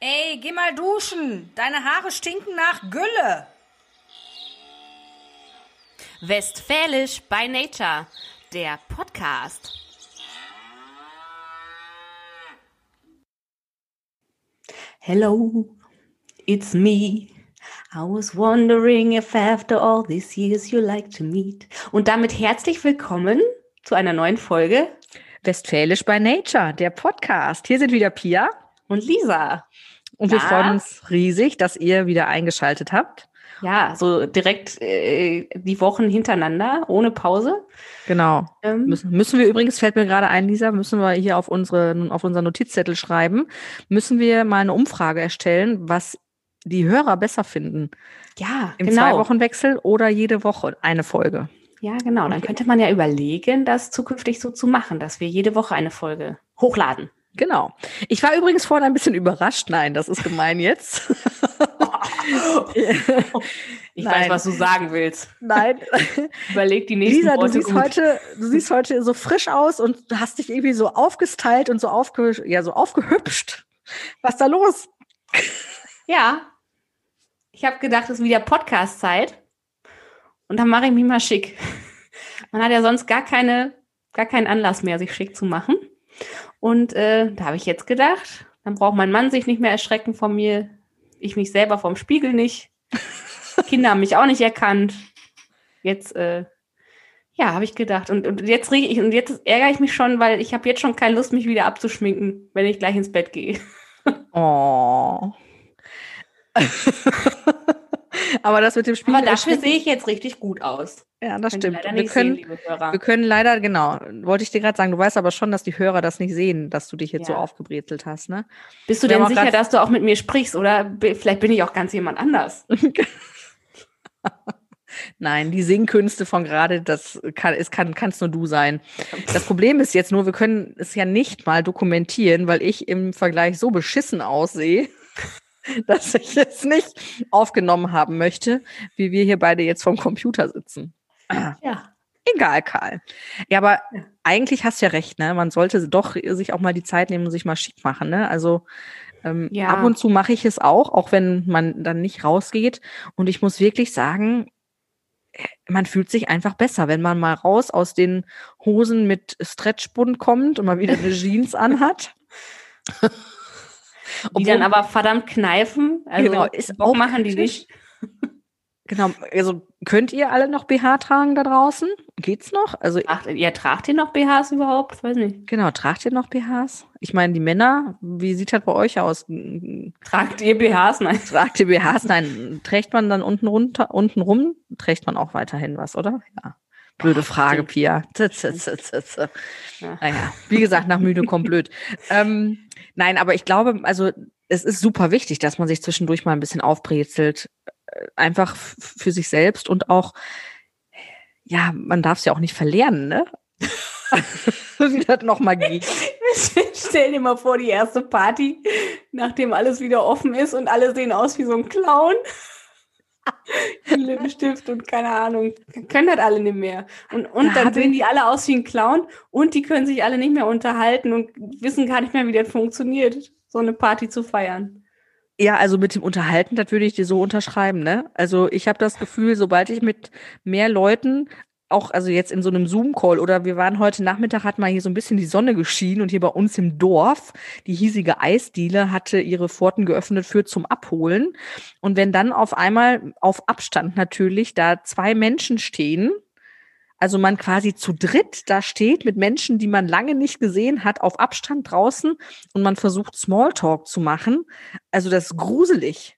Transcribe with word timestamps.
Ey, 0.00 0.38
geh 0.40 0.52
mal 0.52 0.72
duschen. 0.76 1.50
Deine 1.56 1.82
Haare 1.82 2.12
stinken 2.12 2.54
nach 2.54 2.88
Gülle. 2.88 3.48
Westfälisch 6.20 7.20
by 7.22 7.48
Nature, 7.48 8.06
der 8.52 8.78
Podcast. 8.88 9.72
Hello, 15.00 15.68
it's 16.46 16.74
me. 16.74 17.30
I 17.92 18.02
was 18.02 18.36
wondering 18.36 19.14
if 19.14 19.34
after 19.34 19.80
all 19.80 20.04
these 20.04 20.36
years 20.36 20.70
you 20.70 20.78
like 20.80 21.10
to 21.16 21.24
meet. 21.24 21.66
Und 21.90 22.06
damit 22.06 22.38
herzlich 22.38 22.84
willkommen 22.84 23.40
zu 23.82 23.96
einer 23.96 24.12
neuen 24.12 24.36
Folge 24.36 24.86
Westfälisch 25.42 26.04
by 26.04 26.20
Nature, 26.20 26.72
der 26.72 26.90
Podcast. 26.90 27.66
Hier 27.66 27.80
sind 27.80 27.90
wieder 27.90 28.10
Pia 28.10 28.48
und 28.88 29.04
Lisa. 29.04 29.64
Und 30.16 30.32
wir 30.32 30.40
freuen 30.40 30.72
uns 30.72 31.02
riesig, 31.10 31.56
dass 31.56 31.76
ihr 31.76 32.06
wieder 32.06 32.26
eingeschaltet 32.26 32.92
habt. 32.92 33.28
Ja, 33.62 33.94
so 33.96 34.26
direkt 34.26 34.80
äh, 34.80 35.48
die 35.54 35.80
Wochen 35.80 36.08
hintereinander, 36.08 36.84
ohne 36.88 37.10
Pause. 37.10 37.66
Genau. 38.06 38.46
Ähm. 38.62 38.86
Müssen, 38.86 39.10
müssen 39.10 39.38
wir 39.38 39.48
übrigens, 39.48 39.78
fällt 39.78 39.96
mir 39.96 40.06
gerade 40.06 40.28
ein, 40.28 40.48
Lisa, 40.48 40.70
müssen 40.70 41.00
wir 41.00 41.10
hier 41.12 41.36
auf 41.36 41.48
unsere, 41.48 42.08
auf 42.10 42.24
unseren 42.24 42.44
Notizzettel 42.44 42.94
schreiben, 42.94 43.48
müssen 43.88 44.18
wir 44.18 44.44
mal 44.44 44.60
eine 44.60 44.72
Umfrage 44.72 45.20
erstellen, 45.20 45.88
was 45.88 46.18
die 46.64 46.84
Hörer 46.84 47.16
besser 47.16 47.44
finden. 47.44 47.90
Ja, 48.38 48.74
Im 48.78 48.88
genau. 48.88 49.02
Zwei-Wochen-Wechsel 49.02 49.78
oder 49.82 50.08
jede 50.08 50.44
Woche 50.44 50.76
eine 50.82 51.02
Folge. 51.02 51.48
Ja, 51.80 51.96
genau. 51.98 52.28
Dann 52.28 52.40
könnte 52.40 52.64
man 52.64 52.80
ja 52.80 52.90
überlegen, 52.90 53.64
das 53.64 53.90
zukünftig 53.90 54.40
so 54.40 54.50
zu 54.50 54.66
machen, 54.66 54.98
dass 54.98 55.20
wir 55.20 55.28
jede 55.28 55.54
Woche 55.54 55.74
eine 55.74 55.90
Folge 55.90 56.38
hochladen. 56.60 57.10
Genau. 57.38 57.72
Ich 58.08 58.22
war 58.22 58.34
übrigens 58.34 58.66
vorhin 58.66 58.84
ein 58.84 58.92
bisschen 58.92 59.14
überrascht. 59.14 59.70
Nein, 59.70 59.94
das 59.94 60.08
ist 60.08 60.24
gemein 60.24 60.58
jetzt. 60.58 61.08
ich 63.94 64.04
Nein. 64.04 64.22
weiß, 64.22 64.28
was 64.28 64.42
du 64.42 64.50
sagen 64.50 64.90
willst. 64.90 65.30
Nein. 65.40 65.80
Überleg 66.50 66.88
die 66.88 66.96
nächsten 66.96 67.22
Lisa, 67.22 67.36
du 67.36 67.46
siehst 67.46 67.72
heute, 67.72 68.20
du 68.36 68.48
siehst 68.48 68.70
heute 68.72 69.02
so 69.04 69.14
frisch 69.14 69.46
aus 69.46 69.78
und 69.78 69.98
hast 70.12 70.38
dich 70.38 70.50
irgendwie 70.50 70.72
so 70.72 70.88
aufgestylt 70.88 71.70
und 71.70 71.80
so 71.80 71.88
aufge, 71.88 72.42
ja, 72.44 72.62
so 72.64 72.72
aufgehübscht. 72.72 73.64
Was 74.20 74.34
ist 74.34 74.40
da 74.40 74.46
los? 74.46 74.88
Ja. 76.08 76.42
Ich 77.52 77.64
habe 77.64 77.78
gedacht, 77.78 78.04
es 78.04 78.18
ist 78.18 78.24
wieder 78.24 78.40
Podcast-Zeit. 78.40 79.40
Und 80.48 80.58
dann 80.58 80.68
mache 80.68 80.86
ich 80.86 80.92
mich 80.92 81.04
mal 81.04 81.20
schick. 81.20 81.56
Man 82.50 82.62
hat 82.64 82.72
ja 82.72 82.82
sonst 82.82 83.06
gar 83.06 83.24
keine, 83.24 83.74
gar 84.12 84.26
keinen 84.26 84.48
Anlass 84.48 84.82
mehr, 84.82 84.98
sich 84.98 85.14
schick 85.14 85.36
zu 85.36 85.44
machen. 85.44 85.76
Und 86.60 86.92
äh, 86.94 87.32
da 87.32 87.46
habe 87.46 87.56
ich 87.56 87.66
jetzt 87.66 87.86
gedacht, 87.86 88.46
dann 88.64 88.74
braucht 88.74 88.96
mein 88.96 89.10
Mann 89.10 89.30
sich 89.30 89.46
nicht 89.46 89.60
mehr 89.60 89.70
erschrecken 89.70 90.14
von 90.14 90.34
mir, 90.34 90.70
ich 91.20 91.36
mich 91.36 91.52
selber 91.52 91.78
vom 91.78 91.96
Spiegel 91.96 92.32
nicht. 92.32 92.70
Kinder 93.68 93.90
haben 93.90 94.00
mich 94.00 94.16
auch 94.16 94.26
nicht 94.26 94.40
erkannt. 94.40 94.94
Jetzt, 95.82 96.14
äh, 96.16 96.44
ja, 97.32 97.52
habe 97.52 97.64
ich 97.64 97.74
gedacht. 97.74 98.10
Und, 98.10 98.26
und 98.26 98.46
jetzt 98.46 98.72
rieche 98.72 98.88
ich, 98.88 99.00
und 99.00 99.12
jetzt 99.12 99.46
ärgere 99.46 99.70
ich 99.70 99.80
mich 99.80 99.94
schon, 99.94 100.18
weil 100.18 100.40
ich 100.40 100.54
habe 100.54 100.68
jetzt 100.68 100.80
schon 100.80 100.96
keine 100.96 101.14
Lust, 101.14 101.32
mich 101.32 101.46
wieder 101.46 101.66
abzuschminken, 101.66 102.50
wenn 102.54 102.66
ich 102.66 102.78
gleich 102.78 102.96
ins 102.96 103.12
Bett 103.12 103.32
gehe. 103.32 103.60
Oh. 104.32 105.32
Aber 108.42 108.60
das 108.60 108.76
mit 108.76 108.86
dem 108.86 108.94
Spiegel. 108.94 109.16
Aber 109.16 109.26
dafür 109.26 109.58
sehe 109.58 109.76
ich 109.76 109.84
jetzt 109.84 110.06
richtig 110.06 110.40
gut 110.40 110.62
aus. 110.62 111.06
Ja, 111.22 111.38
das 111.38 111.54
stimmt. 111.54 111.78
Wir 111.92 112.04
können, 112.04 112.36
sehen, 112.36 112.48
wir 112.48 112.98
können 112.98 113.24
leider, 113.24 113.58
genau, 113.60 113.98
wollte 114.22 114.44
ich 114.44 114.50
dir 114.50 114.60
gerade 114.60 114.76
sagen, 114.76 114.92
du 114.92 114.98
weißt 114.98 115.16
aber 115.16 115.32
schon, 115.32 115.50
dass 115.50 115.64
die 115.64 115.76
Hörer 115.76 116.00
das 116.00 116.20
nicht 116.20 116.32
sehen, 116.32 116.70
dass 116.70 116.88
du 116.88 116.96
dich 116.96 117.10
jetzt 117.10 117.28
ja. 117.28 117.34
so 117.34 117.40
aufgebrezelt 117.40 118.06
hast, 118.06 118.28
ne? 118.28 118.44
Bist 118.86 119.02
du 119.02 119.08
wir 119.08 119.18
denn 119.18 119.26
sicher, 119.26 119.50
dass 119.50 119.70
du 119.70 119.82
auch 119.82 119.88
mit 119.88 120.02
mir 120.02 120.14
sprichst 120.14 120.54
oder 120.54 120.96
vielleicht 121.00 121.40
bin 121.40 121.50
ich 121.50 121.62
auch 121.62 121.72
ganz 121.72 121.92
jemand 121.92 122.18
anders? 122.18 122.66
Nein, 125.18 125.50
die 125.50 125.62
Singkünste 125.62 126.24
von 126.26 126.44
gerade, 126.44 126.80
das 126.82 127.20
kann, 127.34 127.54
es 127.54 127.70
kann, 127.70 127.94
kannst 127.94 128.20
nur 128.20 128.30
du 128.30 128.46
sein. 128.46 128.80
Das 129.32 129.44
Problem 129.44 129.80
ist 129.80 129.94
jetzt 129.94 130.12
nur, 130.12 130.26
wir 130.26 130.32
können 130.32 130.74
es 130.78 130.94
ja 130.94 131.04
nicht 131.04 131.46
mal 131.46 131.62
dokumentieren, 131.62 132.46
weil 132.46 132.62
ich 132.62 132.88
im 132.88 133.12
Vergleich 133.12 133.58
so 133.58 133.70
beschissen 133.70 134.20
aussehe. 134.20 134.88
dass 135.86 136.14
ich 136.14 136.36
es 136.36 136.64
nicht 136.64 136.94
aufgenommen 137.30 137.92
haben 137.92 138.18
möchte, 138.18 138.62
wie 138.96 139.10
wir 139.10 139.24
hier 139.24 139.38
beide 139.38 139.62
jetzt 139.62 139.82
vom 139.82 139.96
Computer 139.96 140.48
sitzen. 140.48 140.94
Ja. 141.30 141.94
Egal, 142.34 142.62
Karl. 142.62 143.00
Ja, 143.48 143.58
aber 143.58 143.80
ja. 143.92 144.04
eigentlich 144.22 144.64
hast 144.64 144.82
du 144.82 144.86
ja 144.86 144.92
recht, 144.92 145.18
ne? 145.18 145.32
Man 145.32 145.50
sollte 145.50 145.88
doch 145.88 146.14
sich 146.14 146.52
auch 146.52 146.60
mal 146.60 146.74
die 146.74 146.82
Zeit 146.82 147.10
nehmen 147.10 147.24
und 147.24 147.30
sich 147.30 147.44
mal 147.46 147.56
schick 147.56 147.82
machen, 147.84 148.10
ne? 148.10 148.28
Also 148.28 148.66
ähm, 149.24 149.48
ja. 149.50 149.68
ab 149.68 149.84
und 149.84 149.98
zu 149.98 150.08
mache 150.08 150.32
ich 150.32 150.44
es 150.44 150.58
auch, 150.58 150.90
auch 150.90 151.10
wenn 151.12 151.44
man 151.46 151.82
dann 151.82 152.00
nicht 152.00 152.24
rausgeht. 152.24 152.80
Und 153.14 153.28
ich 153.28 153.40
muss 153.40 153.60
wirklich 153.60 153.92
sagen, 153.92 154.50
man 155.68 155.86
fühlt 155.86 156.10
sich 156.10 156.28
einfach 156.28 156.54
besser, 156.54 156.88
wenn 156.88 157.02
man 157.02 157.18
mal 157.18 157.34
raus 157.34 157.70
aus 157.70 157.94
den 157.94 158.24
Hosen 158.64 159.06
mit 159.06 159.36
Stretchbund 159.40 160.18
kommt 160.18 160.58
und 160.58 160.66
mal 160.66 160.78
wieder 160.78 160.94
eine 160.94 161.10
Jeans 161.12 161.54
anhat. 161.54 162.14
Die 164.36 164.44
dann 164.44 164.62
aber 164.62 164.84
verdammt 164.84 165.26
kneifen. 165.26 166.04
Also 166.06 166.30
genau, 166.30 166.44
ist 166.46 166.76
Bock 166.76 166.88
auch 166.88 166.94
machen 166.94 167.24
die 167.24 167.34
nicht. 167.34 167.68
Genau, 168.88 169.10
also 169.32 169.66
könnt 169.84 170.14
ihr 170.14 170.32
alle 170.32 170.48
noch 170.48 170.64
BH 170.64 170.96
tragen 170.96 171.34
da 171.34 171.42
draußen? 171.42 171.88
Geht's 172.16 172.52
noch? 172.52 172.74
Also 172.80 173.00
Ach, 173.06 173.26
ihr 173.26 173.52
tragt 173.52 173.86
ihr 173.86 173.94
noch 173.94 174.14
BHs 174.14 174.50
überhaupt? 174.50 175.04
Weiß 175.04 175.16
nicht. 175.16 175.46
Genau, 175.46 175.70
tragt 175.70 176.06
ihr 176.06 176.10
noch 176.10 176.28
BHs? 176.28 176.86
Ich 177.00 177.12
meine, 177.12 177.34
die 177.34 177.40
Männer, 177.40 177.98
wie 178.00 178.32
sieht 178.32 178.50
das 178.50 178.62
bei 178.62 178.72
euch 178.72 178.98
aus? 178.98 179.26
Tragt 180.04 180.40
ihr 180.40 180.56
BHs? 180.56 181.00
Nein. 181.00 181.20
Tragt 181.22 181.60
ihr 181.60 181.66
BHs? 181.66 182.04
Nein. 182.04 182.62
Trägt 182.64 182.94
man 182.94 183.10
dann 183.10 183.22
unten 183.22 183.46
runter, 183.46 183.92
unten 183.92 184.22
rum? 184.22 184.54
Trägt 184.78 185.06
man 185.06 185.18
auch 185.18 185.34
weiterhin 185.34 185.76
was, 185.76 185.94
oder? 185.94 186.22
Ja. 186.42 186.56
Blöde 186.98 187.22
Frage, 187.22 187.62
Pia. 187.62 188.02
Z, 188.12 188.34
z, 188.34 188.58
z, 188.58 188.82
z, 188.82 189.04
z. 189.06 189.30
Ja. 189.80 189.98
Naja, 190.00 190.34
wie 190.48 190.58
gesagt, 190.58 190.88
nach 190.88 190.98
müde 190.98 191.22
kommt 191.22 191.46
blöd. 191.46 191.70
Ähm, 192.10 192.68
nein, 192.94 193.18
aber 193.18 193.34
ich 193.34 193.44
glaube, 193.44 193.80
also 193.84 194.10
es 194.48 194.64
ist 194.64 194.80
super 194.80 195.10
wichtig, 195.10 195.38
dass 195.38 195.58
man 195.58 195.68
sich 195.68 195.82
zwischendurch 195.82 196.24
mal 196.24 196.32
ein 196.32 196.40
bisschen 196.40 196.60
aufbrezelt. 196.60 197.48
Äh, 197.86 198.06
einfach 198.16 198.56
für 198.56 199.12
sich 199.12 199.28
selbst 199.28 199.68
und 199.68 199.88
auch, 199.90 200.14
ja, 201.44 201.72
man 201.74 202.02
darf 202.02 202.18
es 202.18 202.24
ja 202.24 202.32
auch 202.32 202.40
nicht 202.40 202.54
verlernen, 202.54 203.08
ne? 203.08 203.24
wie 204.78 205.04
das 205.04 205.22
nochmal 205.22 205.56
geht. 205.56 205.86
Stell 206.74 207.12
dir 207.12 207.20
mal 207.20 207.36
vor, 207.36 207.58
die 207.58 207.68
erste 207.68 208.02
Party, 208.02 208.62
nachdem 209.12 209.52
alles 209.52 209.80
wieder 209.80 210.04
offen 210.04 210.34
ist 210.34 210.54
und 210.54 210.68
alle 210.68 210.94
sehen 210.94 211.12
aus 211.12 211.38
wie 211.38 211.44
so 211.44 211.54
ein 211.54 211.68
Clown. 211.68 212.14
Lippenstift 213.96 214.68
und 214.68 214.86
keine 214.86 215.10
Ahnung. 215.10 215.54
Können 215.88 216.08
das 216.08 216.18
alle 216.18 216.40
nicht 216.40 216.56
mehr. 216.56 216.86
Und, 217.12 217.26
und 217.26 217.54
da 217.54 217.64
dann 217.64 217.74
sehen 217.74 217.92
die 217.92 218.04
alle 218.04 218.26
aus 218.26 218.46
wie 218.48 218.56
ein 218.56 218.64
Clown 218.64 219.06
und 219.30 219.54
die 219.54 219.62
können 219.62 219.86
sich 219.86 220.02
alle 220.02 220.18
nicht 220.18 220.32
mehr 220.32 220.46
unterhalten 220.46 221.12
und 221.12 221.30
wissen 221.60 221.86
gar 221.86 222.00
nicht 222.00 222.14
mehr, 222.14 222.26
wie 222.26 222.32
das 222.32 222.48
funktioniert, 222.48 223.32
so 223.46 223.58
eine 223.58 223.72
Party 223.72 224.08
zu 224.08 224.22
feiern. 224.22 224.84
Ja, 225.40 225.56
also 225.56 225.78
mit 225.78 225.94
dem 225.94 226.02
Unterhalten, 226.02 226.56
das 226.56 226.72
würde 226.72 226.84
ich 226.84 226.94
dir 226.94 227.04
so 227.04 227.20
unterschreiben, 227.20 227.78
ne? 227.78 228.10
Also 228.14 228.50
ich 228.50 228.66
habe 228.66 228.78
das 228.78 228.98
Gefühl, 228.98 229.36
sobald 229.36 229.70
ich 229.70 229.82
mit 229.82 230.10
mehr 230.42 230.68
Leuten 230.68 231.28
auch, 231.68 231.90
also 231.90 232.10
jetzt 232.10 232.32
in 232.32 232.42
so 232.42 232.48
einem 232.48 232.66
Zoom-Call 232.66 233.18
oder 233.18 233.44
wir 233.44 233.56
waren 233.56 233.78
heute 233.78 234.02
Nachmittag, 234.02 234.44
hat 234.44 234.58
mal 234.58 234.70
hier 234.70 234.80
so 234.80 234.88
ein 234.88 234.94
bisschen 234.94 235.16
die 235.16 235.26
Sonne 235.26 235.54
geschienen 235.54 236.02
und 236.02 236.10
hier 236.10 236.20
bei 236.20 236.28
uns 236.28 236.56
im 236.58 236.78
Dorf, 236.78 237.32
die 237.66 237.74
hiesige 237.74 238.20
Eisdiele 238.20 238.90
hatte 238.90 239.20
ihre 239.20 239.48
Pforten 239.48 239.84
geöffnet 239.84 240.24
für 240.24 240.44
zum 240.44 240.66
Abholen. 240.66 241.34
Und 241.80 241.96
wenn 241.96 242.12
dann 242.12 242.32
auf 242.32 242.56
einmal 242.56 243.12
auf 243.20 243.48
Abstand 243.48 243.96
natürlich 243.96 244.54
da 244.54 244.82
zwei 244.82 245.14
Menschen 245.14 245.58
stehen, 245.58 246.10
also 246.98 247.18
man 247.18 247.36
quasi 247.36 247.74
zu 247.74 247.92
dritt 247.92 248.50
da 248.50 248.60
steht 248.60 249.04
mit 249.04 249.16
Menschen, 249.16 249.58
die 249.58 249.68
man 249.68 249.86
lange 249.86 250.14
nicht 250.14 250.40
gesehen 250.40 250.84
hat, 250.84 251.00
auf 251.00 251.20
Abstand 251.20 251.70
draußen 251.70 252.16
und 252.54 252.62
man 252.62 252.76
versucht 252.76 253.14
Smalltalk 253.14 253.86
zu 253.86 254.00
machen. 254.00 254.44
Also 254.90 255.10
das 255.10 255.26
ist 255.26 255.36
gruselig. 255.36 256.16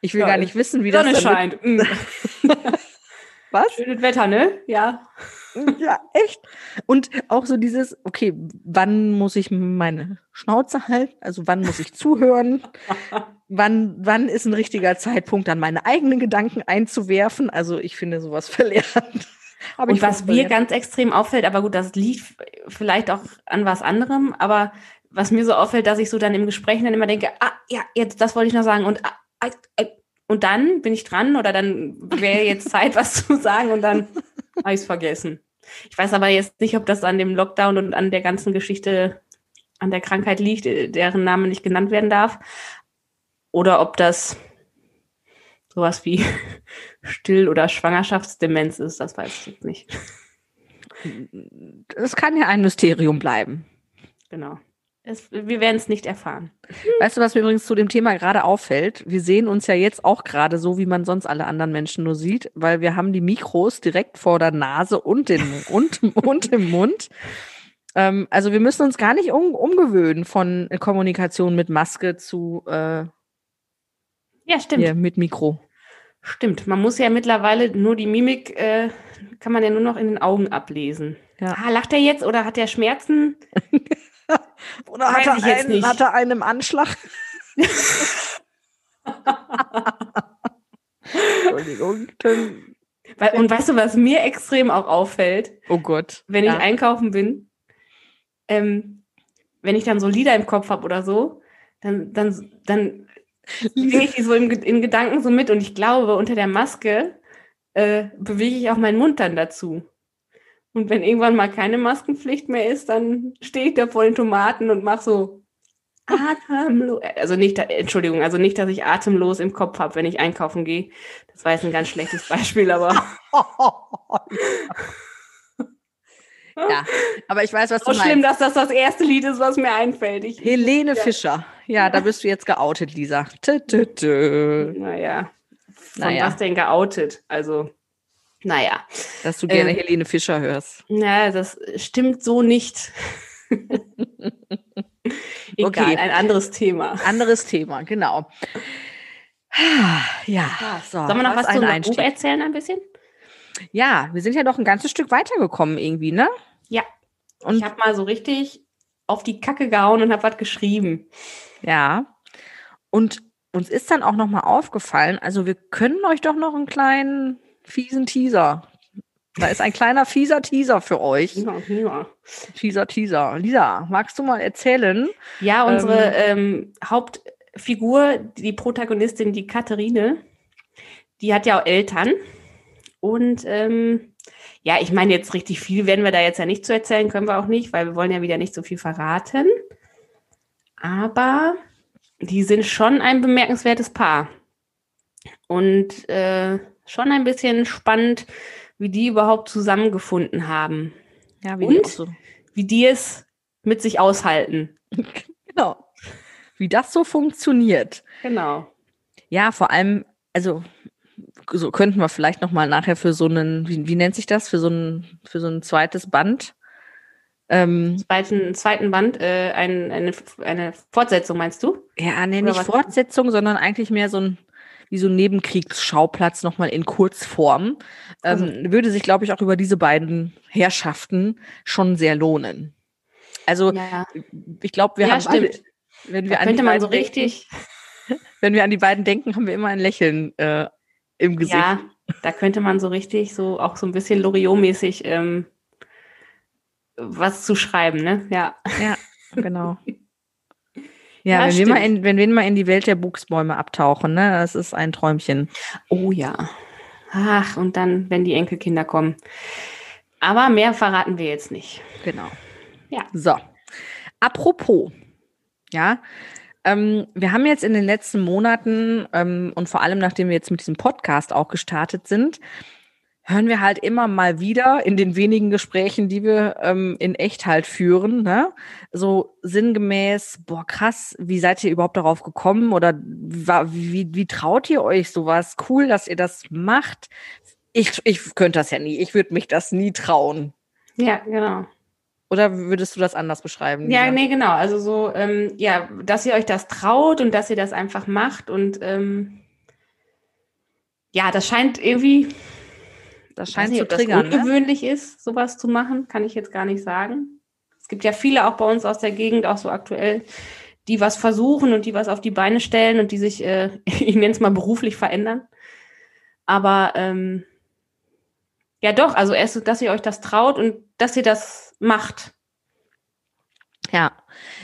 Ich 0.00 0.14
will 0.14 0.20
ja, 0.22 0.26
gar 0.26 0.36
nicht 0.36 0.54
wissen, 0.54 0.84
wie 0.84 0.92
Sonne 0.92 1.12
das 1.12 1.22
scheint. 1.22 1.58
Was? 3.56 3.72
Schönes 3.72 4.02
Wetter, 4.02 4.26
ne? 4.26 4.58
Ja. 4.66 5.02
Ja, 5.78 6.00
echt. 6.12 6.40
Und 6.84 7.08
auch 7.28 7.46
so 7.46 7.56
dieses, 7.56 7.96
okay, 8.04 8.34
wann 8.64 9.12
muss 9.12 9.36
ich 9.36 9.50
meine 9.50 10.18
Schnauze 10.32 10.88
halten? 10.88 11.14
Also 11.22 11.46
wann 11.46 11.62
muss 11.62 11.78
ich 11.78 11.94
zuhören? 11.94 12.62
wann, 13.48 13.96
wann 13.98 14.28
ist 14.28 14.44
ein 14.44 14.52
richtiger 14.52 14.98
Zeitpunkt, 14.98 15.48
dann 15.48 15.58
meine 15.58 15.86
eigenen 15.86 16.18
Gedanken 16.18 16.62
einzuwerfen? 16.66 17.48
Also 17.48 17.78
ich 17.78 17.96
finde 17.96 18.20
sowas 18.20 18.48
verlernt. 18.50 19.28
und 19.78 20.02
was 20.02 20.26
mir 20.26 20.44
ganz 20.44 20.70
extrem 20.72 21.10
auffällt, 21.12 21.46
aber 21.46 21.62
gut, 21.62 21.74
das 21.74 21.94
liegt 21.94 22.22
vielleicht 22.68 23.10
auch 23.10 23.22
an 23.46 23.64
was 23.64 23.80
anderem, 23.80 24.34
aber 24.38 24.72
was 25.08 25.30
mir 25.30 25.46
so 25.46 25.54
auffällt, 25.54 25.86
dass 25.86 25.98
ich 25.98 26.10
so 26.10 26.18
dann 26.18 26.34
im 26.34 26.44
Gespräch 26.44 26.82
dann 26.82 26.92
immer 26.92 27.06
denke, 27.06 27.28
ah, 27.40 27.52
ja, 27.70 27.80
jetzt, 27.94 28.20
das 28.20 28.36
wollte 28.36 28.48
ich 28.48 28.54
noch 28.54 28.64
sagen 28.64 28.84
und 28.84 29.02
ah, 29.06 29.12
ah 29.40 29.84
und 30.28 30.44
dann 30.44 30.82
bin 30.82 30.92
ich 30.92 31.04
dran 31.04 31.36
oder 31.36 31.52
dann 31.52 31.96
wäre 32.20 32.44
jetzt 32.44 32.68
Zeit, 32.70 32.96
was 32.96 33.26
zu 33.26 33.36
sagen 33.36 33.70
und 33.70 33.82
dann 33.82 34.08
habe 34.58 34.74
ich 34.74 34.80
es 34.80 34.86
vergessen. 34.86 35.40
Ich 35.90 35.98
weiß 35.98 36.12
aber 36.12 36.28
jetzt 36.28 36.60
nicht, 36.60 36.76
ob 36.76 36.86
das 36.86 37.04
an 37.04 37.18
dem 37.18 37.34
Lockdown 37.34 37.76
und 37.78 37.94
an 37.94 38.10
der 38.10 38.20
ganzen 38.20 38.52
Geschichte, 38.52 39.20
an 39.78 39.90
der 39.90 40.00
Krankheit 40.00 40.40
liegt, 40.40 40.64
deren 40.64 41.24
Name 41.24 41.48
nicht 41.48 41.62
genannt 41.62 41.90
werden 41.90 42.10
darf. 42.10 42.38
oder 43.50 43.80
ob 43.80 43.96
das 43.96 44.36
sowas 45.72 46.04
wie 46.04 46.24
Still- 47.02 47.48
oder 47.48 47.68
Schwangerschaftsdemenz 47.68 48.78
ist, 48.78 48.98
das 49.00 49.16
weiß 49.16 49.28
ich 49.28 49.46
jetzt 49.46 49.64
nicht. 49.64 49.90
Es 51.94 52.16
kann 52.16 52.36
ja 52.36 52.48
ein 52.48 52.62
Mysterium 52.62 53.18
bleiben. 53.18 53.66
Genau. 54.30 54.58
Es, 55.08 55.30
wir 55.30 55.60
werden 55.60 55.76
es 55.76 55.88
nicht 55.88 56.04
erfahren. 56.04 56.50
Weißt 56.98 57.16
du, 57.16 57.20
was 57.20 57.36
mir 57.36 57.42
übrigens 57.42 57.64
zu 57.64 57.76
dem 57.76 57.88
Thema 57.88 58.18
gerade 58.18 58.42
auffällt? 58.42 59.04
Wir 59.06 59.20
sehen 59.20 59.46
uns 59.46 59.68
ja 59.68 59.74
jetzt 59.74 60.04
auch 60.04 60.24
gerade 60.24 60.58
so, 60.58 60.78
wie 60.78 60.86
man 60.86 61.04
sonst 61.04 61.26
alle 61.26 61.46
anderen 61.46 61.70
Menschen 61.70 62.02
nur 62.02 62.16
sieht, 62.16 62.50
weil 62.56 62.80
wir 62.80 62.96
haben 62.96 63.12
die 63.12 63.20
Mikros 63.20 63.80
direkt 63.80 64.18
vor 64.18 64.40
der 64.40 64.50
Nase 64.50 65.00
und, 65.00 65.28
den, 65.28 65.42
und, 65.70 66.02
und 66.16 66.52
im 66.52 66.70
Mund. 66.70 67.08
Ähm, 67.94 68.26
also 68.30 68.50
wir 68.50 68.58
müssen 68.58 68.82
uns 68.82 68.98
gar 68.98 69.14
nicht 69.14 69.30
um, 69.30 69.54
umgewöhnen 69.54 70.24
von 70.24 70.68
Kommunikation 70.80 71.54
mit 71.54 71.68
Maske 71.68 72.16
zu 72.16 72.64
äh, 72.66 73.04
Ja, 74.44 74.58
stimmt. 74.58 74.82
hier, 74.82 74.94
mit 74.96 75.18
Mikro. 75.18 75.60
Stimmt. 76.20 76.66
Man 76.66 76.82
muss 76.82 76.98
ja 76.98 77.10
mittlerweile 77.10 77.70
nur 77.70 77.94
die 77.94 78.06
Mimik, 78.06 78.58
äh, 78.58 78.88
kann 79.38 79.52
man 79.52 79.62
ja 79.62 79.70
nur 79.70 79.82
noch 79.82 79.96
in 79.96 80.08
den 80.08 80.18
Augen 80.18 80.48
ablesen. 80.48 81.16
Ja. 81.38 81.54
Ah, 81.64 81.70
lacht 81.70 81.92
er 81.92 82.00
jetzt 82.00 82.24
oder 82.24 82.44
hat 82.44 82.58
er 82.58 82.66
Schmerzen? 82.66 83.36
Oder 84.88 85.12
hat 85.12 85.26
er, 85.26 85.34
einen, 85.42 85.86
hat 85.86 86.00
er 86.00 86.14
einen 86.14 86.30
im 86.32 86.42
Anschlag? 86.42 86.96
Entschuldigung. 91.02 92.08
Und 93.34 93.50
weißt 93.50 93.68
du, 93.70 93.76
was 93.76 93.94
mir 93.96 94.22
extrem 94.24 94.70
auch 94.70 94.86
auffällt, 94.88 95.52
Oh 95.68 95.78
Gott. 95.78 96.24
wenn 96.26 96.44
ja. 96.44 96.54
ich 96.56 96.60
einkaufen 96.60 97.10
bin, 97.12 97.50
ähm, 98.48 99.04
wenn 99.62 99.76
ich 99.76 99.84
dann 99.84 100.00
so 100.00 100.08
Lieder 100.08 100.34
im 100.34 100.46
Kopf 100.46 100.68
habe 100.70 100.84
oder 100.84 101.02
so, 101.02 101.40
dann, 101.80 102.12
dann, 102.12 102.52
dann 102.66 103.08
singe 103.74 104.04
ich 104.04 104.12
die 104.14 104.22
so 104.22 104.34
im, 104.34 104.48
Ge- 104.48 104.64
in 104.64 104.82
Gedanken 104.82 105.22
so 105.22 105.30
mit 105.30 105.50
und 105.50 105.60
ich 105.60 105.74
glaube, 105.74 106.16
unter 106.16 106.34
der 106.34 106.46
Maske 106.48 107.18
äh, 107.74 108.06
bewege 108.18 108.56
ich 108.56 108.70
auch 108.70 108.76
meinen 108.76 108.98
Mund 108.98 109.20
dann 109.20 109.36
dazu. 109.36 109.88
Und 110.76 110.90
wenn 110.90 111.02
irgendwann 111.02 111.36
mal 111.36 111.50
keine 111.50 111.78
Maskenpflicht 111.78 112.50
mehr 112.50 112.68
ist, 112.68 112.90
dann 112.90 113.32
stehe 113.40 113.68
ich 113.68 113.74
da 113.74 113.86
vor 113.86 114.04
den 114.04 114.14
Tomaten 114.14 114.68
und 114.68 114.84
mache 114.84 115.02
so 115.02 115.42
atemlos. 116.04 117.00
Also 117.16 117.34
nicht, 117.34 117.58
Entschuldigung, 117.58 118.22
also 118.22 118.36
nicht, 118.36 118.58
dass 118.58 118.68
ich 118.68 118.84
atemlos 118.84 119.40
im 119.40 119.54
Kopf 119.54 119.78
habe, 119.78 119.94
wenn 119.94 120.04
ich 120.04 120.20
einkaufen 120.20 120.66
gehe. 120.66 120.90
Das 121.32 121.46
war 121.46 121.52
jetzt 121.52 121.64
ein 121.64 121.72
ganz 121.72 121.88
schlechtes 121.88 122.28
Beispiel, 122.28 122.70
aber 122.70 122.88
ja, 126.56 126.84
aber 127.26 127.42
ich 127.42 127.54
weiß, 127.54 127.70
was 127.70 127.82
so 127.82 127.92
du 127.92 127.98
schlimm, 127.98 128.20
meinst. 128.20 128.42
dass 128.42 128.52
das 128.52 128.68
das 128.68 128.70
erste 128.70 129.04
Lied 129.04 129.24
ist, 129.24 129.40
was 129.40 129.56
mir 129.56 129.72
einfällt. 129.72 130.24
Ich, 130.24 130.44
Helene 130.44 130.94
Fischer. 130.94 131.46
Ja, 131.66 131.88
da 131.88 132.00
bist 132.00 132.22
du 132.22 132.28
jetzt 132.28 132.44
geoutet, 132.44 132.92
Lisa. 132.92 133.24
Tü, 133.40 133.60
tü, 133.66 133.86
tü. 133.94 134.74
Naja. 134.76 135.30
Von 135.74 136.02
Naja. 136.02 136.26
was 136.26 136.36
denn 136.36 136.54
geoutet? 136.54 137.22
Also, 137.28 137.70
naja. 138.44 138.80
Dass 139.22 139.38
du 139.38 139.46
gerne 139.48 139.70
Ähm. 139.70 139.76
Helene 139.76 140.04
Fischer 140.04 140.40
hörst. 140.40 140.84
Na, 140.88 141.30
das 141.30 141.58
stimmt 141.76 142.22
so 142.22 142.42
nicht. 142.42 142.92
Egal, 145.56 145.68
Okay. 145.68 145.96
ein 145.96 146.10
anderes 146.10 146.50
Thema. 146.50 146.98
Anderes 147.04 147.46
Thema, 147.46 147.82
genau. 147.82 148.28
Ja, 150.26 150.82
so. 150.84 150.98
Sollen 151.06 151.16
wir 151.18 151.22
noch 151.22 151.36
was 151.36 151.46
ein 151.46 151.52
zu 151.54 151.58
unserem 151.60 151.74
Einstieg. 151.76 151.96
Buch 151.96 152.02
erzählen 152.04 152.42
ein 152.42 152.52
bisschen? 152.52 152.78
Ja, 153.72 154.10
wir 154.12 154.20
sind 154.20 154.34
ja 154.34 154.42
doch 154.42 154.58
ein 154.58 154.64
ganzes 154.64 154.90
Stück 154.90 155.10
weitergekommen 155.10 155.78
irgendwie, 155.78 156.12
ne? 156.12 156.28
Ja. 156.68 156.82
Und 157.42 157.56
ich 157.56 157.62
habe 157.64 157.76
mal 157.78 157.94
so 157.94 158.02
richtig 158.02 158.60
auf 159.06 159.22
die 159.22 159.40
Kacke 159.40 159.70
gehauen 159.70 160.02
und 160.02 160.12
habe 160.12 160.22
was 160.24 160.36
geschrieben. 160.36 161.08
ja. 161.62 162.06
Und 162.90 163.22
uns 163.52 163.68
ist 163.70 163.90
dann 163.90 164.02
auch 164.02 164.12
noch 164.16 164.26
mal 164.26 164.40
aufgefallen, 164.40 165.18
also 165.18 165.44
wir 165.46 165.54
können 165.54 166.04
euch 166.06 166.20
doch 166.20 166.34
noch 166.34 166.54
einen 166.54 166.66
kleinen 166.66 167.38
fiesen 167.66 168.06
Teaser. 168.06 168.62
Da 169.38 169.48
ist 169.48 169.60
ein 169.60 169.72
kleiner 169.72 170.06
fieser 170.06 170.40
Teaser 170.40 170.80
für 170.80 171.00
euch. 171.00 171.36
Ja, 171.36 171.58
ja. 171.68 172.06
Fieser 172.22 172.86
Teaser. 172.86 173.38
Lisa, 173.38 173.86
magst 173.90 174.18
du 174.18 174.22
mal 174.22 174.40
erzählen? 174.40 175.08
Ja, 175.40 175.64
unsere 175.64 176.14
ähm, 176.14 176.72
Hauptfigur, 176.82 178.18
die 178.38 178.54
Protagonistin, 178.54 179.34
die 179.34 179.46
Katharine, 179.46 180.18
die 181.20 181.34
hat 181.34 181.44
ja 181.44 181.60
auch 181.60 181.66
Eltern. 181.66 182.12
Und 183.00 183.44
ähm, 183.46 184.14
ja, 184.62 184.78
ich 184.80 184.90
meine, 184.90 185.12
jetzt 185.12 185.34
richtig 185.34 185.60
viel 185.60 185.86
werden 185.86 186.04
wir 186.04 186.12
da 186.12 186.20
jetzt 186.20 186.38
ja 186.38 186.46
nicht 186.46 186.64
zu 186.64 186.72
erzählen, 186.72 187.10
können 187.10 187.28
wir 187.28 187.38
auch 187.38 187.46
nicht, 187.46 187.72
weil 187.74 187.86
wir 187.86 187.94
wollen 187.94 188.10
ja 188.10 188.22
wieder 188.22 188.38
nicht 188.38 188.54
so 188.54 188.62
viel 188.62 188.78
verraten. 188.78 189.46
Aber 190.80 191.54
die 192.20 192.42
sind 192.42 192.64
schon 192.64 193.02
ein 193.02 193.20
bemerkenswertes 193.20 193.90
Paar. 193.90 194.30
Und 195.46 196.08
äh, 196.08 196.58
schon 196.86 197.12
ein 197.12 197.24
bisschen 197.24 197.66
spannend, 197.66 198.26
wie 198.78 198.88
die 198.88 199.08
überhaupt 199.08 199.48
zusammengefunden 199.48 200.48
haben. 200.48 200.92
Ja, 201.44 201.58
wie 201.58 201.66
Und? 201.66 201.86
die 201.86 201.90
so. 201.90 202.06
Wie 202.54 202.64
die 202.64 202.86
es 202.86 203.26
mit 203.62 203.82
sich 203.82 204.00
aushalten. 204.00 204.76
Genau. 205.58 205.90
Wie 206.58 206.68
das 206.68 206.92
so 206.92 207.02
funktioniert. 207.02 208.04
Genau. 208.20 208.70
Ja, 209.30 209.52
vor 209.52 209.70
allem, 209.70 210.04
also 210.34 210.62
so 211.50 211.70
könnten 211.70 211.98
wir 211.98 212.10
vielleicht 212.10 212.42
noch 212.42 212.52
mal 212.52 212.68
nachher 212.68 212.94
für 212.94 213.14
so 213.14 213.24
einen, 213.24 213.66
wie, 213.66 213.88
wie 213.88 213.94
nennt 213.94 214.14
sich 214.14 214.26
das, 214.26 214.50
für 214.50 214.58
so 214.58 214.68
ein, 214.68 215.18
für 215.24 215.40
so 215.40 215.48
ein 215.48 215.62
zweites 215.62 216.10
Band. 216.10 216.54
Ähm, 217.48 217.96
zweiten, 218.06 218.54
zweiten 218.54 218.90
Band 218.90 219.20
äh, 219.20 219.52
ein, 219.52 219.90
eine, 219.92 220.12
eine 220.44 220.72
Fortsetzung, 220.90 221.38
meinst 221.38 221.62
du? 221.62 221.78
ja, 221.96 222.26
nee, 222.26 222.42
Oder 222.42 222.52
nicht? 222.52 222.64
Fortsetzung, 222.64 223.30
sondern 223.30 223.56
eigentlich 223.56 223.90
mehr 223.90 224.08
so 224.08 224.18
ein, 224.18 224.38
wie 224.88 224.98
so 224.98 225.08
ein 225.08 225.16
Nebenkriegsschauplatz 225.16 226.42
nochmal 226.42 226.68
in 226.68 226.84
Kurzform. 226.84 227.64
Ähm, 227.64 227.76
Also- 228.22 228.46
Würde 228.46 228.90
sich, 228.90 229.02
glaube 229.02 229.24
ich, 229.24 229.32
auch 229.32 229.40
über 229.40 229.56
diese 229.56 229.76
beiden 229.76 230.32
Herrschaften 230.48 231.38
schon 231.64 231.96
sehr 231.96 232.14
lohnen. 232.16 232.74
Also, 233.46 233.72
Ja, 233.72 234.06
ich 234.62 234.72
glaube, 234.72 234.94
wir 234.98 235.06
ja 235.08 235.14
haben 235.14 235.26
alle, 235.26 235.52
stimmt. 235.52 235.64
wenn 236.08 236.24
wir 236.24 236.30
Da 236.32 236.36
an 236.36 236.42
die 236.42 236.46
könnte 236.48 236.62
man 236.64 236.80
so 236.80 236.88
beiden 236.88 237.02
denken- 237.12 237.20
richtig, 237.20 237.48
wenn 238.40 238.54
wir 238.54 238.64
an 238.64 238.70
die 238.70 238.76
beiden 238.76 239.04
denken, 239.04 239.34
haben 239.36 239.46
wir 239.46 239.54
immer 239.54 239.68
ein 239.68 239.78
Lächeln 239.78 240.36
äh, 240.38 240.68
im 241.18 241.36
Gesicht. 241.36 241.54
ja, 241.56 241.80
da 242.22 242.32
könnte 242.32 242.60
man 242.60 242.78
so 242.80 242.88
richtig, 242.88 243.34
so 243.34 243.58
auch 243.60 243.76
so 243.76 243.86
ein 243.86 243.92
bisschen 243.92 244.20
Loriot-mäßig 244.20 245.02
ähm, 245.04 245.46
was 246.96 247.44
zu 247.44 247.54
schreiben, 247.54 248.02
ne? 248.02 248.26
Ja. 248.30 248.56
Ja, 248.80 248.96
genau. 249.34 249.76
Ja, 251.26 251.40
Ja, 251.40 251.48
wenn, 251.48 251.56
wir 251.56 251.68
mal 251.68 251.84
in, 251.84 252.04
wenn 252.04 252.16
wir 252.18 252.28
mal 252.28 252.46
in 252.46 252.54
die 252.54 252.68
Welt 252.68 252.86
der 252.86 252.94
Buchsbäume 252.94 253.56
abtauchen, 253.56 254.14
ne, 254.14 254.30
das 254.30 254.54
ist 254.54 254.74
ein 254.74 254.92
Träumchen. 254.92 255.48
Oh 255.88 256.12
ja. 256.12 256.50
Ach, 257.10 257.56
und 257.56 257.76
dann, 257.76 258.08
wenn 258.10 258.24
die 258.24 258.34
Enkelkinder 258.34 258.84
kommen. 258.84 259.16
Aber 260.20 260.48
mehr 260.50 260.72
verraten 260.72 261.18
wir 261.18 261.26
jetzt 261.26 261.50
nicht. 261.50 261.82
Genau. 262.04 262.28
Ja. 262.90 263.06
So. 263.12 263.34
Apropos, 264.20 264.92
ja, 265.72 265.98
ähm, 266.62 267.08
wir 267.14 267.32
haben 267.32 267.44
jetzt 267.44 267.64
in 267.64 267.74
den 267.74 267.84
letzten 267.84 268.20
Monaten 268.20 269.08
ähm, 269.12 269.50
und 269.56 269.68
vor 269.68 269.82
allem 269.82 269.98
nachdem 269.98 270.28
wir 270.28 270.34
jetzt 270.34 270.52
mit 270.52 270.60
diesem 270.60 270.76
Podcast 270.76 271.32
auch 271.32 271.48
gestartet 271.48 272.06
sind, 272.06 272.38
hören 273.28 273.48
wir 273.48 273.60
halt 273.60 273.78
immer 273.78 274.06
mal 274.06 274.38
wieder 274.38 274.86
in 274.86 274.96
den 274.96 275.16
wenigen 275.16 275.50
Gesprächen, 275.50 276.08
die 276.08 276.22
wir 276.22 276.56
ähm, 276.62 276.96
in 277.00 277.16
echt 277.16 277.44
halt 277.44 277.66
führen, 277.66 278.22
ne? 278.22 278.52
so 278.92 279.36
sinngemäß, 279.42 280.38
boah 280.46 280.64
krass, 280.64 281.16
wie 281.18 281.40
seid 281.40 281.62
ihr 281.64 281.72
überhaupt 281.72 281.96
darauf 281.96 282.22
gekommen 282.22 282.72
oder 282.72 282.94
wa- 283.02 283.66
wie, 283.68 284.08
wie 284.14 284.26
traut 284.26 284.70
ihr 284.70 284.82
euch 284.82 285.10
sowas? 285.10 285.56
Cool, 285.68 285.88
dass 285.88 286.06
ihr 286.06 286.14
das 286.16 286.44
macht. 286.50 287.08
Ich, 287.72 288.00
ich 288.04 288.34
könnte 288.36 288.60
das 288.60 288.70
ja 288.70 288.78
nie, 288.78 288.98
ich 288.98 289.12
würde 289.12 289.34
mich 289.34 289.48
das 289.48 289.72
nie 289.72 289.92
trauen. 289.92 290.52
Ja, 290.94 291.16
genau. 291.24 291.66
Oder 292.30 292.56
würdest 292.56 292.94
du 292.96 293.00
das 293.00 293.14
anders 293.14 293.42
beschreiben? 293.42 293.90
Ja, 293.90 294.10
nee, 294.10 294.28
genau. 294.28 294.50
Also 294.50 294.78
so, 294.78 295.12
ähm, 295.14 295.52
ja, 295.56 295.88
dass 296.04 296.26
ihr 296.26 296.34
euch 296.34 296.46
das 296.46 296.68
traut 296.68 297.20
und 297.20 297.34
dass 297.34 297.50
ihr 297.50 297.56
das 297.56 297.72
einfach 297.72 298.06
macht 298.06 298.50
und 298.50 298.78
ähm, 298.82 299.40
ja, 301.12 301.30
das 301.30 301.46
scheint 301.46 301.82
irgendwie, 301.82 302.28
Das 303.36 303.52
scheint 303.52 303.70
nicht, 303.70 303.78
zu 303.78 303.84
ob 303.84 303.90
das 303.90 303.98
triggern. 303.98 304.28
Ne? 304.28 304.34
ungewöhnlich 304.34 304.82
ist, 304.82 305.22
sowas 305.22 305.58
zu 305.58 305.68
machen, 305.68 306.08
kann 306.08 306.24
ich 306.24 306.34
jetzt 306.34 306.50
gar 306.50 306.64
nicht 306.64 306.82
sagen. 306.82 307.40
Es 307.78 307.86
gibt 307.86 308.02
ja 308.02 308.12
viele 308.12 308.48
auch 308.48 308.56
bei 308.56 308.64
uns 308.64 308.84
aus 308.84 308.98
der 308.98 309.12
Gegend, 309.12 309.46
auch 309.46 309.58
so 309.58 309.70
aktuell, 309.70 310.24
die 310.88 311.00
was 311.00 311.16
versuchen 311.16 311.72
und 311.72 311.84
die 311.84 311.94
was 311.94 312.08
auf 312.08 312.20
die 312.20 312.30
Beine 312.30 312.60
stellen 312.60 312.98
und 312.98 313.12
die 313.12 313.18
sich, 313.18 313.44
äh, 313.44 313.78
ich 313.84 314.16
nenne 314.16 314.30
es 314.30 314.40
mal 314.40 314.50
beruflich 314.50 314.96
verändern. 314.96 315.46
Aber 316.46 316.92
ähm, 316.96 317.44
ja 318.80 318.92
doch, 318.92 319.14
also 319.14 319.34
erst, 319.34 319.68
dass 319.68 319.82
ihr 319.82 319.92
euch 319.92 320.02
das 320.02 320.20
traut 320.20 320.58
und 320.58 320.76
dass 320.96 321.16
ihr 321.16 321.22
das 321.22 321.74
macht. 321.78 322.32
Ja, 323.92 324.12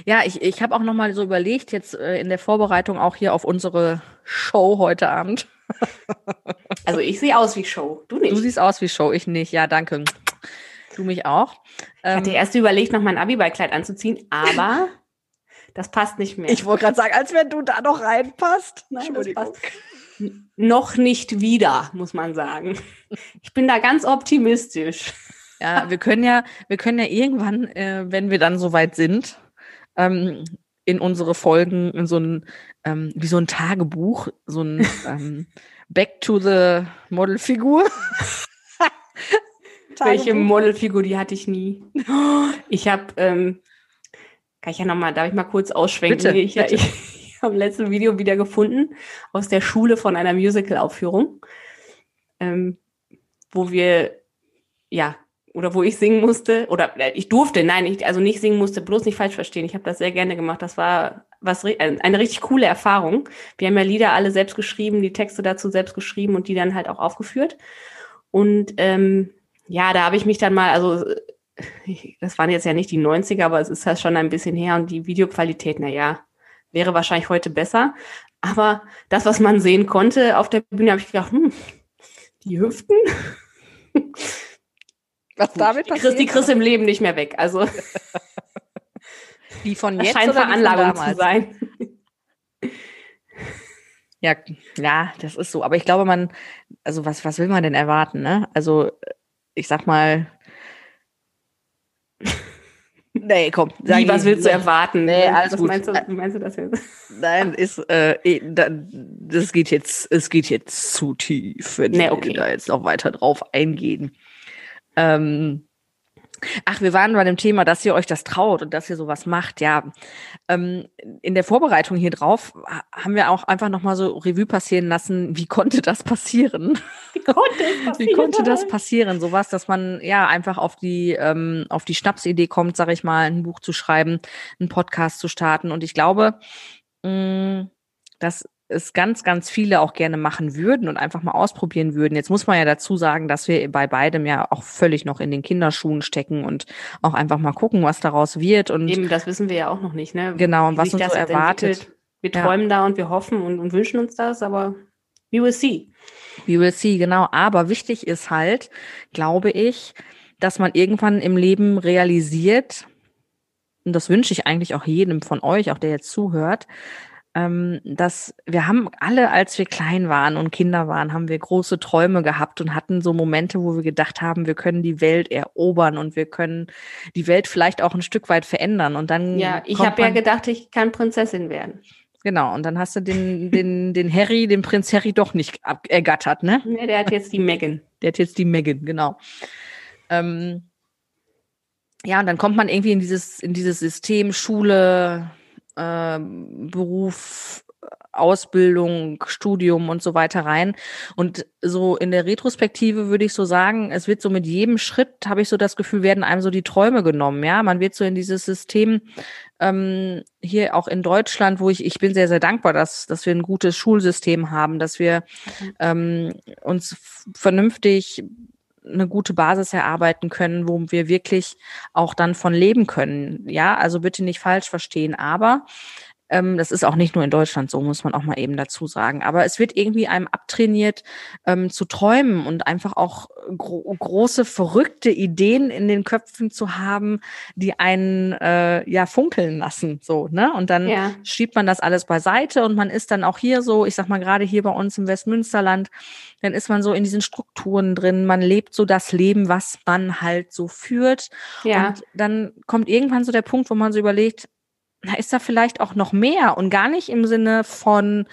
ja, 0.04 0.22
ich, 0.24 0.42
ich 0.42 0.62
habe 0.62 0.74
auch 0.74 0.80
noch 0.80 0.94
mal 0.94 1.12
so 1.12 1.22
überlegt 1.22 1.72
jetzt 1.72 1.94
äh, 1.94 2.18
in 2.18 2.28
der 2.28 2.38
Vorbereitung 2.38 2.98
auch 2.98 3.16
hier 3.16 3.34
auf 3.34 3.44
unsere 3.44 4.00
Show 4.24 4.78
heute 4.78 5.10
Abend. 5.10 5.46
Also 6.84 6.98
ich 6.98 7.20
sehe 7.20 7.36
aus 7.36 7.54
wie 7.54 7.64
Show, 7.64 8.02
du 8.08 8.18
nicht. 8.18 8.32
Du 8.32 8.36
siehst 8.36 8.58
aus 8.58 8.80
wie 8.80 8.88
Show, 8.88 9.12
ich 9.12 9.26
nicht. 9.26 9.52
Ja, 9.52 9.66
danke. 9.66 10.04
Du 10.96 11.04
mich 11.04 11.26
auch. 11.26 11.54
Ich 12.02 12.10
hatte 12.10 12.30
Ähm, 12.30 12.36
erst 12.36 12.54
überlegt, 12.54 12.92
noch 12.92 13.02
mein 13.02 13.18
Abiballkleid 13.18 13.72
anzuziehen, 13.72 14.26
aber 14.30 14.88
Das 15.74 15.90
passt 15.90 16.18
nicht 16.18 16.38
mehr. 16.38 16.50
Ich 16.50 16.64
wollte 16.64 16.84
gerade 16.84 16.96
sagen, 16.96 17.14
als 17.14 17.32
wenn 17.32 17.48
du 17.48 17.62
da 17.62 17.80
noch 17.80 18.00
reinpasst. 18.00 18.86
Nein, 18.90 19.14
das 19.14 19.32
passt 19.32 19.56
noch 20.56 20.96
nicht 20.96 21.40
wieder, 21.40 21.90
muss 21.94 22.14
man 22.14 22.34
sagen. 22.34 22.78
Ich 23.42 23.52
bin 23.54 23.66
da 23.66 23.78
ganz 23.78 24.04
optimistisch. 24.04 25.12
Ja, 25.60 25.88
wir 25.90 25.98
können 25.98 26.24
ja, 26.24 26.44
wir 26.68 26.76
können 26.76 26.98
ja 26.98 27.06
irgendwann, 27.06 27.64
äh, 27.68 28.04
wenn 28.08 28.30
wir 28.30 28.38
dann 28.38 28.58
soweit 28.58 28.94
sind, 28.94 29.38
ähm, 29.96 30.44
in 30.84 31.00
unsere 31.00 31.34
Folgen 31.34 31.90
in 31.92 32.06
so 32.06 32.18
ein, 32.18 32.46
ähm, 32.84 33.12
wie 33.14 33.26
so 33.26 33.38
ein 33.38 33.46
Tagebuch, 33.46 34.28
so 34.46 34.62
ein 34.62 34.86
ähm, 35.06 35.46
Back 35.88 36.20
to 36.20 36.38
the 36.38 36.82
Modelfigur. 37.10 37.84
Welche 40.04 40.34
Modelfigur, 40.34 41.02
die 41.02 41.16
hatte 41.16 41.34
ich 41.34 41.48
nie. 41.48 41.82
Ich 42.68 42.88
habe, 42.88 43.12
ähm, 43.18 43.60
kann 44.62 44.70
ich 44.70 44.78
ja 44.78 44.86
nochmal, 44.86 45.12
darf 45.12 45.28
ich 45.28 45.34
mal 45.34 45.44
kurz 45.44 45.70
ausschwenken? 45.70 46.18
Bitte, 46.18 46.38
ich, 46.38 46.54
bitte. 46.54 46.74
ich, 46.76 46.82
ich 47.26 47.42
habe 47.42 47.54
letztes 47.54 47.90
Video 47.90 48.18
wieder 48.18 48.36
gefunden 48.36 48.94
aus 49.32 49.48
der 49.48 49.60
Schule 49.60 49.98
von 49.98 50.16
einer 50.16 50.32
Musical-Aufführung, 50.32 51.44
ähm, 52.40 52.78
wo 53.50 53.70
wir, 53.70 54.22
ja, 54.88 55.16
oder 55.52 55.74
wo 55.74 55.82
ich 55.82 55.96
singen 55.96 56.20
musste, 56.20 56.66
oder 56.68 56.98
äh, 56.98 57.12
ich 57.12 57.28
durfte, 57.28 57.62
nein, 57.64 57.86
ich, 57.86 58.06
also 58.06 58.20
nicht 58.20 58.40
singen 58.40 58.58
musste, 58.58 58.80
bloß 58.80 59.04
nicht 59.04 59.16
falsch 59.16 59.34
verstehen. 59.34 59.64
Ich 59.64 59.74
habe 59.74 59.84
das 59.84 59.98
sehr 59.98 60.12
gerne 60.12 60.36
gemacht. 60.36 60.62
Das 60.62 60.76
war 60.76 61.26
was 61.40 61.64
eine 61.64 62.18
richtig 62.18 62.40
coole 62.40 62.66
Erfahrung. 62.66 63.28
Wir 63.58 63.68
haben 63.68 63.76
ja 63.76 63.82
Lieder 63.82 64.12
alle 64.12 64.30
selbst 64.30 64.54
geschrieben, 64.54 65.02
die 65.02 65.12
Texte 65.12 65.42
dazu 65.42 65.70
selbst 65.70 65.94
geschrieben 65.94 66.36
und 66.36 66.48
die 66.48 66.54
dann 66.54 66.74
halt 66.74 66.88
auch 66.88 66.98
aufgeführt. 66.98 67.58
Und 68.30 68.74
ähm, 68.76 69.30
ja, 69.66 69.92
da 69.92 70.04
habe 70.04 70.16
ich 70.16 70.24
mich 70.24 70.38
dann 70.38 70.54
mal, 70.54 70.70
also 70.70 71.04
das 72.20 72.38
waren 72.38 72.50
jetzt 72.50 72.64
ja 72.64 72.72
nicht 72.72 72.90
die 72.90 72.98
90er, 72.98 73.44
aber 73.44 73.60
es 73.60 73.68
ist 73.68 73.84
ja 73.84 73.96
schon 73.96 74.16
ein 74.16 74.30
bisschen 74.30 74.56
her 74.56 74.76
und 74.76 74.90
die 74.90 75.06
Videoqualität, 75.06 75.78
na 75.80 75.88
ja, 75.88 76.20
wäre 76.70 76.94
wahrscheinlich 76.94 77.28
heute 77.28 77.50
besser. 77.50 77.94
Aber 78.40 78.82
das, 79.08 79.26
was 79.26 79.40
man 79.40 79.60
sehen 79.60 79.86
konnte 79.86 80.38
auf 80.38 80.50
der 80.50 80.62
Bühne, 80.62 80.92
habe 80.92 81.00
ich 81.00 81.06
gedacht, 81.08 81.32
hm, 81.32 81.52
die 82.44 82.60
Hüften, 82.60 82.96
Was 85.48 85.54
damit 85.54 85.86
die 85.86 85.90
kriegst, 85.90 86.18
die 86.18 86.26
kriegst 86.26 86.48
du 86.48 86.52
im 86.52 86.60
Leben 86.60 86.84
nicht 86.84 87.00
mehr 87.00 87.16
weg. 87.16 87.34
Also 87.38 87.66
Die 89.64 89.74
von 89.74 90.00
jetzt 90.00 90.16
scheint 90.16 90.32
Veranlagung 90.32 90.96
zu 90.96 91.14
sein. 91.14 91.56
Ja, 94.20 94.36
ja, 94.78 95.12
das 95.20 95.34
ist 95.36 95.50
so. 95.50 95.64
Aber 95.64 95.76
ich 95.76 95.84
glaube, 95.84 96.04
man, 96.04 96.32
also 96.84 97.04
was, 97.04 97.24
was 97.24 97.38
will 97.38 97.48
man 97.48 97.64
denn 97.64 97.74
erwarten, 97.74 98.22
ne? 98.22 98.48
Also, 98.54 98.92
ich 99.54 99.68
sag 99.68 99.86
mal. 99.86 100.26
Nee, 103.14 103.50
komm. 103.50 103.70
sag 103.84 103.98
Wie, 103.98 104.08
was 104.08 104.24
willst 104.24 104.46
du 104.46 104.50
erwarten? 104.50 105.04
Nee, 105.04 105.26
alles 105.28 105.52
was 105.52 105.60
gut. 105.60 105.68
Meinst 105.68 105.86
du, 105.86 105.92
wie 105.92 106.14
meinst 106.14 106.34
du 106.34 106.40
das 106.40 106.56
jetzt? 106.56 106.82
Nein, 107.10 107.52
ist, 107.52 107.78
äh, 107.90 108.14
eh, 108.24 108.40
da, 108.42 108.68
das 108.70 109.52
geht 109.52 109.70
jetzt, 109.70 110.10
es 110.10 110.30
geht 110.30 110.48
jetzt 110.48 110.94
zu 110.94 111.14
tief, 111.14 111.78
wenn 111.78 111.92
Nee, 111.92 112.04
wir 112.04 112.12
okay. 112.12 112.32
da 112.32 112.48
jetzt 112.48 112.68
noch 112.68 112.84
weiter 112.84 113.10
drauf 113.10 113.42
eingehen. 113.52 114.16
Ähm, 114.96 115.68
ach, 116.64 116.80
wir 116.80 116.92
waren 116.92 117.12
bei 117.12 117.22
dem 117.24 117.36
Thema, 117.36 117.64
dass 117.64 117.84
ihr 117.84 117.94
euch 117.94 118.06
das 118.06 118.24
traut 118.24 118.62
und 118.62 118.74
dass 118.74 118.90
ihr 118.90 118.96
sowas 118.96 119.26
macht. 119.26 119.60
Ja, 119.60 119.92
ähm, 120.48 120.88
in 121.22 121.34
der 121.34 121.44
Vorbereitung 121.44 121.96
hier 121.96 122.10
drauf 122.10 122.52
ha- 122.66 122.82
haben 122.92 123.14
wir 123.14 123.30
auch 123.30 123.44
einfach 123.44 123.68
noch 123.68 123.82
mal 123.82 123.94
so 123.96 124.16
Revue 124.18 124.46
passieren 124.46 124.88
lassen. 124.88 125.36
Wie 125.36 125.46
konnte 125.46 125.82
das 125.82 126.02
passieren? 126.02 126.78
Wie 127.12 127.20
konnte 127.20 127.64
es 127.90 127.98
Wie 128.00 128.12
konnte 128.12 128.42
das 128.42 128.66
passieren? 128.66 129.20
Sowas, 129.20 129.48
dass 129.50 129.68
man 129.68 130.00
ja 130.02 130.26
einfach 130.26 130.58
auf 130.58 130.76
die 130.76 131.12
ähm, 131.12 131.66
auf 131.68 131.84
die 131.84 131.94
Schnapsidee 131.94 132.48
kommt, 132.48 132.76
sag 132.76 132.88
ich 132.88 133.04
mal, 133.04 133.26
ein 133.26 133.42
Buch 133.44 133.60
zu 133.60 133.72
schreiben, 133.72 134.20
einen 134.58 134.68
Podcast 134.68 135.20
zu 135.20 135.28
starten. 135.28 135.70
Und 135.70 135.84
ich 135.84 135.94
glaube, 135.94 136.38
mh, 137.04 137.68
dass 138.18 138.44
es 138.72 138.92
ganz, 138.92 139.22
ganz 139.22 139.50
viele 139.50 139.80
auch 139.80 139.92
gerne 139.92 140.16
machen 140.16 140.54
würden 140.56 140.88
und 140.88 140.96
einfach 140.96 141.22
mal 141.22 141.32
ausprobieren 141.32 141.94
würden. 141.94 142.14
Jetzt 142.16 142.30
muss 142.30 142.46
man 142.46 142.58
ja 142.58 142.64
dazu 142.64 142.96
sagen, 142.96 143.28
dass 143.28 143.48
wir 143.48 143.70
bei 143.70 143.86
beidem 143.86 144.26
ja 144.26 144.46
auch 144.50 144.62
völlig 144.62 145.04
noch 145.04 145.20
in 145.20 145.30
den 145.30 145.42
Kinderschuhen 145.42 146.02
stecken 146.02 146.44
und 146.44 146.66
auch 147.02 147.14
einfach 147.14 147.38
mal 147.38 147.52
gucken, 147.52 147.82
was 147.82 148.00
daraus 148.00 148.40
wird. 148.40 148.70
Und 148.70 148.88
Eben, 148.88 149.08
das 149.08 149.26
wissen 149.26 149.48
wir 149.48 149.56
ja 149.56 149.68
auch 149.68 149.80
noch 149.80 149.92
nicht, 149.92 150.14
ne? 150.14 150.34
Genau, 150.36 150.68
und 150.68 150.76
was 150.76 150.92
uns 150.92 151.02
das 151.02 151.12
so 151.12 151.18
erwartet. 151.18 151.70
entwickelt. 151.70 151.98
Wir 152.22 152.30
Ja. 152.32 152.42
träumen 152.44 152.68
da 152.68 152.86
und 152.86 152.96
wir 152.96 153.08
hoffen 153.08 153.42
und, 153.42 153.58
und 153.58 153.72
wünschen 153.72 153.98
uns 153.98 154.14
das, 154.14 154.42
aber 154.42 154.74
we 155.32 155.42
will 155.42 155.52
see. 155.52 155.88
We 156.46 156.58
will 156.60 156.72
see, 156.72 156.96
genau. 156.98 157.28
Aber 157.32 157.68
wichtig 157.68 158.06
ist 158.06 158.30
halt, 158.30 158.70
glaube 159.12 159.50
ich, 159.50 159.94
dass 160.38 160.58
man 160.58 160.70
irgendwann 160.74 161.20
im 161.20 161.36
Leben 161.36 161.78
realisiert, 161.78 162.86
und 163.84 163.92
das 163.94 164.08
wünsche 164.08 164.32
ich 164.32 164.46
eigentlich 164.46 164.74
auch 164.76 164.84
jedem 164.84 165.22
von 165.22 165.40
euch, 165.42 165.72
auch 165.72 165.78
der 165.78 165.90
jetzt 165.90 166.10
zuhört, 166.10 166.66
ähm, 167.34 167.80
dass 167.84 168.34
wir 168.46 168.66
haben 168.66 168.90
alle, 169.00 169.30
als 169.30 169.58
wir 169.58 169.64
klein 169.64 170.08
waren 170.08 170.36
und 170.36 170.50
Kinder 170.50 170.86
waren, 170.88 171.12
haben 171.12 171.28
wir 171.28 171.38
große 171.38 171.78
Träume 171.78 172.22
gehabt 172.22 172.60
und 172.60 172.74
hatten 172.74 173.00
so 173.00 173.12
Momente, 173.12 173.62
wo 173.62 173.74
wir 173.74 173.82
gedacht 173.82 174.20
haben, 174.20 174.46
wir 174.46 174.54
können 174.54 174.82
die 174.82 175.00
Welt 175.00 175.30
erobern 175.30 175.96
und 175.96 176.14
wir 176.14 176.26
können 176.26 176.66
die 177.16 177.26
Welt 177.26 177.48
vielleicht 177.48 177.80
auch 177.82 177.94
ein 177.94 178.02
Stück 178.02 178.28
weit 178.28 178.44
verändern. 178.44 178.96
Und 178.96 179.10
dann 179.10 179.38
Ja, 179.38 179.62
ich 179.66 179.78
habe 179.78 180.02
ja 180.02 180.10
gedacht, 180.10 180.46
ich 180.48 180.70
kann 180.70 180.92
Prinzessin 180.92 181.48
werden. 181.48 181.80
genau. 182.22 182.54
Und 182.54 182.64
dann 182.64 182.78
hast 182.78 182.94
du 182.96 183.00
den 183.00 183.50
den 183.50 183.94
den 183.94 184.12
Harry, 184.12 184.46
den 184.46 184.62
Prinz 184.62 184.92
Harry 184.92 185.12
doch 185.12 185.32
nicht 185.34 185.60
ergattert, 185.88 186.42
ne? 186.42 186.60
Ne, 186.64 186.86
der 186.86 186.98
hat 186.98 187.10
jetzt 187.10 187.32
die 187.32 187.38
Megan. 187.38 187.80
Der 188.02 188.08
hat 188.08 188.18
jetzt 188.18 188.36
die 188.38 188.44
Megan, 188.44 188.84
genau. 188.84 189.16
Ähm, 190.10 190.68
ja, 192.04 192.20
und 192.20 192.26
dann 192.26 192.36
kommt 192.36 192.56
man 192.56 192.68
irgendwie 192.68 192.92
in 192.92 192.98
dieses, 192.98 193.38
in 193.40 193.54
dieses 193.54 193.78
System 193.78 194.32
Schule, 194.32 195.30
ähm, 195.76 196.68
Beruf, 196.70 197.64
Ausbildung, 198.12 199.24
Studium 199.26 199.88
und 199.88 200.02
so 200.02 200.14
weiter 200.14 200.44
rein. 200.44 200.74
Und 201.16 201.46
so 201.62 201.96
in 201.96 202.10
der 202.10 202.26
Retrospektive 202.26 203.08
würde 203.08 203.24
ich 203.24 203.32
so 203.32 203.44
sagen, 203.44 203.90
es 203.90 204.06
wird 204.06 204.20
so 204.20 204.28
mit 204.28 204.46
jedem 204.46 204.76
Schritt, 204.76 205.26
habe 205.26 205.40
ich 205.40 205.48
so 205.48 205.56
das 205.56 205.76
Gefühl, 205.76 206.02
werden 206.02 206.22
einem 206.22 206.42
so 206.42 206.50
die 206.50 206.62
Träume 206.62 207.02
genommen. 207.02 207.42
Ja, 207.42 207.62
man 207.62 207.80
wird 207.80 207.94
so 207.94 208.04
in 208.04 208.14
dieses 208.14 208.44
System 208.44 209.00
ähm, 209.60 210.22
hier 210.40 210.74
auch 210.74 210.88
in 210.88 211.02
Deutschland, 211.02 211.58
wo 211.58 211.70
ich, 211.70 211.84
ich 211.84 211.98
bin 211.98 212.12
sehr, 212.12 212.28
sehr 212.28 212.40
dankbar, 212.40 212.74
dass, 212.74 213.06
dass 213.06 213.24
wir 213.24 213.34
ein 213.34 213.42
gutes 213.42 213.76
Schulsystem 213.76 214.50
haben, 214.50 214.78
dass 214.78 214.98
wir 214.98 215.24
ähm, 215.80 216.34
uns 216.62 216.96
vernünftig 217.34 218.22
eine 218.86 219.08
gute 219.08 219.34
Basis 219.34 219.72
erarbeiten 219.72 220.28
können, 220.28 220.68
wo 220.68 220.80
wir 220.88 221.08
wirklich 221.08 221.56
auch 221.92 222.14
dann 222.14 222.34
von 222.34 222.52
leben 222.52 222.86
können. 222.86 223.48
Ja, 223.48 223.76
also 223.76 224.00
bitte 224.00 224.24
nicht 224.24 224.40
falsch 224.40 224.68
verstehen, 224.68 225.14
aber 225.14 225.66
ähm, 226.32 226.56
das 226.56 226.72
ist 226.72 226.84
auch 226.84 226.96
nicht 226.96 227.14
nur 227.14 227.22
in 227.22 227.30
Deutschland 227.30 227.70
so, 227.70 227.80
muss 227.82 228.02
man 228.04 228.14
auch 228.14 228.22
mal 228.22 228.38
eben 228.38 228.56
dazu 228.56 228.86
sagen. 228.86 229.22
Aber 229.22 229.44
es 229.44 229.58
wird 229.58 229.76
irgendwie 229.76 230.08
einem 230.08 230.26
abtrainiert, 230.32 231.04
ähm, 231.46 231.70
zu 231.70 231.84
träumen 231.84 232.46
und 232.46 232.66
einfach 232.66 232.96
auch 232.96 233.28
gro 233.58 233.82
große, 233.98 234.44
verrückte 234.46 235.10
Ideen 235.10 235.70
in 235.70 235.88
den 235.88 236.04
Köpfen 236.04 236.50
zu 236.50 236.78
haben, 236.78 237.20
die 237.54 237.78
einen 237.78 238.32
äh, 238.32 238.88
ja 238.90 239.04
funkeln 239.06 239.58
lassen. 239.58 240.00
So, 240.02 240.28
ne? 240.30 240.52
Und 240.54 240.70
dann 240.70 240.88
Ja. 240.88 241.10
schiebt 241.22 241.54
man 241.54 241.66
das 241.66 241.80
alles 241.80 242.06
beiseite 242.06 242.64
und 242.64 242.74
man 242.74 242.88
ist 242.88 243.10
dann 243.10 243.24
auch 243.24 243.36
hier 243.38 243.60
so, 243.62 243.84
ich 243.84 243.94
sag 243.94 244.08
mal 244.08 244.18
gerade 244.18 244.44
hier 244.44 244.62
bei 244.62 244.70
uns 244.70 244.96
im 244.96 245.06
Westmünsterland, 245.06 245.90
dann 246.40 246.54
ist 246.54 246.68
man 246.70 246.82
so 246.82 246.94
in 246.94 247.04
diesen 247.04 247.20
Strukturen 247.20 247.94
drin, 247.94 248.24
man 248.24 248.40
lebt 248.40 248.74
so 248.74 248.84
das 248.86 249.12
Leben, 249.12 249.48
was 249.48 249.78
man 249.86 250.22
halt 250.22 250.52
so 250.52 250.66
führt. 250.66 251.28
Ja. 251.62 251.88
Und 251.88 252.02
dann 252.14 252.52
kommt 252.66 252.88
irgendwann 252.88 253.24
so 253.24 253.32
der 253.32 253.42
Punkt, 253.42 253.68
wo 253.68 253.74
man 253.74 253.92
so 253.92 253.98
überlegt, 253.98 254.48
na, 255.04 255.14
ist 255.16 255.32
da 255.32 255.38
vielleicht 255.38 255.80
auch 255.80 255.94
noch 255.94 256.12
mehr 256.12 256.56
und 256.56 256.70
gar 256.70 256.88
nicht 256.88 257.08
im 257.08 257.26
Sinne 257.26 257.64
von, 257.64 258.26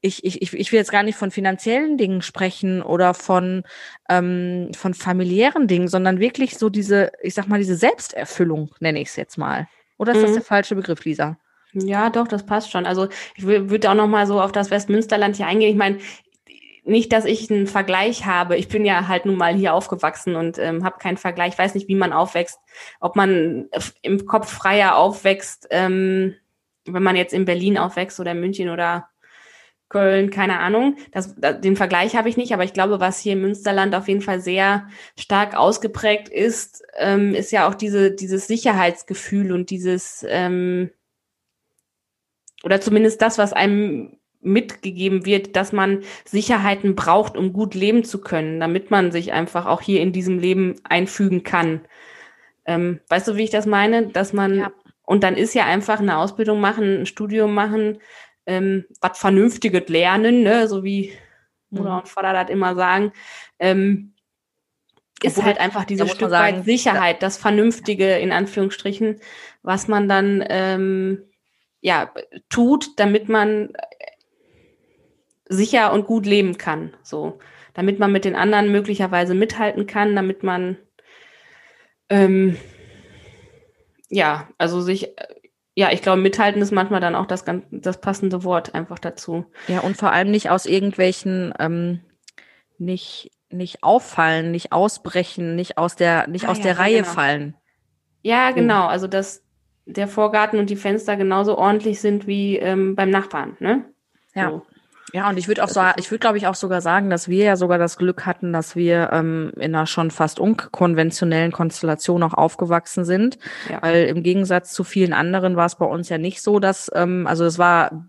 ich, 0.00 0.24
ich, 0.24 0.40
ich 0.52 0.72
will 0.72 0.78
jetzt 0.78 0.92
gar 0.92 1.02
nicht 1.02 1.16
von 1.16 1.30
finanziellen 1.30 1.98
Dingen 1.98 2.22
sprechen 2.22 2.82
oder 2.82 3.14
von, 3.14 3.64
ähm, 4.08 4.70
von 4.74 4.94
familiären 4.94 5.66
Dingen, 5.66 5.88
sondern 5.88 6.20
wirklich 6.20 6.56
so 6.58 6.68
diese, 6.70 7.10
ich 7.22 7.34
sag 7.34 7.48
mal, 7.48 7.58
diese 7.58 7.76
Selbsterfüllung, 7.76 8.70
nenne 8.80 9.00
ich 9.00 9.08
es 9.08 9.16
jetzt 9.16 9.36
mal. 9.38 9.68
Oder 9.98 10.12
ist 10.12 10.22
das 10.22 10.30
Mhm. 10.30 10.34
der 10.34 10.42
falsche 10.44 10.74
Begriff, 10.76 11.04
Lisa? 11.04 11.38
Ja, 11.72 12.10
doch, 12.10 12.28
das 12.28 12.44
passt 12.44 12.70
schon. 12.70 12.86
Also 12.86 13.08
ich 13.34 13.44
wür- 13.44 13.70
würde 13.70 13.90
auch 13.90 13.94
noch 13.94 14.08
mal 14.08 14.26
so 14.26 14.40
auf 14.40 14.52
das 14.52 14.70
Westmünsterland 14.70 15.36
hier 15.36 15.46
eingehen. 15.46 15.70
Ich 15.70 15.76
meine, 15.76 15.98
nicht, 16.84 17.12
dass 17.12 17.24
ich 17.24 17.50
einen 17.50 17.66
Vergleich 17.66 18.26
habe. 18.26 18.56
Ich 18.56 18.68
bin 18.68 18.84
ja 18.84 19.06
halt 19.08 19.24
nun 19.24 19.36
mal 19.36 19.54
hier 19.54 19.74
aufgewachsen 19.74 20.34
und 20.34 20.58
ähm, 20.58 20.84
habe 20.84 20.98
keinen 20.98 21.16
Vergleich. 21.16 21.52
Ich 21.52 21.58
weiß 21.58 21.74
nicht, 21.74 21.88
wie 21.88 21.94
man 21.94 22.12
aufwächst, 22.12 22.58
ob 23.00 23.14
man 23.14 23.68
f- 23.70 23.94
im 24.02 24.26
Kopf 24.26 24.52
freier 24.52 24.96
aufwächst, 24.96 25.68
ähm, 25.70 26.34
wenn 26.84 27.02
man 27.02 27.14
jetzt 27.16 27.32
in 27.32 27.44
Berlin 27.44 27.78
aufwächst 27.78 28.18
oder 28.18 28.32
in 28.32 28.40
München 28.40 28.68
oder 28.68 29.08
Köln, 29.88 30.30
keine 30.30 30.58
Ahnung. 30.58 30.96
Das, 31.12 31.36
da, 31.36 31.52
den 31.52 31.76
Vergleich 31.76 32.16
habe 32.16 32.28
ich 32.28 32.36
nicht, 32.36 32.52
aber 32.52 32.64
ich 32.64 32.72
glaube, 32.72 32.98
was 32.98 33.20
hier 33.20 33.34
im 33.34 33.42
Münsterland 33.42 33.94
auf 33.94 34.08
jeden 34.08 34.22
Fall 34.22 34.40
sehr 34.40 34.88
stark 35.16 35.54
ausgeprägt 35.54 36.30
ist, 36.30 36.82
ähm, 36.96 37.34
ist 37.34 37.52
ja 37.52 37.68
auch 37.68 37.74
diese, 37.74 38.10
dieses 38.10 38.46
Sicherheitsgefühl 38.46 39.52
und 39.52 39.70
dieses 39.70 40.24
ähm, 40.28 40.90
oder 42.64 42.80
zumindest 42.80 43.20
das, 43.20 43.38
was 43.38 43.52
einem 43.52 44.18
mitgegeben 44.42 45.24
wird, 45.24 45.56
dass 45.56 45.72
man 45.72 46.02
Sicherheiten 46.24 46.94
braucht, 46.94 47.36
um 47.36 47.52
gut 47.52 47.74
leben 47.74 48.04
zu 48.04 48.20
können, 48.20 48.60
damit 48.60 48.90
man 48.90 49.12
sich 49.12 49.32
einfach 49.32 49.66
auch 49.66 49.80
hier 49.80 50.00
in 50.00 50.12
diesem 50.12 50.38
Leben 50.38 50.74
einfügen 50.84 51.42
kann. 51.42 51.80
Ähm, 52.66 53.00
weißt 53.08 53.28
du, 53.28 53.36
wie 53.36 53.44
ich 53.44 53.50
das 53.50 53.66
meine? 53.66 54.08
Dass 54.08 54.32
man 54.32 54.58
Ja. 54.58 54.72
Und 55.04 55.24
dann 55.24 55.36
ist 55.36 55.54
ja 55.54 55.66
einfach 55.66 55.98
eine 55.98 56.16
Ausbildung 56.16 56.60
machen, 56.60 57.00
ein 57.02 57.06
Studium 57.06 57.52
machen, 57.54 57.98
ähm, 58.46 58.86
was 59.00 59.18
Vernünftiges 59.18 59.88
lernen, 59.88 60.42
ne? 60.42 60.68
so 60.68 60.84
wie 60.84 61.12
Mutter 61.70 61.90
Mhm. 61.90 61.98
und 61.98 62.08
Vater 62.08 62.32
das 62.32 62.50
immer 62.50 62.74
sagen, 62.74 63.12
ähm, 63.58 64.14
ist 65.22 65.38
Obwohl, 65.38 65.44
halt 65.44 65.60
einfach 65.60 65.84
man 65.84 66.08
Stück 66.08 66.30
sagen, 66.30 66.58
weit 66.58 66.64
Sicherheit, 66.64 67.22
das 67.22 67.36
Vernünftige 67.36 68.18
in 68.18 68.32
Anführungsstrichen, 68.32 69.20
was 69.62 69.86
man 69.88 70.08
dann 70.08 70.44
ähm, 70.48 71.24
ja 71.80 72.12
tut, 72.48 72.98
damit 72.98 73.28
man 73.28 73.72
sicher 75.52 75.92
und 75.92 76.06
gut 76.06 76.26
leben 76.26 76.58
kann. 76.58 76.94
So, 77.02 77.38
damit 77.74 77.98
man 77.98 78.12
mit 78.12 78.24
den 78.24 78.36
anderen 78.36 78.72
möglicherweise 78.72 79.34
mithalten 79.34 79.86
kann, 79.86 80.16
damit 80.16 80.42
man 80.42 80.76
ähm, 82.08 82.56
ja, 84.12 84.48
also 84.58 84.82
sich, 84.82 85.18
äh, 85.18 85.26
ja, 85.74 85.90
ich 85.90 86.02
glaube, 86.02 86.20
mithalten 86.20 86.60
ist 86.60 86.70
manchmal 86.70 87.00
dann 87.00 87.14
auch 87.14 87.26
das, 87.26 87.46
ganz, 87.46 87.64
das 87.70 88.00
passende 88.00 88.44
Wort 88.44 88.74
einfach 88.74 88.98
dazu. 88.98 89.46
Ja, 89.68 89.80
und 89.80 89.96
vor 89.96 90.12
allem 90.12 90.30
nicht 90.30 90.50
aus 90.50 90.66
irgendwelchen, 90.66 91.54
ähm, 91.58 92.00
nicht, 92.76 93.30
nicht 93.48 93.82
auffallen, 93.82 94.50
nicht 94.50 94.70
ausbrechen, 94.70 95.56
nicht 95.56 95.78
aus 95.78 95.96
der, 95.96 96.28
nicht 96.28 96.46
Ah, 96.46 96.50
aus 96.50 96.58
ja, 96.58 96.64
der 96.64 96.72
ja, 96.72 96.78
Reihe 96.78 97.02
genau. 97.02 97.08
fallen. 97.08 97.56
Ja, 98.22 98.50
genau. 98.50 98.86
Also, 98.86 99.06
dass 99.06 99.42
der 99.86 100.08
Vorgarten 100.08 100.58
und 100.58 100.68
die 100.68 100.76
Fenster 100.76 101.16
genauso 101.16 101.56
ordentlich 101.56 102.00
sind 102.00 102.26
wie 102.26 102.58
ähm, 102.58 102.94
beim 102.94 103.08
Nachbarn, 103.08 103.56
ne? 103.58 103.86
Ja. 104.34 104.50
So. 104.50 104.66
Ja, 105.12 105.28
und 105.28 105.36
ich 105.38 105.46
würde 105.48 105.62
auch 105.62 105.68
ist- 105.68 105.78
ich 105.98 106.10
würde 106.10 106.20
glaube 106.20 106.38
ich 106.38 106.46
auch 106.46 106.54
sogar 106.54 106.80
sagen, 106.80 107.10
dass 107.10 107.28
wir 107.28 107.44
ja 107.44 107.56
sogar 107.56 107.78
das 107.78 107.96
Glück 107.98 108.24
hatten, 108.26 108.52
dass 108.52 108.76
wir 108.76 109.10
ähm, 109.12 109.52
in 109.56 109.74
einer 109.74 109.86
schon 109.86 110.10
fast 110.10 110.40
unkonventionellen 110.40 111.52
Konstellation 111.52 112.22
auch 112.22 112.34
aufgewachsen 112.34 113.04
sind. 113.04 113.38
Ja. 113.70 113.82
Weil 113.82 114.04
im 114.04 114.22
Gegensatz 114.22 114.72
zu 114.72 114.84
vielen 114.84 115.12
anderen 115.12 115.56
war 115.56 115.66
es 115.66 115.76
bei 115.76 115.86
uns 115.86 116.08
ja 116.08 116.18
nicht 116.18 116.40
so, 116.42 116.58
dass, 116.60 116.90
ähm, 116.94 117.26
also 117.26 117.44
es 117.44 117.58
war, 117.58 118.06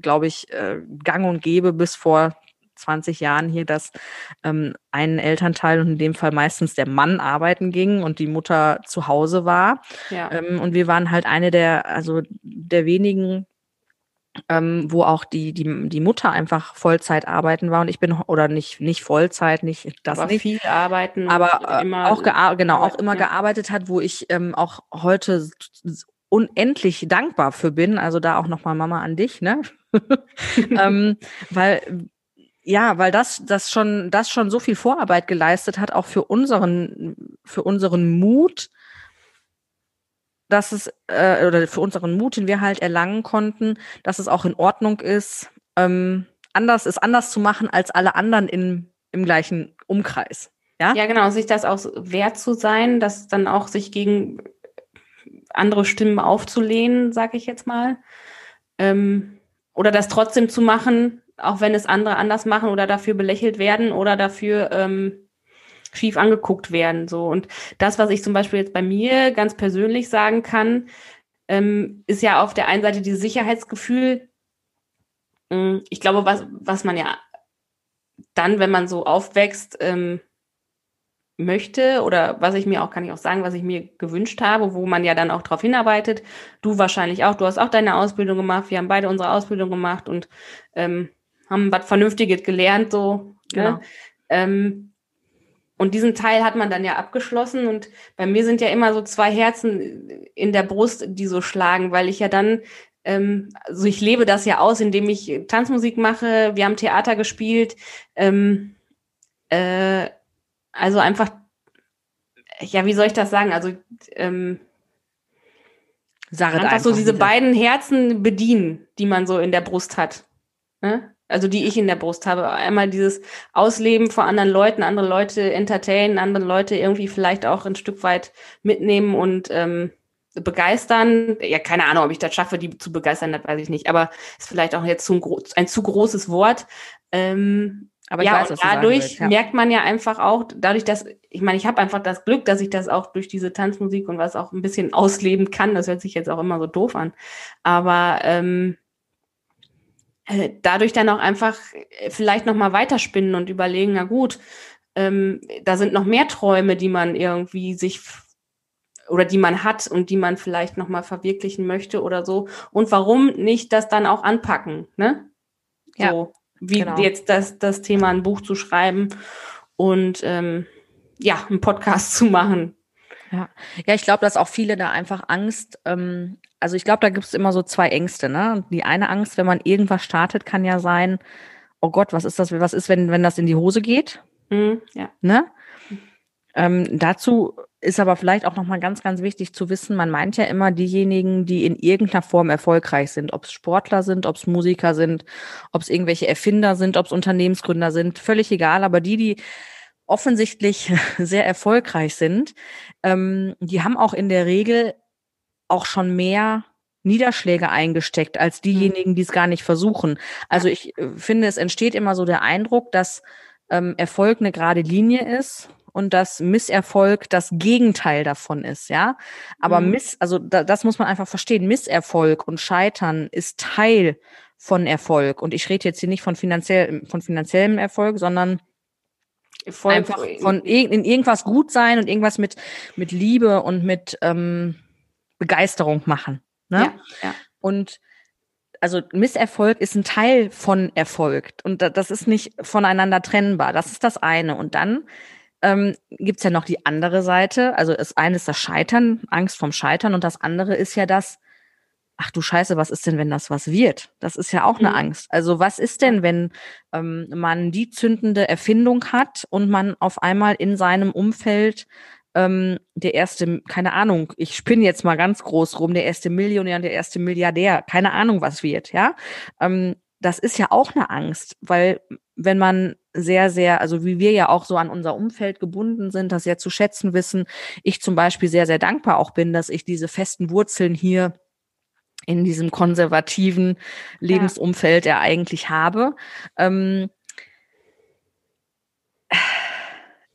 glaube 0.00 0.26
ich, 0.26 0.52
äh, 0.52 0.80
gang 1.04 1.26
und 1.26 1.42
gäbe 1.42 1.72
bis 1.72 1.96
vor 1.96 2.36
20 2.76 3.20
Jahren 3.20 3.48
hier, 3.50 3.66
dass 3.66 3.92
ähm, 4.42 4.74
ein 4.90 5.18
Elternteil 5.18 5.80
und 5.80 5.88
in 5.88 5.98
dem 5.98 6.14
Fall 6.14 6.30
meistens 6.32 6.74
der 6.74 6.88
Mann 6.88 7.20
arbeiten 7.20 7.72
ging 7.72 8.02
und 8.02 8.18
die 8.18 8.26
Mutter 8.26 8.80
zu 8.86 9.06
Hause 9.06 9.44
war. 9.44 9.82
Ja. 10.08 10.30
Ähm, 10.32 10.60
und 10.60 10.72
wir 10.72 10.86
waren 10.86 11.10
halt 11.10 11.26
eine 11.26 11.50
der, 11.50 11.86
also 11.86 12.22
der 12.42 12.86
wenigen, 12.86 13.46
ähm, 14.48 14.86
wo 14.90 15.02
auch 15.02 15.24
die, 15.24 15.52
die, 15.52 15.88
die 15.88 16.00
Mutter 16.00 16.30
einfach 16.30 16.76
Vollzeit 16.76 17.26
arbeiten 17.26 17.70
war 17.70 17.80
und 17.80 17.88
ich 17.88 17.98
bin, 17.98 18.12
oder 18.12 18.48
nicht, 18.48 18.80
nicht 18.80 19.02
Vollzeit, 19.02 19.62
nicht 19.62 19.92
das 20.04 20.18
aber 20.18 20.30
nicht. 20.30 20.42
viel 20.42 20.60
arbeiten. 20.62 21.28
Aber 21.28 21.82
äh, 21.82 21.94
auch 21.94 22.22
genau, 22.56 22.78
auch 22.80 22.96
immer 22.96 23.14
ja. 23.14 23.26
gearbeitet 23.26 23.70
hat, 23.70 23.88
wo 23.88 24.00
ich 24.00 24.26
ähm, 24.28 24.54
auch 24.54 24.80
heute 24.94 25.48
unendlich 26.28 27.06
dankbar 27.08 27.52
für 27.52 27.72
bin. 27.72 27.98
Also 27.98 28.20
da 28.20 28.38
auch 28.38 28.46
nochmal 28.46 28.74
Mama 28.74 29.02
an 29.02 29.16
dich, 29.16 29.42
ne? 29.42 29.62
ähm, 30.56 31.16
weil 31.50 32.08
ja, 32.62 32.98
weil 32.98 33.10
das, 33.10 33.42
das 33.44 33.70
schon, 33.70 34.10
das 34.10 34.30
schon 34.30 34.50
so 34.50 34.60
viel 34.60 34.76
Vorarbeit 34.76 35.26
geleistet 35.26 35.78
hat, 35.78 35.92
auch 35.92 36.04
für 36.04 36.24
unseren, 36.24 37.16
für 37.44 37.62
unseren 37.62 38.18
Mut, 38.18 38.68
dass 40.50 40.72
es, 40.72 40.92
äh, 41.06 41.46
oder 41.46 41.66
für 41.66 41.80
unseren 41.80 42.16
Mut, 42.16 42.36
den 42.36 42.46
wir 42.46 42.60
halt 42.60 42.80
erlangen 42.80 43.22
konnten, 43.22 43.78
dass 44.02 44.18
es 44.18 44.28
auch 44.28 44.44
in 44.44 44.54
Ordnung 44.54 45.00
ist, 45.00 45.50
ähm, 45.76 46.26
anders, 46.52 46.86
es 46.86 46.98
anders 46.98 47.30
zu 47.30 47.40
machen 47.40 47.68
als 47.70 47.90
alle 47.90 48.14
anderen 48.14 48.48
im, 48.48 48.90
im 49.12 49.24
gleichen 49.24 49.74
Umkreis. 49.86 50.52
Ja? 50.80 50.94
Ja, 50.94 51.06
genau, 51.06 51.30
sich 51.30 51.46
das 51.46 51.64
auch 51.64 51.78
wert 51.96 52.38
zu 52.38 52.54
sein, 52.54 53.00
das 53.00 53.28
dann 53.28 53.46
auch 53.46 53.68
sich 53.68 53.92
gegen 53.92 54.42
andere 55.50 55.84
Stimmen 55.84 56.18
aufzulehnen, 56.18 57.12
sag 57.12 57.34
ich 57.34 57.46
jetzt 57.46 57.66
mal. 57.66 57.98
Ähm, 58.78 59.38
oder 59.74 59.90
das 59.90 60.08
trotzdem 60.08 60.48
zu 60.48 60.62
machen, 60.62 61.22
auch 61.36 61.60
wenn 61.60 61.74
es 61.74 61.86
andere 61.86 62.16
anders 62.16 62.44
machen 62.44 62.68
oder 62.68 62.86
dafür 62.86 63.14
belächelt 63.14 63.58
werden 63.58 63.92
oder 63.92 64.16
dafür 64.16 64.70
ähm, 64.72 65.29
schief 65.92 66.16
angeguckt 66.16 66.72
werden. 66.72 67.08
So. 67.08 67.26
Und 67.26 67.48
das, 67.78 67.98
was 67.98 68.10
ich 68.10 68.22
zum 68.22 68.32
Beispiel 68.32 68.60
jetzt 68.60 68.72
bei 68.72 68.82
mir 68.82 69.30
ganz 69.32 69.56
persönlich 69.56 70.08
sagen 70.08 70.42
kann, 70.42 70.88
ähm, 71.48 72.04
ist 72.06 72.22
ja 72.22 72.42
auf 72.42 72.54
der 72.54 72.68
einen 72.68 72.82
Seite 72.82 73.02
dieses 73.02 73.20
Sicherheitsgefühl. 73.20 74.28
Mm, 75.50 75.78
Ich 75.90 76.00
glaube, 76.00 76.24
was, 76.24 76.46
was 76.50 76.84
man 76.84 76.96
ja 76.96 77.18
dann, 78.34 78.58
wenn 78.58 78.70
man 78.70 78.86
so 78.88 79.04
aufwächst, 79.06 79.78
ähm, 79.80 80.20
möchte 81.40 82.02
oder 82.02 82.36
was 82.40 82.54
ich 82.54 82.66
mir 82.66 82.82
auch, 82.82 82.90
kann 82.90 83.04
ich 83.04 83.12
auch 83.12 83.16
sagen, 83.16 83.42
was 83.42 83.54
ich 83.54 83.62
mir 83.62 83.88
gewünscht 83.98 84.40
habe, 84.40 84.74
wo 84.74 84.86
man 84.86 85.04
ja 85.04 85.14
dann 85.14 85.30
auch 85.30 85.42
darauf 85.42 85.62
hinarbeitet. 85.62 86.22
Du 86.62 86.78
wahrscheinlich 86.78 87.24
auch, 87.24 87.34
du 87.34 87.46
hast 87.46 87.58
auch 87.58 87.70
deine 87.70 87.96
Ausbildung 87.96 88.36
gemacht, 88.36 88.70
wir 88.70 88.78
haben 88.78 88.88
beide 88.88 89.08
unsere 89.08 89.32
Ausbildung 89.32 89.70
gemacht 89.70 90.08
und 90.08 90.28
ähm, 90.74 91.08
haben 91.48 91.72
was 91.72 91.86
Vernünftiges 91.86 92.42
gelernt, 92.42 92.92
so. 92.92 93.34
Genau. 93.52 93.72
Ne? 93.72 93.80
Ähm, 94.28 94.89
und 95.80 95.94
diesen 95.94 96.14
Teil 96.14 96.44
hat 96.44 96.56
man 96.56 96.68
dann 96.68 96.84
ja 96.84 96.96
abgeschlossen 96.96 97.66
und 97.66 97.88
bei 98.14 98.26
mir 98.26 98.44
sind 98.44 98.60
ja 98.60 98.68
immer 98.68 98.92
so 98.92 99.00
zwei 99.00 99.32
Herzen 99.32 100.26
in 100.34 100.52
der 100.52 100.62
Brust, 100.62 101.06
die 101.08 101.26
so 101.26 101.40
schlagen, 101.40 101.90
weil 101.90 102.10
ich 102.10 102.18
ja 102.18 102.28
dann, 102.28 102.60
ähm, 103.02 103.48
also 103.64 103.86
ich 103.86 104.02
lebe 104.02 104.26
das 104.26 104.44
ja 104.44 104.58
aus, 104.58 104.80
indem 104.80 105.08
ich 105.08 105.46
Tanzmusik 105.48 105.96
mache, 105.96 106.54
wir 106.54 106.66
haben 106.66 106.76
Theater 106.76 107.16
gespielt, 107.16 107.76
ähm, 108.14 108.76
äh, 109.48 110.10
also 110.70 110.98
einfach, 110.98 111.30
ja, 112.60 112.84
wie 112.84 112.92
soll 112.92 113.06
ich 113.06 113.14
das 113.14 113.30
sagen? 113.30 113.54
Also 113.54 113.74
ähm, 114.16 114.60
Sag 116.30 116.52
es 116.52 116.60
einfach, 116.60 116.80
so 116.80 116.92
diese 116.92 117.14
wieder. 117.14 117.24
beiden 117.24 117.54
Herzen 117.54 118.22
bedienen, 118.22 118.86
die 118.98 119.06
man 119.06 119.26
so 119.26 119.38
in 119.38 119.50
der 119.50 119.62
Brust 119.62 119.96
hat. 119.96 120.26
Ne? 120.82 121.14
Also 121.30 121.48
die 121.48 121.66
ich 121.66 121.76
in 121.76 121.86
der 121.86 121.96
Brust 121.96 122.26
habe. 122.26 122.50
Einmal 122.50 122.90
dieses 122.90 123.20
Ausleben 123.52 124.10
vor 124.10 124.24
anderen 124.24 124.50
Leuten, 124.50 124.82
andere 124.82 125.08
Leute 125.08 125.52
entertainen, 125.52 126.18
andere 126.18 126.44
Leute 126.44 126.76
irgendwie 126.76 127.08
vielleicht 127.08 127.46
auch 127.46 127.66
ein 127.66 127.76
Stück 127.76 128.02
weit 128.02 128.32
mitnehmen 128.62 129.14
und 129.14 129.48
ähm, 129.50 129.92
begeistern. 130.34 131.36
Ja, 131.40 131.58
keine 131.58 131.86
Ahnung, 131.86 132.04
ob 132.04 132.10
ich 132.10 132.18
das 132.18 132.34
schaffe, 132.34 132.58
die 132.58 132.76
zu 132.78 132.92
begeistern, 132.92 133.32
das 133.32 133.44
weiß 133.44 133.60
ich 133.60 133.68
nicht. 133.68 133.88
Aber 133.88 134.10
ist 134.38 134.48
vielleicht 134.48 134.74
auch 134.74 134.84
jetzt 134.84 135.08
ein, 135.10 135.20
ein 135.56 135.66
zu 135.66 135.82
großes 135.82 136.28
Wort. 136.28 136.66
Ähm, 137.12 137.90
Aber 138.08 138.22
ja, 138.22 138.32
weiß, 138.32 138.50
und 138.50 138.60
dadurch 138.62 139.02
willst, 139.02 139.18
ja. 139.20 139.28
merkt 139.28 139.54
man 139.54 139.70
ja 139.70 139.82
einfach 139.82 140.18
auch, 140.18 140.44
dadurch, 140.54 140.84
dass, 140.84 141.04
ich 141.28 141.42
meine, 141.42 141.58
ich 141.58 141.66
habe 141.66 141.78
einfach 141.78 142.00
das 142.00 142.24
Glück, 142.24 142.44
dass 142.44 142.60
ich 142.60 142.70
das 142.70 142.88
auch 142.88 143.12
durch 143.12 143.28
diese 143.28 143.52
Tanzmusik 143.52 144.08
und 144.08 144.18
was 144.18 144.36
auch 144.36 144.52
ein 144.52 144.62
bisschen 144.62 144.92
ausleben 144.92 145.50
kann. 145.50 145.74
Das 145.74 145.88
hört 145.88 146.00
sich 146.00 146.14
jetzt 146.14 146.28
auch 146.28 146.38
immer 146.38 146.58
so 146.58 146.66
doof 146.66 146.94
an. 146.96 147.12
Aber 147.62 148.20
ähm, 148.22 148.76
äh, 150.30 150.50
dadurch 150.62 150.92
dann 150.92 151.08
auch 151.08 151.18
einfach 151.18 151.56
äh, 151.72 152.10
vielleicht 152.10 152.46
nochmal 152.46 152.72
weiterspinnen 152.72 153.34
und 153.34 153.50
überlegen, 153.50 153.94
na 153.94 154.04
gut, 154.04 154.38
ähm, 154.94 155.40
da 155.64 155.76
sind 155.76 155.92
noch 155.92 156.04
mehr 156.04 156.28
Träume, 156.28 156.76
die 156.76 156.88
man 156.88 157.14
irgendwie 157.14 157.74
sich 157.74 158.00
oder 159.08 159.24
die 159.24 159.38
man 159.38 159.64
hat 159.64 159.88
und 159.88 160.08
die 160.08 160.16
man 160.16 160.36
vielleicht 160.36 160.76
nochmal 160.76 161.02
verwirklichen 161.02 161.66
möchte 161.66 162.02
oder 162.02 162.24
so. 162.24 162.48
Und 162.70 162.92
warum 162.92 163.26
nicht 163.26 163.72
das 163.72 163.88
dann 163.88 164.06
auch 164.06 164.22
anpacken, 164.22 164.86
ne? 164.96 165.28
Ja, 165.96 166.10
So, 166.10 166.32
wie 166.60 166.80
genau. 166.80 166.98
jetzt 166.98 167.28
das, 167.28 167.58
das 167.58 167.82
Thema 167.82 168.08
ein 168.08 168.22
Buch 168.22 168.40
zu 168.40 168.54
schreiben 168.54 169.08
und 169.76 170.20
ähm, 170.22 170.66
ja, 171.18 171.44
einen 171.48 171.60
Podcast 171.60 172.14
zu 172.16 172.26
machen. 172.26 172.76
Ja, 173.32 173.48
ja 173.84 173.94
ich 173.94 174.02
glaube, 174.02 174.20
dass 174.20 174.36
auch 174.36 174.48
viele 174.48 174.76
da 174.76 174.90
einfach 174.90 175.24
Angst, 175.28 175.80
ähm, 175.84 176.38
also 176.60 176.76
ich 176.76 176.84
glaube, 176.84 177.00
da 177.00 177.08
gibt 177.08 177.24
es 177.24 177.34
immer 177.34 177.52
so 177.52 177.62
zwei 177.62 177.88
Ängste, 177.88 178.28
ne? 178.28 178.64
Die 178.70 178.84
eine 178.84 179.08
Angst, 179.08 179.36
wenn 179.38 179.46
man 179.46 179.60
irgendwas 179.64 180.04
startet, 180.04 180.46
kann 180.46 180.64
ja 180.64 180.78
sein, 180.78 181.18
oh 181.80 181.90
Gott, 181.90 182.12
was 182.12 182.24
ist 182.24 182.38
das, 182.38 182.52
was 182.52 182.74
ist, 182.74 182.88
wenn, 182.88 183.10
wenn 183.10 183.22
das 183.22 183.38
in 183.38 183.46
die 183.46 183.54
Hose 183.54 183.80
geht? 183.80 184.22
Mhm, 184.50 184.82
ja. 184.92 185.10
Ne? 185.22 185.46
Ähm, 186.54 186.98
dazu 186.98 187.56
ist 187.80 188.00
aber 188.00 188.16
vielleicht 188.16 188.44
auch 188.44 188.56
nochmal 188.56 188.80
ganz, 188.80 189.02
ganz 189.02 189.22
wichtig 189.22 189.54
zu 189.54 189.70
wissen, 189.70 189.96
man 189.96 190.10
meint 190.10 190.36
ja 190.36 190.44
immer 190.44 190.70
diejenigen, 190.70 191.46
die 191.46 191.64
in 191.64 191.76
irgendeiner 191.76 192.22
Form 192.22 192.50
erfolgreich 192.50 193.12
sind, 193.12 193.32
ob 193.32 193.44
es 193.44 193.52
Sportler 193.52 194.02
sind, 194.02 194.26
ob 194.26 194.36
es 194.36 194.46
Musiker 194.46 194.94
sind, 194.94 195.24
ob 195.72 195.80
es 195.80 195.88
irgendwelche 195.88 196.28
Erfinder 196.28 196.76
sind, 196.76 196.96
ob 196.96 197.06
es 197.06 197.12
Unternehmensgründer 197.12 197.92
sind, 197.92 198.18
völlig 198.18 198.50
egal, 198.50 198.84
aber 198.84 199.00
die, 199.00 199.16
die 199.16 199.36
offensichtlich 200.06 200.92
sehr 201.18 201.46
erfolgreich 201.46 202.16
sind, 202.16 202.54
ähm, 203.02 203.54
die 203.60 203.82
haben 203.82 203.96
auch 203.96 204.12
in 204.12 204.28
der 204.28 204.44
Regel 204.44 204.94
auch 205.70 205.86
schon 205.86 206.14
mehr 206.14 206.64
Niederschläge 207.02 207.70
eingesteckt 207.70 208.38
als 208.38 208.60
diejenigen, 208.60 209.14
die 209.14 209.22
es 209.22 209.32
gar 209.32 209.46
nicht 209.46 209.62
versuchen. 209.62 210.18
Also 210.48 210.68
ich 210.68 210.96
äh, 210.98 211.10
finde, 211.16 211.46
es 211.46 211.56
entsteht 211.56 211.94
immer 211.94 212.14
so 212.14 212.24
der 212.24 212.42
Eindruck, 212.42 212.92
dass 212.92 213.22
ähm, 213.70 213.94
Erfolg 213.96 214.40
eine 214.40 214.52
gerade 214.52 214.82
Linie 214.82 215.38
ist 215.38 215.70
und 215.92 216.12
dass 216.12 216.40
Misserfolg 216.40 217.28
das 217.30 217.48
Gegenteil 217.52 218.22
davon 218.24 218.64
ist, 218.64 218.90
ja. 218.90 219.16
Aber 219.60 219.80
Mhm. 219.80 219.90
Miss, 219.90 220.16
also 220.20 220.38
da, 220.38 220.62
das 220.62 220.84
muss 220.84 220.98
man 220.98 221.08
einfach 221.08 221.28
verstehen. 221.28 221.66
Misserfolg 221.66 222.46
und 222.46 222.60
Scheitern 222.60 223.28
ist 223.32 223.58
Teil 223.58 224.18
von 224.56 224.86
Erfolg. 224.86 225.40
Und 225.40 225.54
ich 225.54 225.68
rede 225.68 225.88
jetzt 225.88 226.00
hier 226.00 226.08
nicht 226.08 226.22
von 226.22 226.36
finanziell, 226.36 227.02
von 227.06 227.22
finanziellem 227.22 227.78
Erfolg, 227.78 228.18
sondern 228.18 228.60
Voll, 229.68 229.92
einfach 229.92 230.24
von 230.40 230.60
in 230.62 231.04
irgendwas 231.04 231.44
gut 231.44 231.70
sein 231.70 231.98
und 231.98 232.08
irgendwas 232.08 232.38
mit 232.38 232.56
mit 232.96 233.12
Liebe 233.12 233.62
und 233.62 233.84
mit 233.84 234.16
ähm, 234.22 234.76
Begeisterung 235.40 236.02
machen. 236.04 236.40
Ne? 236.68 236.78
Ja, 236.78 236.94
ja. 237.22 237.34
Und 237.58 237.98
also 238.80 239.02
Misserfolg 239.12 239.80
ist 239.80 239.96
ein 239.96 240.04
Teil 240.04 240.50
von 240.50 240.92
Erfolg 240.94 241.52
und 241.64 241.82
das 241.82 242.10
ist 242.10 242.28
nicht 242.28 242.54
voneinander 242.64 243.20
trennbar. 243.20 243.72
Das 243.72 243.86
ist 243.86 244.04
das 244.04 244.16
eine. 244.16 244.54
Und 244.54 244.74
dann 244.74 245.04
ähm, 245.62 245.96
gibt 246.10 246.42
ja 246.44 246.50
noch 246.50 246.64
die 246.64 246.86
andere 246.86 247.22
Seite. 247.22 247.76
Also 247.76 247.94
das 247.94 248.16
eine 248.16 248.36
ist 248.36 248.48
das 248.48 248.58
Scheitern, 248.58 249.22
Angst 249.28 249.58
vom 249.58 249.72
Scheitern 249.72 250.14
und 250.14 250.24
das 250.24 250.40
andere 250.40 250.76
ist 250.76 250.94
ja 250.94 251.04
das, 251.04 251.38
ach 252.16 252.30
du 252.30 252.40
Scheiße, 252.40 252.76
was 252.76 252.90
ist 252.90 253.06
denn, 253.06 253.18
wenn 253.18 253.28
das 253.30 253.50
was 253.50 253.70
wird? 253.70 254.10
Das 254.20 254.36
ist 254.36 254.52
ja 254.52 254.64
auch 254.64 254.78
eine 254.78 254.90
Mhm. 254.90 254.96
Angst. 254.96 255.26
Also 255.30 255.58
was 255.58 255.78
ist 255.78 256.00
denn, 256.00 256.22
wenn 256.22 256.50
ähm, 256.92 257.26
man 257.34 257.72
die 257.72 257.90
zündende 257.90 258.48
Erfindung 258.48 259.04
hat 259.12 259.46
und 259.50 259.68
man 259.68 259.94
auf 260.00 260.22
einmal 260.22 260.54
in 260.54 260.76
seinem 260.76 261.10
Umfeld 261.10 261.86
ähm, 262.34 262.78
der 262.94 263.14
erste, 263.14 263.60
keine 263.68 263.92
Ahnung, 263.92 264.32
ich 264.36 264.54
spinne 264.54 264.84
jetzt 264.84 265.04
mal 265.04 265.16
ganz 265.16 265.42
groß 265.42 265.80
rum, 265.80 265.94
der 265.94 266.04
erste 266.04 266.30
Millionär, 266.30 266.78
der 266.78 266.92
erste 266.92 267.18
Milliardär, 267.18 267.82
keine 267.82 268.12
Ahnung, 268.12 268.40
was 268.40 268.62
wird, 268.62 268.92
ja. 268.92 269.16
Ähm, 269.60 269.96
das 270.20 270.38
ist 270.38 270.58
ja 270.58 270.66
auch 270.70 270.94
eine 270.94 271.10
Angst, 271.10 271.56
weil 271.60 272.00
wenn 272.36 272.58
man 272.58 272.96
sehr, 273.12 273.50
sehr, 273.50 273.80
also 273.80 274.04
wie 274.04 274.18
wir 274.18 274.32
ja 274.32 274.48
auch 274.48 274.64
so 274.64 274.76
an 274.76 274.90
unser 274.90 275.14
Umfeld 275.14 275.60
gebunden 275.60 276.10
sind, 276.10 276.30
das 276.30 276.44
sehr 276.44 276.58
zu 276.58 276.70
schätzen 276.70 277.12
wissen, 277.12 277.44
ich 277.82 278.00
zum 278.00 278.14
Beispiel 278.14 278.48
sehr, 278.48 278.66
sehr 278.66 278.78
dankbar 278.78 279.18
auch 279.18 279.32
bin, 279.32 279.52
dass 279.52 279.68
ich 279.68 279.84
diese 279.84 280.08
festen 280.08 280.50
Wurzeln 280.50 280.94
hier 280.94 281.34
in 282.26 282.44
diesem 282.44 282.70
konservativen 282.70 283.76
Lebensumfeld 284.20 285.06
ja 285.06 285.20
eigentlich 285.20 285.70
habe. 285.70 286.14
Ähm, 286.56 287.10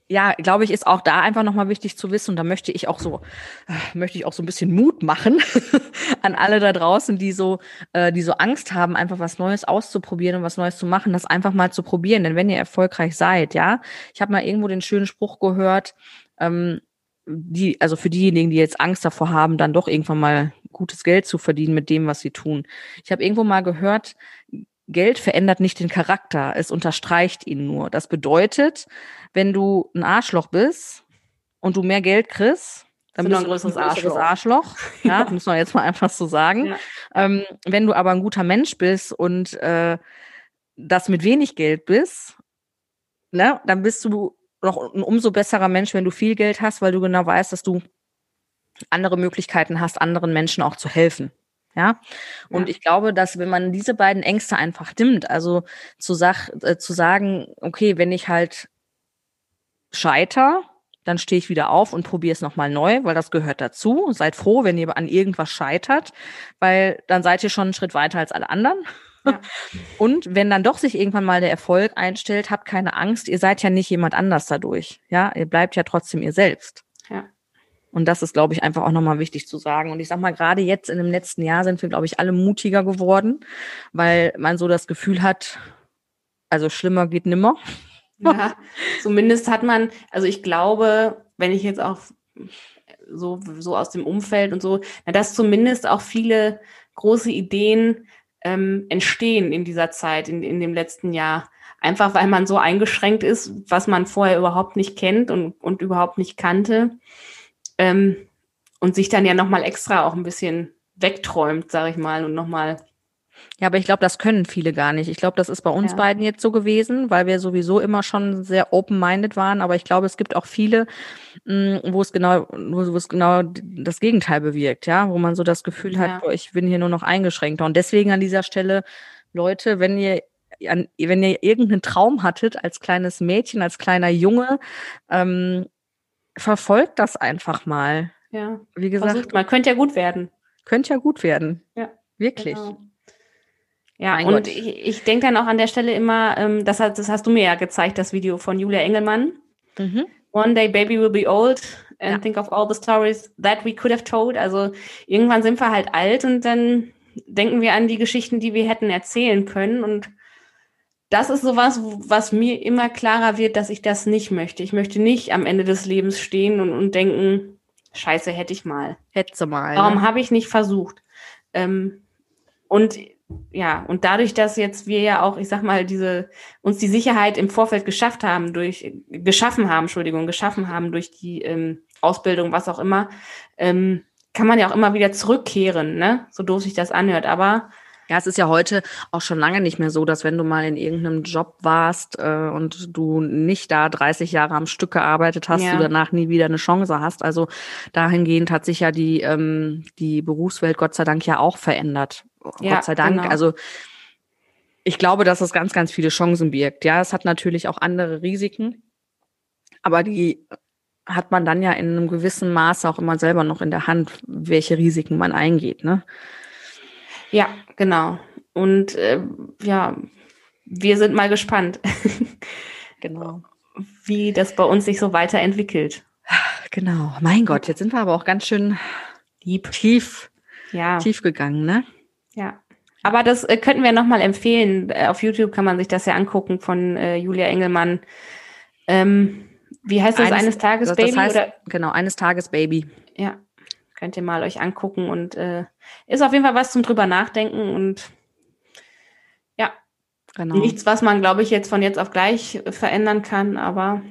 ja, 0.07 0.33
glaube 0.33 0.63
ich, 0.63 0.71
ist 0.71 0.85
auch 0.85 1.01
da 1.01 1.21
einfach 1.21 1.41
nochmal 1.43 1.67
wichtig 1.67 1.97
zu 1.97 2.11
wissen. 2.11 2.31
Und 2.31 2.35
da 2.37 2.43
möchte 2.43 2.71
ich 2.71 2.87
auch 2.87 2.99
so, 2.99 3.21
äh, 3.67 3.97
möchte 3.97 4.17
ich 4.17 4.25
auch 4.25 4.33
so 4.33 4.43
ein 4.43 4.45
bisschen 4.45 4.71
Mut 4.71 5.01
machen 5.01 5.41
an 6.21 6.35
alle 6.35 6.59
da 6.59 6.73
draußen, 6.73 7.17
die 7.17 7.31
so, 7.31 7.59
äh, 7.93 8.11
die 8.11 8.21
so 8.21 8.33
Angst 8.33 8.73
haben, 8.73 8.95
einfach 8.95 9.17
was 9.17 9.39
Neues 9.39 9.63
auszuprobieren 9.63 10.37
und 10.37 10.43
was 10.43 10.57
Neues 10.57 10.77
zu 10.77 10.85
machen, 10.85 11.13
das 11.13 11.25
einfach 11.25 11.53
mal 11.53 11.71
zu 11.71 11.81
probieren. 11.81 12.23
Denn 12.23 12.35
wenn 12.35 12.49
ihr 12.49 12.57
erfolgreich 12.57 13.17
seid, 13.17 13.55
ja, 13.55 13.81
ich 14.13 14.21
habe 14.21 14.31
mal 14.31 14.43
irgendwo 14.43 14.67
den 14.67 14.81
schönen 14.81 15.07
Spruch 15.07 15.39
gehört, 15.39 15.95
ähm, 16.39 16.81
die, 17.25 17.81
also 17.81 17.95
für 17.95 18.11
diejenigen, 18.11 18.51
die 18.51 18.57
jetzt 18.57 18.79
Angst 18.79 19.03
davor 19.03 19.31
haben, 19.31 19.57
dann 19.57 19.73
doch 19.73 19.87
irgendwann 19.87 20.19
mal 20.19 20.53
gutes 20.71 21.03
Geld 21.03 21.25
zu 21.25 21.39
verdienen 21.39 21.73
mit 21.73 21.89
dem, 21.89 22.05
was 22.05 22.19
sie 22.19 22.31
tun. 22.31 22.67
Ich 23.03 23.11
habe 23.11 23.23
irgendwo 23.23 23.43
mal 23.43 23.61
gehört, 23.61 24.15
Geld 24.87 25.17
verändert 25.17 25.59
nicht 25.59 25.79
den 25.79 25.89
Charakter, 25.89 26.53
es 26.55 26.69
unterstreicht 26.69 27.47
ihn 27.47 27.65
nur. 27.65 27.89
Das 27.89 28.07
bedeutet, 28.07 28.85
wenn 29.33 29.51
du 29.51 29.89
ein 29.95 30.03
Arschloch 30.03 30.47
bist 30.47 31.03
und 31.59 31.75
du 31.75 31.83
mehr 31.83 32.01
Geld 32.01 32.29
kriegst, 32.29 32.85
dann 33.15 33.27
Bist 33.27 33.39
du 33.39 33.45
ein 33.45 33.49
größeres 33.49 33.77
Arschloch. 33.77 34.17
Arschloch. 34.17 34.75
Ja, 35.03 35.27
muss 35.29 35.45
man 35.45 35.57
jetzt 35.57 35.73
mal 35.73 35.83
einfach 35.83 36.09
so 36.09 36.27
sagen. 36.27 36.65
Ja. 36.65 36.77
Ähm, 37.15 37.45
wenn 37.65 37.87
du 37.87 37.93
aber 37.93 38.11
ein 38.11 38.21
guter 38.21 38.43
Mensch 38.43 38.77
bist 38.77 39.13
und 39.13 39.53
äh, 39.53 39.97
das 40.75 41.07
mit 41.07 41.23
wenig 41.23 41.55
Geld 41.55 41.85
bist, 41.85 42.35
ne, 43.31 43.61
dann 43.65 43.83
bist 43.83 44.03
du 44.03 44.37
noch 44.61 44.93
ein 44.93 45.01
umso 45.01 45.31
besserer 45.31 45.69
Mensch, 45.69 45.93
wenn 45.93 46.03
du 46.03 46.11
viel 46.11 46.35
Geld 46.35 46.59
hast, 46.59 46.81
weil 46.81 46.91
du 46.91 46.99
genau 46.99 47.25
weißt, 47.25 47.53
dass 47.53 47.63
du 47.63 47.81
andere 48.89 49.17
Möglichkeiten 49.17 49.79
hast, 49.79 50.01
anderen 50.01 50.33
Menschen 50.33 50.61
auch 50.61 50.75
zu 50.75 50.89
helfen. 50.89 51.31
Ja. 51.75 51.99
Und 52.49 52.63
Ja. 52.63 52.67
ich 52.69 52.81
glaube, 52.81 53.13
dass 53.13 53.37
wenn 53.37 53.49
man 53.49 53.71
diese 53.71 53.93
beiden 53.93 54.23
Ängste 54.23 54.55
einfach 54.57 54.93
nimmt, 54.97 55.29
also 55.29 55.63
zu, 55.99 56.13
sag, 56.13 56.49
äh, 56.63 56.77
zu 56.77 56.93
sagen, 56.93 57.47
okay, 57.61 57.97
wenn 57.97 58.11
ich 58.11 58.27
halt 58.29 58.69
scheiter, 59.91 60.63
dann 61.03 61.17
stehe 61.17 61.37
ich 61.37 61.49
wieder 61.49 61.69
auf 61.69 61.93
und 61.93 62.03
probiere 62.03 62.33
es 62.33 62.41
nochmal 62.41 62.69
neu, 62.69 63.01
weil 63.03 63.13
das 63.13 63.29
gehört 63.31 63.61
dazu. 63.61 64.11
Seid 64.11 64.35
froh, 64.35 64.63
wenn 64.63 64.77
ihr 64.77 64.95
an 64.97 65.07
irgendwas 65.07 65.51
scheitert, 65.51 66.11
weil 66.59 67.03
dann 67.07 67.21
seid 67.23 67.43
ihr 67.43 67.49
schon 67.49 67.65
einen 67.65 67.73
Schritt 67.73 67.93
weiter 67.93 68.19
als 68.19 68.31
alle 68.31 68.49
anderen. 68.49 68.79
Ja. 69.25 69.39
Und 69.99 70.33
wenn 70.35 70.49
dann 70.49 70.63
doch 70.63 70.77
sich 70.77 70.97
irgendwann 70.97 71.25
mal 71.25 71.41
der 71.41 71.49
Erfolg 71.51 71.93
einstellt, 71.95 72.49
habt 72.51 72.67
keine 72.67 72.95
Angst, 72.95 73.27
ihr 73.27 73.39
seid 73.39 73.61
ja 73.63 73.69
nicht 73.69 73.89
jemand 73.89 74.13
anders 74.15 74.45
dadurch. 74.47 74.99
Ja, 75.09 75.31
ihr 75.35 75.45
bleibt 75.47 75.75
ja 75.75 75.83
trotzdem 75.83 76.21
ihr 76.21 76.33
selbst. 76.33 76.83
Ja. 77.09 77.25
Und 77.95 78.09
das 78.09 78.21
ist, 78.21 78.33
glaube 78.33 78.53
ich, 78.53 78.61
einfach 78.61 78.83
auch 78.83 78.91
nochmal 78.91 79.19
wichtig 79.19 79.47
zu 79.47 79.57
sagen. 79.57 79.89
Und 79.89 80.01
ich 80.01 80.09
sag 80.09 80.19
mal, 80.19 80.33
gerade 80.33 80.61
jetzt 80.61 80.89
in 80.89 80.97
dem 80.97 81.09
letzten 81.09 81.43
Jahr 81.43 81.63
sind 81.63 81.81
wir, 81.81 81.87
glaube 81.87 82.05
ich, 82.05 82.19
alle 82.19 82.33
mutiger 82.33 82.83
geworden, 82.83 83.39
weil 83.93 84.33
man 84.37 84.57
so 84.57 84.67
das 84.67 84.85
Gefühl 84.85 85.21
hat, 85.21 85.59
also 86.49 86.69
schlimmer 86.69 87.07
geht 87.07 87.25
nimmer. 87.25 87.55
Ja, 88.17 88.57
zumindest 89.01 89.47
hat 89.47 89.63
man, 89.63 89.91
also 90.11 90.27
ich 90.27 90.43
glaube, 90.43 91.25
wenn 91.37 91.53
ich 91.53 91.63
jetzt 91.63 91.79
auch 91.79 91.99
so, 93.09 93.39
so 93.59 93.77
aus 93.77 93.91
dem 93.91 94.05
Umfeld 94.05 94.51
und 94.51 94.61
so, 94.61 94.81
na, 95.05 95.13
dass 95.13 95.33
zumindest 95.33 95.87
auch 95.87 96.01
viele 96.01 96.59
große 96.95 97.31
Ideen 97.31 98.09
ähm, 98.43 98.87
entstehen 98.89 99.53
in 99.53 99.63
dieser 99.63 99.91
Zeit, 99.91 100.27
in, 100.27 100.43
in 100.43 100.59
dem 100.59 100.73
letzten 100.73 101.13
Jahr. 101.13 101.49
Einfach 101.79 102.13
weil 102.13 102.27
man 102.27 102.45
so 102.45 102.57
eingeschränkt 102.57 103.23
ist, 103.23 103.53
was 103.69 103.87
man 103.87 104.05
vorher 104.05 104.37
überhaupt 104.37 104.75
nicht 104.75 104.97
kennt 104.97 105.31
und, 105.31 105.53
und 105.61 105.81
überhaupt 105.81 106.17
nicht 106.17 106.35
kannte. 106.35 106.97
Ähm, 107.77 108.15
und 108.79 108.95
sich 108.95 109.09
dann 109.09 109.25
ja 109.25 109.33
nochmal 109.33 109.63
extra 109.63 110.05
auch 110.05 110.13
ein 110.13 110.23
bisschen 110.23 110.71
wegträumt, 110.95 111.71
sag 111.71 111.89
ich 111.89 111.97
mal, 111.97 112.23
und 112.25 112.33
nochmal 112.33 112.77
Ja, 113.59 113.67
aber 113.67 113.77
ich 113.77 113.85
glaube, 113.85 114.01
das 114.01 114.17
können 114.17 114.45
viele 114.45 114.73
gar 114.73 114.93
nicht. 114.93 115.09
Ich 115.09 115.17
glaube, 115.17 115.37
das 115.37 115.49
ist 115.49 115.61
bei 115.61 115.69
uns 115.69 115.91
Ja. 115.91 115.97
beiden 115.97 116.23
jetzt 116.23 116.41
so 116.41 116.51
gewesen, 116.51 117.09
weil 117.09 117.25
wir 117.25 117.39
sowieso 117.39 117.79
immer 117.79 118.03
schon 118.03 118.43
sehr 118.43 118.73
open-minded 118.73 119.35
waren. 119.35 119.61
Aber 119.61 119.75
ich 119.75 119.83
glaube, 119.83 120.05
es 120.05 120.17
gibt 120.17 120.35
auch 120.35 120.45
viele, 120.45 120.87
mh, 121.45 121.81
wo 121.91 122.01
es 122.01 122.11
genau, 122.13 122.47
wo, 122.51 122.81
es 122.97 123.09
genau 123.09 123.43
das 123.43 123.99
Gegenteil 123.99 124.41
bewirkt, 124.41 124.87
ja, 124.87 125.09
wo 125.09 125.17
man 125.17 125.35
so 125.35 125.43
das 125.43 125.63
Gefühl 125.63 125.99
hat, 125.99 126.09
Ja. 126.11 126.19
boah, 126.19 126.33
ich 126.33 126.51
bin 126.53 126.67
hier 126.67 126.79
nur 126.79 126.89
noch 126.89 127.03
eingeschränkter. 127.03 127.65
Und 127.65 127.75
deswegen 127.77 128.11
an 128.11 128.19
dieser 128.21 128.43
Stelle, 128.43 128.83
Leute, 129.33 129.79
wenn 129.79 129.97
ihr 129.97 130.21
wenn 130.59 131.21
ihr 131.23 131.43
irgendeinen 131.43 131.81
Traum 131.81 132.23
hattet 132.23 132.63
als 132.63 132.79
kleines 132.79 133.19
Mädchen, 133.19 133.61
als 133.61 133.77
kleiner 133.77 134.07
Junge, 134.09 134.59
ähm, 135.09 135.65
verfolgt 136.37 136.99
das 136.99 137.15
einfach 137.15 137.65
mal. 137.65 138.11
ja, 138.31 138.59
Wie 138.75 138.89
gesagt, 138.89 139.11
versucht 139.11 139.33
mal. 139.33 139.45
Könnte 139.45 139.69
ja 139.69 139.75
gut 139.75 139.95
werden. 139.95 140.29
könnte 140.65 140.93
ja 140.93 140.97
gut 140.99 141.23
werden. 141.23 141.63
Ja, 141.75 141.89
Wirklich. 142.17 142.55
Genau. 142.55 142.77
Ja, 143.97 144.15
Mein 144.15 144.25
und 144.27 144.33
Gott. 144.33 144.47
ich, 144.47 144.85
ich 144.85 145.03
denke 145.03 145.25
dann 145.27 145.37
auch 145.37 145.45
an 145.47 145.57
der 145.57 145.67
Stelle 145.67 145.93
immer, 145.93 146.37
ähm, 146.37 146.65
das, 146.65 146.77
das 146.77 147.07
hast 147.09 147.25
du 147.27 147.31
mir 147.31 147.43
ja 147.43 147.55
gezeigt, 147.55 147.97
das 147.97 148.11
Video 148.13 148.37
von 148.37 148.59
Julia 148.59 148.79
Engelmann. 148.81 149.33
Mhm. 149.77 150.05
One 150.31 150.53
day 150.53 150.67
baby 150.67 150.99
will 150.99 151.09
be 151.09 151.29
old 151.29 151.61
and 151.99 152.11
Ja. 152.11 152.17
think 152.17 152.35
of 152.37 152.51
all 152.51 152.67
the 152.67 152.75
stories 152.75 153.33
that 153.41 153.63
we 153.63 153.73
could 153.73 153.93
have 153.93 154.03
told. 154.03 154.35
Also 154.37 154.71
irgendwann 155.07 155.43
sind 155.43 155.59
wir 155.61 155.71
halt 155.71 155.93
alt 155.93 156.25
und 156.25 156.43
dann 156.43 156.91
denken 157.27 157.61
wir 157.61 157.71
an 157.73 157.87
die 157.87 157.97
Geschichten, 157.97 158.41
die 158.41 158.53
wir 158.53 158.67
hätten 158.67 158.89
erzählen 158.89 159.45
können. 159.45 159.81
Und 159.85 160.09
das 161.15 161.29
ist 161.29 161.43
sowas, 161.43 161.79
was 161.81 162.33
mir 162.33 162.61
immer 162.61 162.89
klarer 162.89 163.37
wird, 163.37 163.55
dass 163.55 163.69
ich 163.69 163.81
das 163.81 164.05
nicht 164.05 164.31
möchte. 164.31 164.63
Ich 164.63 164.73
möchte 164.73 165.01
nicht 165.01 165.31
am 165.31 165.45
Ende 165.45 165.63
des 165.63 165.85
Lebens 165.85 166.19
stehen 166.19 166.59
und, 166.59 166.73
und 166.73 166.93
denken, 166.93 167.57
scheiße, 167.93 168.31
hätte 168.31 168.51
ich 168.51 168.65
mal. 168.65 168.97
Hetze 169.11 169.45
mal. 169.45 169.77
Warum 169.77 169.95
ne? 169.95 170.01
habe 170.01 170.19
ich 170.19 170.29
nicht 170.29 170.49
versucht? 170.49 171.01
Ähm, 171.53 172.03
und 172.67 172.99
ja, 173.53 173.85
und 173.87 174.03
dadurch, 174.03 174.33
dass 174.33 174.57
jetzt 174.57 174.87
wir 174.87 174.99
ja 174.99 175.21
auch, 175.21 175.37
ich 175.37 175.47
sag 175.47 175.63
mal, 175.63 175.85
diese 175.85 176.29
uns 176.61 176.79
die 176.79 176.89
Sicherheit 176.89 177.37
im 177.37 177.49
Vorfeld 177.49 177.85
geschafft 177.85 178.25
haben, 178.25 178.51
durch 178.51 178.91
geschaffen 179.07 179.69
haben, 179.69 179.85
Entschuldigung, 179.85 180.27
geschaffen 180.27 180.67
haben 180.67 180.91
durch 180.91 181.11
die 181.11 181.43
ähm, 181.43 181.83
Ausbildung, 182.01 182.51
was 182.51 182.67
auch 182.67 182.77
immer, 182.77 183.07
ähm, 183.57 184.03
kann 184.33 184.47
man 184.47 184.59
ja 184.59 184.69
auch 184.69 184.75
immer 184.75 184.93
wieder 184.93 185.13
zurückkehren, 185.13 185.95
ne? 185.95 186.27
So 186.29 186.43
doof 186.43 186.63
sich 186.63 186.73
das 186.73 186.91
anhört. 186.91 187.25
Aber 187.25 187.69
Ja, 188.07 188.17
es 188.17 188.27
ist 188.27 188.37
ja 188.37 188.47
heute 188.47 188.83
auch 189.11 189.21
schon 189.21 189.39
lange 189.39 189.61
nicht 189.61 189.79
mehr 189.79 189.89
so, 189.89 190.05
dass 190.05 190.23
wenn 190.23 190.37
du 190.37 190.43
mal 190.43 190.63
in 190.65 190.77
irgendeinem 190.77 191.23
Job 191.23 191.57
warst 191.61 192.19
äh, 192.19 192.49
und 192.53 192.95
du 192.95 193.19
nicht 193.21 193.71
da 193.71 193.89
30 193.89 194.31
Jahre 194.31 194.53
am 194.53 194.67
Stück 194.67 194.91
gearbeitet 194.91 195.49
hast, 195.49 195.63
Ja. 195.63 195.73
du 195.75 195.79
danach 195.81 196.11
nie 196.11 196.29
wieder 196.29 196.45
eine 196.45 196.57
Chance 196.57 196.99
hast. 196.99 197.23
Also 197.23 197.47
dahingehend 197.93 198.51
hat 198.51 198.63
sich 198.65 198.79
ja 198.79 198.91
die, 198.91 199.21
ähm, 199.21 199.85
die 199.97 200.21
Berufswelt 200.21 200.77
Gott 200.77 200.93
sei 200.93 201.03
Dank 201.03 201.25
ja 201.25 201.39
auch 201.39 201.57
verändert. 201.57 202.25
Ja, 202.61 202.75
Gott 202.75 202.83
sei 202.83 202.93
Dank. 202.95 203.17
genau. 203.17 203.27
Also 203.29 203.53
ich 204.83 204.99
glaube, 204.99 205.23
dass 205.23 205.41
es 205.41 205.51
ganz, 205.51 205.73
ganz 205.73 205.91
viele 205.91 206.09
Chancen 206.09 206.51
birgt. 206.51 206.85
Ja, 206.85 207.01
es 207.01 207.11
hat 207.11 207.25
natürlich 207.25 207.67
auch 207.67 207.79
andere 207.79 208.21
Risiken, 208.21 208.83
aber 209.81 210.03
die 210.03 210.47
hat 211.07 211.31
man 211.31 211.43
dann 211.45 211.61
ja 211.63 211.71
in 211.71 211.97
einem 211.97 212.07
gewissen 212.07 212.53
Maße 212.53 212.87
auch 212.87 212.99
immer 212.99 213.17
selber 213.17 213.43
noch 213.43 213.61
in 213.61 213.71
der 213.71 213.87
Hand, 213.87 214.11
welche 214.27 214.77
Risiken 214.77 215.17
man 215.17 215.31
eingeht. 215.31 215.83
Ne? 215.83 216.03
Ja, 217.31 217.49
genau. 217.75 218.19
Und 218.53 218.95
äh, 218.95 219.21
ja, 219.63 219.97
wir 220.65 220.97
sind 220.97 221.13
mal 221.13 221.29
gespannt, 221.29 221.79
Genau. 223.01 223.41
wie 224.05 224.31
das 224.33 224.55
bei 224.55 224.63
uns 224.63 224.85
sich 224.85 224.99
so 224.99 225.13
weiterentwickelt. 225.13 226.03
Genau. 226.71 227.13
Mein 227.21 227.45
Gott, 227.45 227.67
jetzt 227.67 227.79
sind 227.79 227.93
wir 227.93 227.99
aber 227.99 228.15
auch 228.15 228.25
ganz 228.25 228.45
schön 228.47 228.77
Lieb. 229.43 229.69
tief, 229.71 230.31
Ja. 230.71 230.97
tief 230.97 231.21
gegangen, 231.21 231.65
ne? 231.65 231.83
Ja. 232.33 232.59
Aber 233.03 233.21
das 233.21 233.43
äh, 233.43 233.57
könnten 233.57 233.83
wir 233.83 233.91
nochmal 233.91 234.21
empfehlen. 234.21 234.89
Äh, 234.89 235.07
auf 235.07 235.21
YouTube 235.21 235.51
kann 235.51 235.65
man 235.65 235.77
sich 235.77 235.87
das 235.87 236.05
ja 236.07 236.15
angucken 236.15 236.59
von 236.59 236.97
äh, 236.97 237.17
Julia 237.17 237.45
Engelmann. 237.45 237.99
Ähm, 238.87 239.45
wie 239.83 240.01
heißt 240.01 240.17
das? 240.17 240.31
Eines, 240.31 240.57
Tages 240.57 240.87
das, 240.89 240.97
Baby? 240.97 241.11
das 241.11 241.17
heißt, 241.19 241.35
oder? 241.35 241.53
genau, 241.67 241.91
eines 241.91 242.15
Tages 242.15 242.49
Baby. 242.49 242.87
Ja. 243.15 243.37
Könnt 243.95 244.17
ihr 244.17 244.23
mal 244.23 244.43
euch 244.43 244.61
angucken 244.61 245.09
und 245.09 245.35
äh, 245.35 245.65
ist 246.07 246.21
auf 246.21 246.33
jeden 246.33 246.45
Fall 246.45 246.55
was 246.55 246.71
zum 246.71 246.81
drüber 246.83 247.07
nachdenken 247.07 247.73
und 247.73 248.09
ja, 249.57 249.71
Genau. 250.35 250.55
nichts, 250.55 250.85
was 250.85 251.01
man, 251.01 251.21
glaube 251.21 251.41
ich, 251.43 251.49
jetzt 251.49 251.69
von 251.69 251.81
jetzt 251.81 251.97
auf 251.99 252.11
gleich 252.11 252.61
verändern 252.69 253.21
kann, 253.21 253.57
aber 253.57 254.01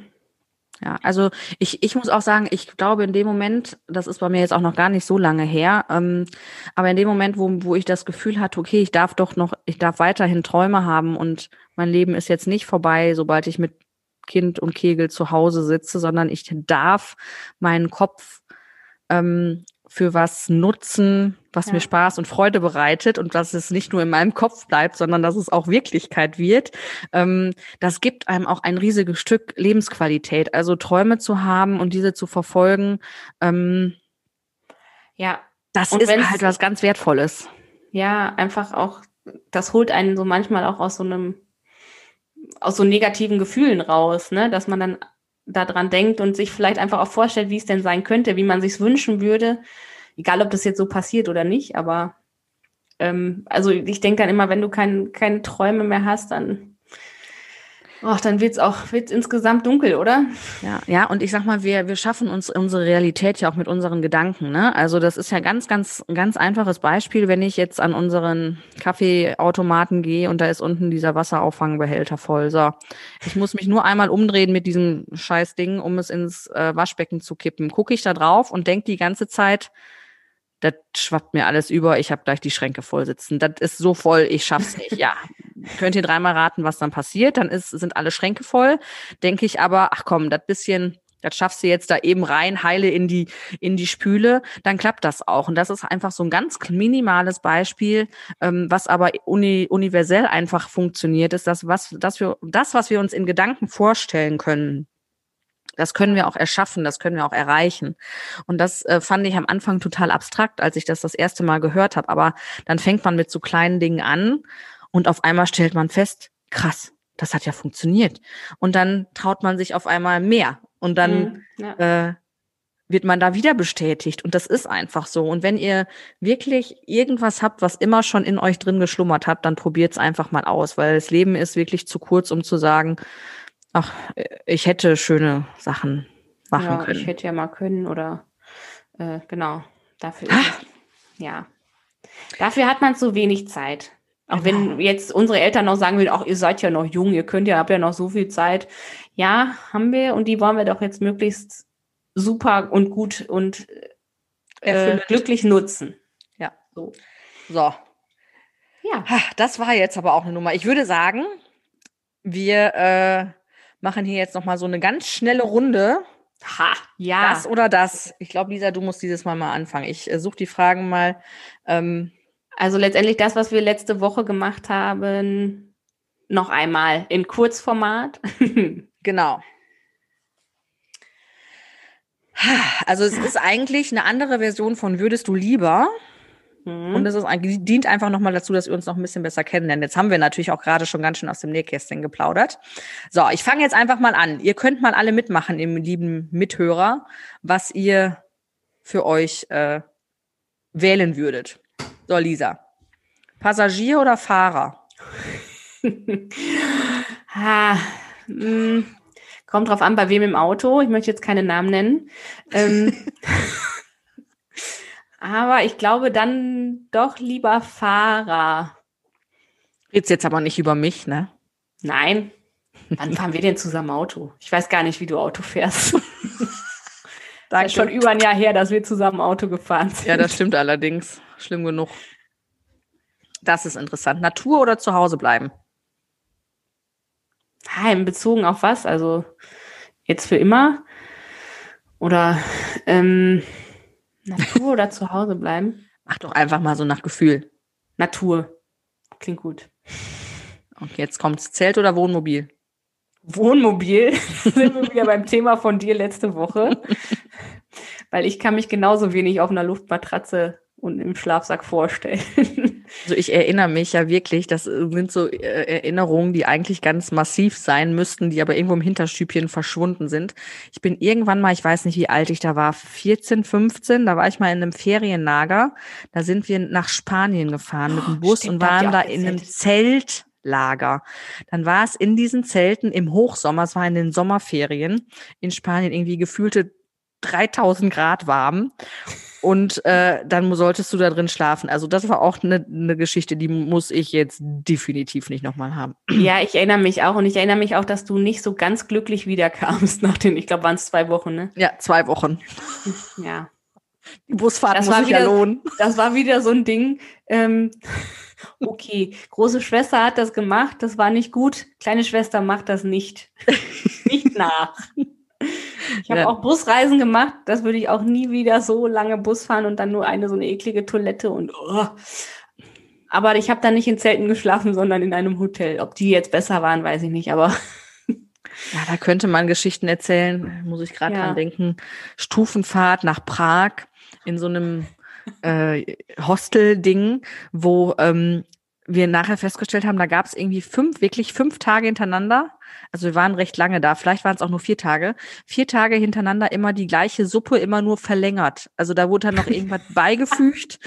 Ja, 0.83 0.99
also 1.03 1.31
ich, 1.59 1.83
ich 1.83 1.94
muss 1.94 2.09
auch 2.09 2.20
sagen, 2.23 2.49
ich 2.51 2.77
glaube 2.77 3.05
in 3.05 3.12
dem 3.12 3.27
Moment, 3.27 3.79
das 3.87 4.07
ist 4.09 4.18
bei 4.18 4.29
mir 4.29 4.40
jetzt 4.40 4.53
auch 4.53 4.61
noch 4.61 4.75
gar 4.75 4.88
nicht 4.88 5.05
so 5.05 5.18
lange 5.18 5.44
her, 5.44 5.85
ähm, 5.88 6.27
aber 6.75 6.90
in 6.90 6.97
dem 6.97 7.09
Moment, 7.09 7.38
wo, 7.38 7.49
wo 7.62 7.75
ich 7.77 7.85
das 7.85 8.05
Gefühl 8.05 8.40
hatte, 8.40 8.59
okay, 8.61 8.81
ich 8.83 8.90
darf 8.90 9.14
doch 9.14 9.37
noch, 9.37 9.53
ich 9.66 9.79
darf 9.79 9.99
weiterhin 10.01 10.42
Träume 10.42 10.85
haben 10.85 11.16
und 11.16 11.51
mein 11.77 11.90
Leben 11.90 12.14
ist 12.14 12.29
jetzt 12.29 12.47
nicht 12.47 12.66
vorbei, 12.66 13.14
sobald 13.14 13.47
ich 13.47 13.59
mit 13.59 13.75
Kind 14.27 14.59
und 14.59 14.75
Kegel 14.75 15.11
zu 15.11 15.31
Hause 15.31 15.62
sitze, 15.64 15.99
sondern 16.01 16.29
ich 16.29 16.51
darf 16.66 17.16
meinen 17.61 17.90
Kopf 17.90 18.40
ähm, 19.11 19.64
für 19.94 20.12
was 20.12 20.48
nutzen, 20.48 21.38
was 21.52 21.66
Ja. 21.66 21.74
mir 21.74 21.78
Spaß 21.78 22.18
und 22.18 22.26
Freude 22.26 22.59
bereitet 22.59 23.16
und 23.16 23.37
dass 23.37 23.54
es 23.54 23.70
nicht 23.70 23.92
nur 23.92 24.02
in 24.02 24.11
meinem 24.11 24.35
Kopf 24.35 24.66
bleibt, 24.66 24.96
sondern 24.96 25.22
dass 25.22 25.37
es 25.37 25.50
auch 25.50 25.68
Wirklichkeit 25.68 26.37
wird. 26.37 26.72
Ähm, 27.12 27.52
das 27.78 28.00
gibt 28.00 28.26
einem 28.26 28.48
auch 28.48 28.64
ein 28.64 28.76
riesiges 28.76 29.20
Stück 29.20 29.54
Lebensqualität. 29.57 30.52
Also 30.52 30.74
Träume 30.74 31.18
zu 31.18 31.42
haben 31.44 31.78
und 31.78 31.92
diese 31.92 32.12
zu 32.12 32.26
verfolgen, 32.26 32.98
ähm, 33.40 33.94
ja, 35.14 35.40
das 35.72 35.92
Und 35.92 36.02
ist 36.02 36.11
halt 36.11 36.42
was 36.42 36.59
ganz 36.59 36.83
Wertvolles. 36.83 37.48
ja, 37.92 38.35
einfach 38.35 38.72
auch, 38.72 39.02
das 39.52 39.72
holt 39.72 39.92
einen 39.92 40.16
so 40.16 40.24
manchmal 40.24 40.64
auch 40.64 40.80
aus 40.80 40.96
so 40.96 41.04
einem, 41.04 41.37
aus 42.61 42.76
so 42.76 42.83
negativen 42.83 43.38
Gefühlen 43.38 43.80
raus, 43.80 44.33
ne, 44.33 44.50
dass 44.50 44.66
man 44.66 44.80
dann 44.80 44.98
daran 45.46 45.90
denkt 45.90 46.20
und 46.20 46.37
sich 46.37 46.50
vielleicht 46.50 46.78
einfach 46.78 47.00
auch 47.00 47.09
vorstellt, 47.09 47.50
wie 47.50 47.57
es 47.57 47.66
denn 47.66 47.83
sein 47.83 48.04
könnte, 48.04 48.37
wie 48.37 48.44
man 48.44 48.61
sich's 48.61 48.80
wünschen 48.80 49.20
würde, 49.20 49.61
egal 50.16 50.40
ob 50.40 50.50
das 50.50 50.64
jetzt 50.64 50.78
so 50.78 50.87
passiert 50.87 51.28
oder 51.28 51.44
nicht, 51.44 51.76
aber 51.76 52.16
ähm, 52.98 53.44
also 53.46 53.70
ich 53.70 54.00
denke 54.00 54.22
dann 54.22 54.30
immer, 54.30 54.48
wenn 54.48 54.61
du 54.61 54.68
kein, 54.68 55.12
keine 55.12 55.42
Träume 55.42 55.85
mehr 55.85 56.04
hast, 56.04 56.30
dann 56.30 56.73
ach, 58.04 58.20
dann 58.20 58.40
wird's 58.40 58.58
auch 58.58 58.92
wird's 58.92 59.10
insgesamt 59.10 59.66
dunkel, 59.66 59.94
oder? 59.94 60.26
Ja, 60.62 60.80
ja, 60.86 61.04
und 61.04 61.22
ich 61.22 61.30
sag 61.30 61.44
mal, 61.44 61.62
wir, 61.62 61.88
wir 61.88 61.96
schaffen 61.96 62.28
uns 62.28 62.50
unsere 62.50 62.84
Realität 62.84 63.40
ja 63.40 63.50
auch 63.50 63.56
mit 63.56 63.68
unseren 63.68 64.02
Gedanken, 64.02 64.50
ne? 64.50 64.74
Also 64.76 65.00
das 65.00 65.16
ist 65.16 65.30
ja 65.30 65.40
ganz, 65.40 65.68
ganz, 65.68 66.04
ganz 66.12 66.36
einfaches 66.36 66.78
Beispiel, 66.78 67.28
wenn 67.28 67.42
ich 67.42 67.56
jetzt 67.56 67.80
an 67.80 67.94
unseren 67.94 68.58
Kaffeeautomaten 68.80 70.02
gehe 70.02 70.30
und 70.30 70.40
da 70.40 70.46
ist 70.46 70.60
unten 70.60 70.90
dieser 70.90 71.14
Wasserauffangbehälter 71.14 72.16
voll. 72.16 72.50
So, 72.50 72.70
ich 73.24 73.36
muss 73.36 73.54
mich 73.54 73.66
nur 73.66 73.84
einmal 73.84 74.08
umdrehen 74.08 74.52
mit 74.52 74.66
diesem 74.66 75.06
Scheißding, 75.12 75.80
um 75.80 75.98
es 75.98 76.10
ins 76.10 76.46
äh, 76.48 76.74
Waschbecken 76.74 77.20
zu 77.20 77.34
kippen. 77.34 77.70
Gucke 77.70 77.94
ich 77.94 78.02
da 78.02 78.14
drauf 78.14 78.50
und 78.50 78.66
denke 78.66 78.84
die 78.86 78.96
ganze 78.96 79.26
Zeit, 79.26 79.70
das 80.64 80.74
schwappt 80.96 81.35
mir 81.35 81.46
alles 81.46 81.68
über, 81.68 81.98
ich 81.98 82.11
habe 82.11 82.22
gleich 82.24 82.40
die 82.40 82.50
Schränke 82.50 82.81
voll 82.81 83.05
sitzen. 83.05 83.38
Das 83.38 83.53
ist 83.61 83.77
so 83.77 83.92
voll, 83.92 84.27
ich 84.31 84.46
schaff's 84.46 84.79
nicht. 84.79 84.92
Ja, 84.92 85.12
könnt 85.79 85.94
ihr 85.94 86.00
dreimal 86.00 86.33
raten, 86.33 86.64
was 86.64 86.79
dann 86.79 86.90
passiert? 86.90 87.37
Dann 87.37 87.50
ist, 87.50 87.68
sind 87.70 87.96
alle 87.98 88.11
Schränke 88.11 88.44
voll. 88.44 88.79
Denke 89.22 89.44
ich 89.44 89.61
aber, 89.61 89.90
ach 89.92 90.07
komm, 90.07 90.31
das 90.31 90.40
bisschen, 90.46 90.98
das 91.20 91.37
schaffst 91.37 91.62
du 91.62 91.66
jetzt 91.66 91.90
da 91.90 91.98
eben 91.98 92.24
rein, 92.24 92.62
heile 92.62 92.88
in 92.88 93.09
die, 93.09 93.29
in 93.61 93.77
die 93.77 93.87
Spüle, 93.87 94.40
dann 94.62 94.79
klappt 94.79 95.05
das 95.05 95.27
auch. 95.29 95.48
Und 95.48 95.55
das 95.55 95.68
ist 95.68 95.85
einfach 95.85 96.12
so 96.12 96.24
ein 96.24 96.31
ganz 96.31 96.59
minimales 96.70 97.40
Beispiel, 97.40 98.09
ähm, 98.40 98.66
was 98.70 98.87
aber 98.87 99.11
uni, 99.27 99.66
universell 99.68 100.24
einfach 100.27 100.70
funktioniert, 100.70 101.35
ist 101.35 101.46
das, 101.46 101.66
was, 101.66 101.94
dass 101.98 102.20
wir, 102.20 102.38
das, 102.40 102.72
was 102.72 102.88
wir 102.88 103.00
uns 103.00 103.12
in 103.12 103.27
Gedanken 103.27 103.68
vorstellen 103.68 104.38
können, 104.38 104.87
das 105.76 105.94
können 105.94 106.14
wir 106.14 106.26
auch 106.26 106.37
erschaffen, 106.37 106.84
das 106.84 106.98
können 106.98 107.16
wir 107.16 107.26
auch 107.26 107.32
erreichen. 107.32 107.96
Und 108.46 108.58
das 108.58 108.82
äh, 108.84 109.00
fand 109.00 109.26
ich 109.26 109.37
am 109.37 109.46
Anfang 109.46 109.80
total 109.80 110.10
abstrakt, 110.10 110.60
als 110.60 110.76
ich 110.76 110.84
das 110.84 111.00
das 111.00 111.14
erste 111.14 111.42
Mal 111.42 111.60
gehört 111.60 111.96
habe. 111.96 112.08
Aber 112.08 112.34
dann 112.66 112.78
fängt 112.78 113.04
man 113.04 113.16
mit 113.16 113.30
so 113.30 113.40
kleinen 113.40 113.80
Dingen 113.80 114.00
an 114.00 114.42
und 114.90 115.08
auf 115.08 115.24
einmal 115.24 115.46
stellt 115.46 115.74
man 115.74 115.88
fest, 115.88 116.30
krass, 116.50 116.92
das 117.16 117.34
hat 117.34 117.46
ja 117.46 117.52
funktioniert. 117.52 118.20
Und 118.58 118.74
dann 118.74 119.06
traut 119.14 119.42
man 119.42 119.58
sich 119.58 119.74
auf 119.74 119.87
einmal 119.87 120.20
mehr. 120.20 120.58
Und 120.78 120.96
dann 120.96 121.42
Mhm, 121.58 121.64
ja. 121.78 122.08
äh, 122.08 122.14
wird 122.88 123.04
man 123.04 123.18
da 123.18 123.34
wieder 123.34 123.54
bestätigt. 123.54 124.24
Und 124.24 124.34
das 124.34 124.46
ist 124.46 124.66
einfach 124.66 125.06
so. 125.06 125.28
Und 125.28 125.42
wenn 125.42 125.56
ihr 125.56 125.87
wirklich 126.20 126.76
irgendwas 126.87 127.42
habt, 127.42 127.62
was 127.62 127.74
immer 127.76 128.02
schon 128.02 128.24
in 128.24 128.38
euch 128.38 128.58
drin 128.58 128.78
geschlummert 128.78 129.26
hat, 129.26 129.44
dann 129.44 129.56
probiert 129.56 129.92
es 129.92 129.98
einfach 129.98 130.32
mal 130.32 130.44
aus, 130.44 130.76
weil 130.76 130.94
das 130.94 131.10
Leben 131.10 131.34
ist 131.34 131.56
wirklich 131.56 131.88
zu 131.88 131.98
kurz, 131.98 132.30
um 132.30 132.44
zu 132.44 132.56
sagen, 132.58 132.96
ach, 133.74 133.92
ich 134.46 134.66
hätte 134.66 134.96
schöne 134.96 135.46
Sachen 135.58 136.06
machen 136.50 136.66
ja, 136.66 136.84
können. 136.84 136.98
ich 136.98 137.06
hätte 137.06 137.24
ja 137.24 137.32
mal 137.32 137.48
können 137.48 137.87
oder 137.87 138.24
äh, 138.98 139.20
genau. 139.28 139.62
Dafür 140.00 140.28
ist 140.30 140.66
ja. 141.18 141.46
Dafür 142.38 142.66
hat 142.66 142.80
man 142.80 142.96
zu 142.96 143.14
wenig 143.14 143.48
Zeit. 143.48 143.92
Auch 144.26 144.42
Genau. 144.42 144.70
wenn 144.70 144.80
jetzt 144.80 145.12
unsere 145.12 145.38
Eltern 145.38 145.66
noch 145.66 145.76
sagen 145.76 145.98
würden, 145.98 146.10
ach, 146.10 146.24
ihr 146.24 146.37
seid 146.37 146.62
ja 146.62 146.70
noch 146.70 146.87
jung, 146.87 147.12
ihr 147.12 147.26
könnt 147.26 147.46
ja, 147.46 147.58
habt 147.58 147.70
ja 147.70 147.78
noch 147.78 147.92
so 147.92 148.08
viel 148.08 148.28
Zeit. 148.28 148.68
Ja, 149.14 149.54
haben 149.72 149.92
wir 149.92 150.14
und 150.14 150.26
die 150.26 150.40
wollen 150.40 150.56
wir 150.56 150.64
doch 150.64 150.80
jetzt 150.80 151.02
möglichst 151.02 151.66
super 152.14 152.72
und 152.72 152.90
gut 152.90 153.26
und 153.28 153.66
äh, 154.62 154.98
glücklich 155.08 155.44
nutzen. 155.44 155.94
Ja. 156.38 156.52
So. 156.74 156.92
So, 157.48 157.74
Ja. 158.82 159.04
Das 159.37 159.58
war 159.58 159.74
jetzt 159.74 159.98
aber 159.98 160.14
auch 160.14 160.24
eine 160.24 160.32
Nummer. 160.32 160.54
Ich 160.54 160.64
würde 160.64 160.87
sagen, 160.87 161.24
wir 162.22 162.74
äh, 162.74 163.26
machen 163.85 164.05
hier 164.05 164.16
jetzt 164.16 164.35
noch 164.35 164.47
mal 164.47 164.59
so 164.59 164.64
eine 164.64 164.81
ganz 164.81 165.07
schnelle 165.07 165.42
Runde. 165.44 165.99
Ha, 166.59 166.73
ja. 166.97 167.31
Das 167.31 167.47
oder 167.47 167.68
das. 167.68 168.14
Ich 168.18 168.31
glaube, 168.31 168.51
Lisa, 168.51 168.73
du 168.73 168.81
musst 168.81 169.03
dieses 169.03 169.25
Mal 169.25 169.37
mal 169.37 169.53
anfangen. 169.53 169.85
Ich 169.85 170.11
äh, 170.11 170.18
suche 170.18 170.37
die 170.37 170.47
Fragen 170.47 170.88
mal. 170.88 171.23
Ähm, 171.66 172.11
Also 172.57 172.79
letztendlich 172.79 173.16
das, 173.16 173.37
was 173.37 173.53
wir 173.53 173.61
letzte 173.61 174.01
Woche 174.01 174.25
gemacht 174.25 174.68
haben, 174.68 175.75
noch 176.29 176.49
einmal 176.49 177.07
in 177.11 177.27
Kurzformat. 177.27 178.20
genau. 179.03 179.40
Also 182.87 183.05
es 183.05 183.16
ist 183.18 183.37
eigentlich 183.37 183.92
eine 183.92 184.05
andere 184.05 184.38
Version 184.38 184.77
von 184.77 184.99
Würdest 184.99 185.29
du 185.29 185.35
lieber? 185.35 185.88
Mhm. 186.64 186.94
Und 186.94 187.07
es 187.07 187.14
ist 187.14 187.27
dient 187.40 187.87
einfach 187.87 188.11
nochmal 188.11 188.33
dazu, 188.33 188.53
dass 188.53 188.66
wir 188.66 188.74
uns 188.74 188.87
noch 188.87 188.96
ein 188.96 189.03
bisschen 189.03 189.22
besser 189.22 189.44
kennenlernen. 189.44 189.83
Jetzt 189.83 189.96
haben 189.96 190.11
wir 190.11 190.18
natürlich 190.18 190.50
auch 190.50 190.62
gerade 190.62 190.87
schon 190.87 191.03
ganz 191.03 191.18
schön 191.18 191.29
aus 191.29 191.40
dem 191.40 191.50
Nähkästchen 191.50 192.03
geplaudert. 192.03 192.59
So, 193.11 193.29
ich 193.31 193.42
fange 193.42 193.62
jetzt 193.62 193.74
einfach 193.74 194.00
mal 194.00 194.14
an. 194.14 194.40
Ihr 194.40 194.55
könnt 194.55 194.81
mal 194.81 194.94
alle 194.94 195.12
mitmachen, 195.12 195.59
im 195.59 195.77
lieben 195.77 196.29
Mithörer, 196.31 197.07
was 197.42 197.70
ihr 197.70 198.18
für 198.83 199.05
euch 199.05 199.46
äh, 199.50 199.81
wählen 200.72 201.16
würdet. 201.16 201.61
So, 202.07 202.16
Lisa. 202.18 202.61
Passagier 203.40 204.00
oder 204.00 204.16
Fahrer? 204.16 204.87
ha, 207.35 207.79
mh, 208.27 208.85
kommt 209.46 209.68
drauf 209.68 209.83
an, 209.83 209.96
bei 209.96 210.09
wem 210.09 210.22
im 210.22 210.37
Auto. 210.37 210.81
Ich 210.81 210.88
möchte 210.88 211.11
jetzt 211.11 211.22
keine 211.22 211.42
Namen 211.42 211.70
nennen. 211.70 212.11
Ähm, 212.53 212.94
aber 215.24 215.64
ich 215.64 215.78
glaube 215.78 216.10
dann 216.10 216.88
doch 216.90 217.18
lieber 217.18 217.60
Fahrer. 217.60 218.76
Red's 219.92 220.10
jetzt 220.10 220.26
aber 220.26 220.40
nicht 220.40 220.58
über 220.58 220.74
mich, 220.74 221.06
ne? 221.06 221.28
Nein. 221.82 222.30
Wann 222.90 223.14
fahren 223.14 223.32
wir 223.32 223.40
denn 223.40 223.56
zusammen 223.56 223.90
Auto? 223.90 224.32
Ich 224.40 224.50
weiß 224.52 224.68
gar 224.68 224.82
nicht, 224.82 225.00
wie 225.00 225.06
du 225.06 225.18
Auto 225.18 225.42
fährst. 225.42 225.96
Das 227.50 227.66
ist 227.66 227.74
schon 227.74 227.88
über 227.88 228.10
ein 228.10 228.18
Jahr 228.18 228.34
her, 228.34 228.52
dass 228.52 228.70
wir 228.70 228.82
zusammen 228.82 229.20
Auto 229.20 229.46
gefahren 229.46 229.88
sind. 229.88 230.08
Ja, 230.08 230.16
das 230.16 230.34
stimmt 230.34 230.56
allerdings. 230.56 231.20
Schlimm 231.37 231.62
genug. 231.62 231.88
Das 233.42 233.64
ist 233.64 233.76
interessant. 233.76 234.20
Natur 234.20 234.60
oder 234.60 234.76
zu 234.76 234.92
Hause 234.92 235.16
bleiben? 235.16 235.52
In 237.88 238.04
Bezogen 238.04 238.44
auf 238.44 238.64
was? 238.64 238.87
Also 238.87 239.24
jetzt 240.02 240.26
für 240.26 240.37
immer? 240.37 240.84
Oder 242.00 242.42
ähm, 242.87 243.44
Natur 244.24 244.72
oder 244.72 244.90
zu 244.90 245.10
Hause 245.10 245.37
bleiben? 245.37 245.87
Mach 246.04 246.18
doch 246.18 246.32
einfach 246.32 246.60
mal 246.60 246.76
so 246.76 246.84
nach 246.84 247.02
Gefühl. 247.02 247.50
Natur. 247.96 248.60
Klingt 249.18 249.40
gut. 249.40 249.70
Und 250.80 250.96
jetzt 250.96 251.18
kommt's 251.18 251.52
Zelt 251.52 251.78
oder 251.78 251.96
Wohnmobil? 251.96 252.48
Wohnmobil 253.22 254.14
sind 254.42 254.74
wir 254.74 254.82
wieder 254.82 255.04
beim 255.04 255.26
Thema 255.26 255.56
von 255.56 255.78
dir 255.78 255.94
letzte 255.94 256.34
Woche. 256.34 256.82
Weil 258.10 258.26
ich 258.26 258.38
kann 258.38 258.54
mich 258.54 258.68
genauso 258.68 259.12
wenig 259.12 259.40
auf 259.40 259.50
einer 259.50 259.64
Luftmatratze 259.64 260.58
und 260.76 261.00
im 261.00 261.16
Schlafsack 261.16 261.64
vorstellen. 261.64 262.73
Also 263.02 263.16
ich 263.16 263.33
erinnere 263.33 263.68
mich 263.68 263.92
ja 263.92 264.09
wirklich, 264.09 264.46
das 264.46 264.64
sind 264.64 265.12
so 265.12 265.28
äh, 265.28 265.76
Erinnerungen, 265.76 266.33
die 266.33 266.46
eigentlich 266.46 266.80
ganz 266.80 267.12
massiv 267.12 267.57
sein 267.57 267.94
müssten, 267.94 268.30
die 268.30 268.40
aber 268.40 268.57
irgendwo 268.57 268.74
im 268.74 268.80
Hinterstübchen 268.80 269.48
verschwunden 269.48 270.09
sind. 270.09 270.35
Ich 270.72 270.80
bin 270.80 270.96
irgendwann 270.98 271.40
mal, 271.40 271.52
ich 271.52 271.64
weiß 271.64 271.85
nicht, 271.85 271.96
wie 271.96 272.09
alt 272.09 272.30
ich 272.30 272.40
da 272.40 272.57
war, 272.57 272.72
14, 272.72 273.44
15, 273.44 274.07
da 274.07 274.16
war 274.16 274.28
ich 274.28 274.38
mal 274.38 274.52
in 274.52 274.62
einem 274.62 274.72
Ferienlager. 274.72 275.74
Da 276.12 276.22
sind 276.22 276.48
wir 276.48 276.59
nach 276.59 276.88
Spanien 276.88 277.50
gefahren 277.50 277.96
mit 277.96 278.07
dem 278.07 278.20
Bus 278.20 278.40
stimmt, 278.40 278.54
und 278.54 278.61
waren 278.62 278.92
da 278.92 279.00
in 279.00 279.26
einem 279.26 279.37
gezeltet. 279.38 280.24
Zeltlager. 280.44 281.02
Dann 281.50 281.64
war 281.64 281.85
es 281.85 281.94
in 281.94 282.16
diesen 282.16 282.44
Zelten 282.44 282.92
im 282.92 283.12
Hochsommer, 283.12 283.64
es 283.64 283.74
war 283.74 283.87
in 283.87 283.94
den 283.94 284.12
Sommerferien 284.12 285.09
in 285.40 285.50
Spanien 285.50 285.92
irgendwie 285.92 286.16
gefühlte 286.16 286.72
3000 287.24 287.92
Grad 287.92 288.26
warm. 288.26 288.72
Und 289.40 289.84
äh, 289.84 290.24
dann 290.26 290.54
solltest 290.54 290.90
du 290.90 290.96
da 290.96 291.10
drin 291.10 291.28
schlafen. 291.28 291.68
Also 291.68 291.87
das 291.87 292.08
war 292.08 292.22
auch 292.22 292.42
eine 292.42 292.64
ne 292.66 292.96
Geschichte, 292.96 293.37
die 293.37 293.48
muss 293.48 293.90
ich 293.90 294.10
jetzt 294.12 294.38
definitiv 294.40 295.28
nicht 295.28 295.44
nochmal 295.44 295.74
haben. 295.76 295.96
Ja, 296.10 296.40
ich 296.40 296.54
erinnere 296.54 296.78
mich 296.78 297.02
auch 297.02 297.14
und 297.14 297.26
ich 297.26 297.37
erinnere 297.37 297.58
mich 297.58 297.76
auch, 297.76 297.84
dass 297.84 298.06
du 298.06 298.16
nicht 298.16 298.42
so 298.42 298.54
ganz 298.54 298.88
glücklich 298.88 299.26
wiederkamst 299.26 300.02
nach 300.02 300.16
den, 300.16 300.38
ich 300.38 300.46
glaube, 300.46 300.62
waren 300.64 300.76
es 300.76 300.87
zwei 300.87 301.10
Wochen, 301.10 301.34
ne? 301.34 301.50
Ja, 301.56 301.72
zwei 301.78 302.06
Wochen. 302.06 302.38
Ja. 303.18 303.50
Die 304.28 304.34
Busfahrt 304.34 304.78
Das 304.78 304.87
muss 304.87 304.94
war 304.94 305.02
sich 305.02 305.10
ja 305.12 305.18
wieder- 305.18 305.26
lohnen. 305.26 305.60
Das 305.76 305.98
war 305.98 306.14
wieder 306.14 306.40
so 306.40 306.48
ein 306.50 306.64
Ding. 306.64 307.00
Ähm, 307.28 307.70
okay, 308.60 309.14
große 309.28 309.60
Schwester 309.60 310.02
hat 310.06 310.16
das 310.16 310.32
gemacht, 310.32 310.78
das 310.80 310.96
war 310.96 311.10
nicht 311.10 311.32
gut. 311.32 311.66
Kleine 311.80 312.04
Schwester 312.04 312.40
macht 312.40 312.70
das 312.70 312.82
nicht. 312.82 313.30
nicht 314.06 314.38
nach. 314.38 314.74
Ich 316.02 316.11
habe 316.11 316.20
Ja. 316.20 316.26
auch 316.28 316.40
Busreisen 316.40 316.98
gemacht, 316.98 317.35
das 317.46 317.64
würde 317.64 317.78
ich 317.78 317.88
auch 317.88 318.02
nie 318.02 318.30
wieder 318.30 318.61
so 318.61 318.87
lange 318.87 319.18
Bus 319.18 319.44
fahren 319.46 319.66
und 319.66 319.78
dann 319.78 319.92
nur 319.92 320.07
eine 320.07 320.28
so 320.28 320.35
eine 320.35 320.46
eklige 320.46 320.87
Toilette 320.87 321.30
und 321.30 321.52
oh. 321.54 321.87
aber 323.09 323.37
ich 323.37 323.50
habe 323.50 323.61
dann 323.61 323.74
nicht 323.74 323.87
in 323.88 323.98
Zelten 323.98 324.28
geschlafen, 324.28 324.74
sondern 324.74 325.02
in 325.02 325.12
einem 325.14 325.38
Hotel. 325.38 325.80
Ob 325.80 325.94
die 325.94 326.11
jetzt 326.11 326.30
besser 326.30 326.62
waren, 326.62 326.83
weiß 326.85 327.02
ich 327.02 327.11
nicht, 327.11 327.33
aber 327.33 327.54
Ja, 328.72 328.80
da 328.88 328.96
könnte 328.96 329.26
man 329.26 329.46
Geschichten 329.48 329.88
erzählen, 329.88 330.62
muss 330.64 330.80
ich 330.80 330.92
gerade 330.94 331.14
Ja. 331.16 331.26
dran 331.26 331.35
denken. 331.37 331.76
Stufenfahrt 332.16 333.02
nach 333.04 333.24
Prag 333.24 333.72
in 334.24 334.38
so 334.38 334.46
einem 334.46 334.87
äh, 335.42 335.96
Hostel-Ding, 336.20 337.22
wo 337.52 337.94
ähm, 337.98 338.44
wir 338.87 339.07
nachher 339.07 339.38
festgestellt 339.38 339.85
haben, 339.85 339.99
da 339.99 340.07
gab 340.07 340.27
es 340.27 340.35
irgendwie 340.35 340.61
fünf, 340.61 341.01
wirklich 341.01 341.33
fünf 341.33 341.59
Tage 341.59 341.87
hintereinander. 341.87 342.51
Also 342.92 343.07
wir 343.07 343.14
waren 343.14 343.35
recht 343.35 343.57
lange 343.57 343.81
da, 343.81 343.94
vielleicht 343.94 344.25
waren 344.25 344.37
es 344.37 344.42
auch 344.42 344.51
nur 344.51 344.61
vier 344.61 344.77
Tage. 344.77 345.14
Vier 345.47 345.66
Tage 345.66 345.97
hintereinander 345.97 346.53
immer 346.53 346.73
die 346.73 346.87
gleiche 346.87 347.27
Suppe, 347.27 347.59
immer 347.59 347.81
nur 347.81 347.97
verlängert. 347.97 348.70
Also 348.77 348.92
da 348.92 349.09
wurde 349.09 349.29
dann 349.29 349.37
noch 349.37 349.47
irgendwas 349.47 349.81
beigefügt 349.94 350.79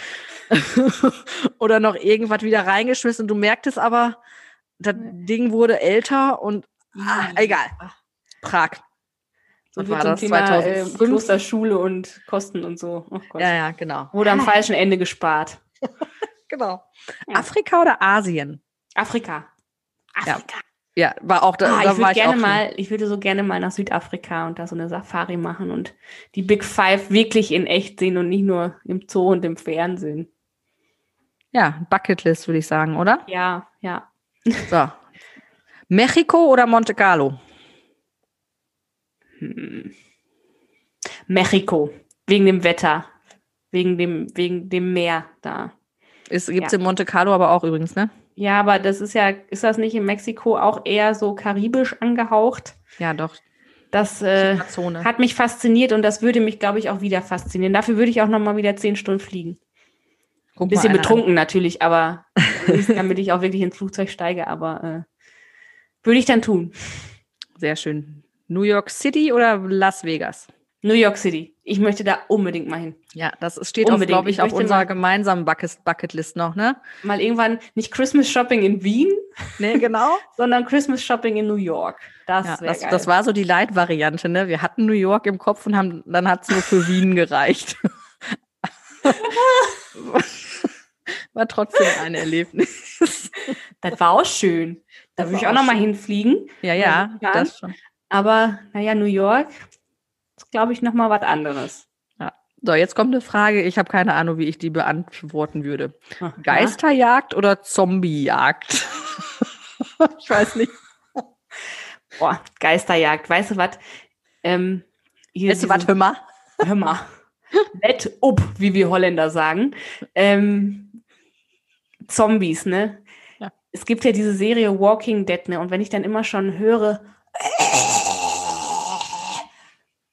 oder 1.60 1.80
noch 1.80 1.96
irgendwas 1.96 2.44
wieder 2.44 2.68
reingeschmissen. 2.68 3.24
Und 3.24 3.30
du 3.30 3.36
merktest 3.36 3.80
aber, 3.80 4.18
das 4.80 4.96
Ding 4.98 5.52
wurde 5.52 5.82
älter 5.82 6.42
und 6.42 6.66
ah, 7.00 7.30
egal. 7.36 7.66
Prag. 8.42 8.72
so 9.72 9.82
Was 9.82 9.88
viel 9.88 9.96
war 9.96 10.04
das? 10.04 10.20
Thema 10.20 10.40
äh, 10.44 10.46
2005? 10.46 10.98
Klosterschule 10.98 11.78
und 11.80 12.22
Kosten 12.28 12.64
und 12.64 12.78
so. 12.78 13.08
Oh. 13.10 13.40
Ja, 13.40 13.54
ja, 13.54 13.72
genau. 13.72 14.10
Wurde 14.14 14.32
am 14.32 14.42
falschen 14.46 14.76
Ende 14.76 15.00
gespart. 15.00 15.60
Genau. 16.50 16.84
Ja. 17.28 17.36
Afrika 17.36 17.82
oder 17.82 18.02
Asien? 18.02 18.62
Afrika. 18.96 19.48
Ja. 20.26 20.36
Afrika. 20.36 20.58
Ja, 20.98 21.14
war 21.22 21.44
auch 21.44 21.56
da. 21.56 21.78
Ah, 21.78 21.84
da 21.84 21.92
ich 21.92 21.98
würde 22.00 22.14
gerne 22.14 22.42
mal, 22.42 22.74
ich 22.76 22.90
würde 22.90 23.06
so 23.06 23.20
gerne 23.20 23.44
mal 23.44 23.60
nach 23.60 23.72
Südafrika 23.72 24.48
und 24.48 24.58
da 24.58 24.66
so 24.66 24.76
eine 24.76 24.90
Safari 24.90 25.38
machen 25.38 25.70
und 25.70 25.94
die 26.34 26.42
Big 26.42 26.64
Five 26.64 27.12
wirklich 27.12 27.52
in 27.52 27.68
echt 27.68 28.00
sehen 28.00 28.18
und 28.18 28.30
nicht 28.30 28.42
nur 28.42 28.80
im 28.84 29.04
Zoo 29.08 29.32
und 29.32 29.46
im 29.46 29.58
Fernsehen. 29.58 30.28
Ja, 31.52 31.86
Bucketlist 31.92 32.48
würde 32.48 32.58
ich 32.58 32.68
sagen, 32.68 32.98
oder? 32.98 33.24
Ja, 33.28 33.70
ja. 33.80 34.12
So. 34.44 34.90
Mexiko 35.88 36.48
oder 36.48 36.66
Monte 36.66 36.96
Carlo? 36.96 37.40
Hm. 39.38 39.94
Mexiko. 41.28 41.94
Wegen 42.26 42.48
dem 42.48 42.64
Wetter. 42.64 43.06
Wegen 43.70 43.98
dem, 43.98 44.36
wegen 44.36 44.68
dem 44.70 44.94
Meer 44.94 45.26
da. 45.42 45.74
Es 46.30 46.48
gibt's 46.48 46.72
Ja. 46.74 46.78
in 46.80 46.84
Monte 46.84 47.06
Carlo 47.06 47.34
aber 47.34 47.52
auch 47.52 47.63
übrigens, 47.63 47.96
ne? 47.96 48.10
Ja, 48.36 48.60
aber 48.60 48.80
das 48.80 49.02
ist 49.02 49.13
ja, 49.13 49.30
ist 49.50 49.63
das 49.63 49.78
nicht 49.78 49.96
in 49.96 50.06
Mexiko 50.06 50.58
auch 50.58 50.82
eher 50.86 51.16
so 51.16 51.34
karibisch 51.36 51.96
angehaucht? 52.02 52.76
Ja, 53.00 53.13
doch. 53.13 53.36
Das 53.92 54.22
äh, 54.22 54.58
hat 54.60 55.20
mich 55.20 55.34
fasziniert 55.34 55.94
und 55.94 56.02
das 56.02 56.22
würde 56.22 56.42
mich, 56.42 56.60
glaube 56.60 56.78
ich, 56.78 56.90
auch 56.90 57.00
wieder 57.02 57.22
faszinieren. 57.22 57.74
Dafür 57.74 57.96
würde 57.98 58.12
ich 58.12 58.22
auch 58.22 58.28
noch 58.28 58.40
mal 58.40 58.58
wieder 58.58 58.76
zehn 58.76 58.96
Stunden 58.98 59.22
fliegen. 59.22 59.60
Guck 60.56 60.66
Ein 60.66 60.70
bisschen 60.70 60.92
betrunken 60.94 61.34
natürlich, 61.34 61.82
aber 61.82 62.26
damit 62.88 63.18
ich 63.20 63.32
auch 63.32 63.42
wirklich 63.42 63.62
ins 63.62 63.78
Flugzeug 63.78 64.10
steige, 64.10 64.48
aber 64.48 64.84
äh, 64.84 65.04
würde 66.04 66.20
ich 66.20 66.26
dann 66.26 66.42
tun. 66.42 66.72
an. 66.74 67.60
Sehr 67.60 67.76
schön. 67.76 68.24
New 68.48 68.63
York 68.63 68.90
City 68.90 69.32
oder 69.32 69.58
Las 69.58 70.04
Vegas? 70.04 70.48
New 70.84 70.94
York 70.94 71.18
City. 71.18 71.56
Ich 71.63 71.80
möchte 71.80 72.04
da 72.04 72.20
unbedingt 72.28 72.68
mal 72.68 72.80
hin. 72.80 72.96
Ja, 73.13 73.32
das 73.40 73.60
steht 73.68 73.88
auch, 73.90 73.94
Unbedingt. 73.96 74.16
glaube 74.16 74.30
ich, 74.30 74.38
Ich 74.38 74.42
auf 74.42 74.54
unserer 74.54 74.86
gemeinsamen 74.86 75.44
Bucket 75.44 75.84
Bucketlist 75.84 76.36
noch, 76.36 76.56
ne? 76.56 76.78
Mal 77.04 77.20
irgendwann 77.20 77.60
nicht 77.76 77.92
Christmas 77.92 78.30
Shopping 78.30 78.62
in 78.62 78.84
Wien, 78.84 79.10
Ne, 79.60 79.80
genau. 79.80 80.18
sondern 80.38 80.66
Christmas 80.66 81.04
Shopping 81.04 81.38
in 81.38 81.48
New 81.48 81.56
York. 81.56 82.00
Das 82.28 82.46
Ja, 82.46 82.58
das, 82.62 82.82
geil. 82.82 82.90
das 82.92 83.08
war 83.08 83.24
so 83.24 83.32
die 83.34 83.44
Leitvariante, 83.44 84.30
ne? 84.30 84.48
Wir 84.48 84.62
hatten 84.62 84.86
New 84.86 84.94
York 84.94 85.26
im 85.26 85.38
Kopf 85.40 85.66
und 85.66 85.76
haben, 85.76 86.04
dann 86.06 86.28
hat 86.30 86.44
es 86.44 86.50
nur 86.50 86.62
für 86.62 86.88
Wien 86.88 87.16
gereicht. 87.16 87.76
war 91.34 91.48
trotzdem 91.48 91.88
ein 92.04 92.16
Erlebnis. 92.16 93.32
das 93.82 94.00
war 94.00 94.12
auch 94.12 94.26
schön. 94.26 94.82
Da 95.16 95.26
würde 95.26 95.38
ich 95.38 95.46
auch 95.48 95.52
auch 95.52 95.56
noch 95.56 95.63
mal 95.63 95.74
schön. 95.74 95.82
hinfliegen. 95.82 96.50
Ja, 96.62 96.74
ja, 96.74 97.18
Ja. 97.22 97.32
das 97.34 97.58
schon. 97.58 97.74
Aber 98.10 98.60
naja, 98.74 98.96
New 98.96 99.06
York 99.06 99.48
ist, 100.38 100.52
glaube 100.52 100.73
ich, 100.73 100.82
noch 100.82 100.93
mal 100.93 101.10
was 101.10 101.23
anderes. 101.23 101.88
So, 102.62 102.73
jetzt 102.73 102.95
kommt 102.95 103.13
eine 103.13 103.21
Frage. 103.21 103.62
Ich 103.62 103.78
habe 103.78 103.89
keine 103.89 104.13
Ahnung, 104.15 104.38
wie 104.39 104.45
ich 104.45 104.58
die 104.58 104.71
beantworten 104.71 105.63
würde. 105.63 105.93
Aha. 106.19 106.34
Geisterjagd 106.41 107.36
oder 107.36 107.62
Zombiejagd? 107.62 108.73
ich 110.19 110.30
weiß 110.30 110.56
nicht. 110.56 110.71
Boah, 112.17 112.41
Geisterjagd. 112.60 113.30
Weißt 113.30 113.52
du 113.52 113.58
was? 113.58 113.78
Ähm, 114.43 114.84
Weißt 115.36 115.63
du 115.63 115.69
was, 115.69 115.88
hör 115.88 115.93
mal? 115.93 116.17
Hör 116.58 116.76
mal. 116.76 117.00
Let 117.84 118.17
up, 118.21 118.41
wie 118.58 118.73
wir 118.73 118.89
Holländer 118.89 119.30
sagen. 119.30 119.76
Ähm, 120.15 121.04
Zombies, 122.08 122.65
ne? 122.65 123.04
Ja. 123.38 123.54
Es 123.71 123.86
gibt 123.86 124.04
ja 124.04 124.12
diese 124.12 124.34
Serie 124.34 124.80
Walking 124.80 125.28
Dead, 125.28 125.47
ne? 125.47 125.60
Und 125.60 125.69
wenn 125.69 125.82
ich 125.82 125.89
dann 125.89 126.04
immer 126.04 126.23
schon 126.23 126.58
höre. 126.58 127.02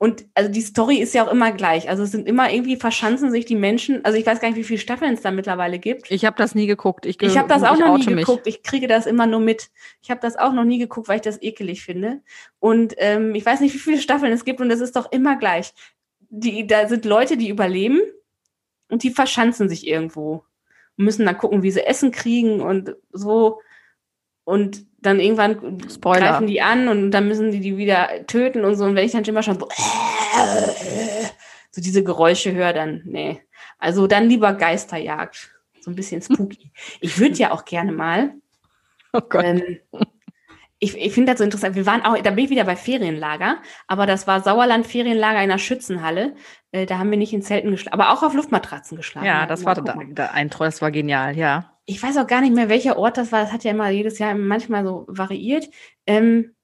Und 0.04 0.26
also 0.34 0.50
die 0.50 0.60
Story 0.60 0.96
ist 0.98 1.14
ja 1.14 1.26
auch 1.26 1.32
immer 1.32 1.50
gleich. 1.52 1.88
Also 1.88 2.02
es 2.02 2.10
sind 2.10 2.28
immer 2.28 2.52
irgendwie 2.52 2.76
verschanzen 2.76 3.30
sich 3.30 3.46
die 3.46 3.54
Menschen. 3.54 4.04
Also 4.04 4.18
ich 4.18 4.26
weiß 4.26 4.38
gar 4.38 4.48
nicht, 4.48 4.58
wie 4.58 4.64
viele 4.64 4.78
Staffeln 4.78 5.14
es 5.14 5.22
da 5.22 5.30
mittlerweile 5.30 5.78
gibt. 5.78 6.10
Ich 6.10 6.26
habe 6.26 6.36
das 6.36 6.54
nie 6.54 6.66
geguckt. 6.66 7.06
Ich, 7.06 7.16
ge- 7.16 7.26
Ich 7.28 7.38
habe 7.38 7.48
das 7.48 7.62
auch 7.62 7.78
noch 7.78 7.96
nie 7.96 8.12
mich. 8.14 8.26
geguckt. 8.26 8.46
Ich 8.46 8.62
kriege 8.62 8.86
das 8.86 9.06
immer 9.06 9.26
nur 9.26 9.40
mit. 9.40 9.70
Ich 10.02 10.10
habe 10.10 10.20
das 10.20 10.36
auch 10.36 10.52
noch 10.52 10.64
nie 10.64 10.78
geguckt, 10.78 11.08
weil 11.08 11.16
ich 11.16 11.22
das 11.22 11.40
ekelig 11.40 11.82
finde. 11.82 12.20
Und 12.58 12.94
ähm, 12.98 13.34
ich 13.34 13.46
weiß 13.46 13.60
nicht, 13.60 13.74
wie 13.74 13.78
viele 13.78 13.98
Staffeln 13.98 14.30
es 14.32 14.44
gibt 14.44 14.60
und 14.60 14.70
es 14.70 14.80
ist 14.82 14.94
doch 14.94 15.10
immer 15.10 15.36
gleich. 15.36 15.72
Die, 16.28 16.66
da 16.66 16.86
sind 16.86 17.06
Leute, 17.06 17.38
die 17.38 17.48
überleben 17.48 18.00
und 18.90 19.04
die 19.04 19.10
verschanzen 19.10 19.70
sich 19.70 19.86
irgendwo 19.86 20.44
und 20.98 21.04
müssen 21.06 21.24
dann 21.24 21.38
gucken, 21.38 21.62
wie 21.62 21.70
sie 21.70 21.86
Essen 21.86 22.10
kriegen 22.10 22.60
und 22.60 22.94
so. 23.10 23.60
Und 24.44 24.84
dann 25.04 25.20
irgendwann 25.20 25.78
Spoiler. 25.90 26.20
greifen 26.20 26.46
die 26.46 26.62
an 26.62 26.88
und 26.88 27.10
dann 27.10 27.28
müssen 27.28 27.52
die 27.52 27.60
die 27.60 27.76
wieder 27.76 28.08
töten 28.26 28.64
und 28.64 28.76
so. 28.76 28.84
Und 28.84 28.96
wenn 28.96 29.04
ich 29.04 29.12
dann 29.12 29.24
immer 29.24 29.42
schon 29.42 29.58
so, 29.60 29.68
so 31.70 31.80
diese 31.80 32.02
Geräusche 32.02 32.52
höre, 32.52 32.72
dann, 32.72 33.02
nee. 33.04 33.40
Also 33.78 34.06
dann 34.06 34.28
lieber 34.28 34.54
Geisterjagd. 34.54 35.50
So 35.80 35.90
ein 35.90 35.96
bisschen 35.96 36.22
spooky. 36.22 36.70
Ich 37.00 37.18
würde 37.18 37.34
ja 37.34 37.50
auch 37.50 37.64
gerne 37.64 37.92
mal. 37.92 38.32
Oh 39.12 39.20
Gott. 39.20 39.44
Ähm, 39.44 39.78
ich 40.78 40.96
ich 40.96 41.12
finde 41.12 41.32
das 41.32 41.38
so 41.38 41.44
interessant. 41.44 41.76
Wir 41.76 41.86
waren 41.86 42.02
auch, 42.02 42.16
da 42.18 42.30
bin 42.30 42.46
ich 42.46 42.50
wieder 42.50 42.64
bei 42.64 42.76
Ferienlager, 42.76 43.58
aber 43.86 44.06
das 44.06 44.26
war 44.26 44.40
Sauerland-Ferienlager 44.40 45.38
in 45.38 45.50
einer 45.50 45.58
Schützenhalle. 45.58 46.34
Äh, 46.72 46.86
da 46.86 46.98
haben 46.98 47.10
wir 47.10 47.18
nicht 47.18 47.32
in 47.32 47.42
Zelten 47.42 47.70
geschlafen, 47.70 48.00
aber 48.00 48.12
auch 48.12 48.22
auf 48.22 48.34
Luftmatratzen 48.34 48.96
geschlafen. 48.96 49.26
ja, 49.26 49.46
das 49.46 49.64
war 49.64 49.74
da, 49.74 49.96
da 50.10 50.26
ein 50.28 50.50
das 50.50 50.80
war 50.80 50.90
genial, 50.90 51.36
ja. 51.36 51.73
Ich 51.86 52.02
weiß 52.02 52.16
auch 52.16 52.26
gar 52.26 52.40
nicht 52.40 52.54
mehr, 52.54 52.68
welcher 52.68 52.96
Ort 52.98 53.18
das 53.18 53.32
war. 53.32 53.40
Das 53.42 53.52
hat 53.52 53.64
ja 53.64 53.72
immer 53.72 53.90
jedes 53.90 54.18
Jahr 54.18 54.34
manchmal 54.34 54.84
so 54.84 55.04
variiert. 55.08 55.68
Ähm, 56.06 56.54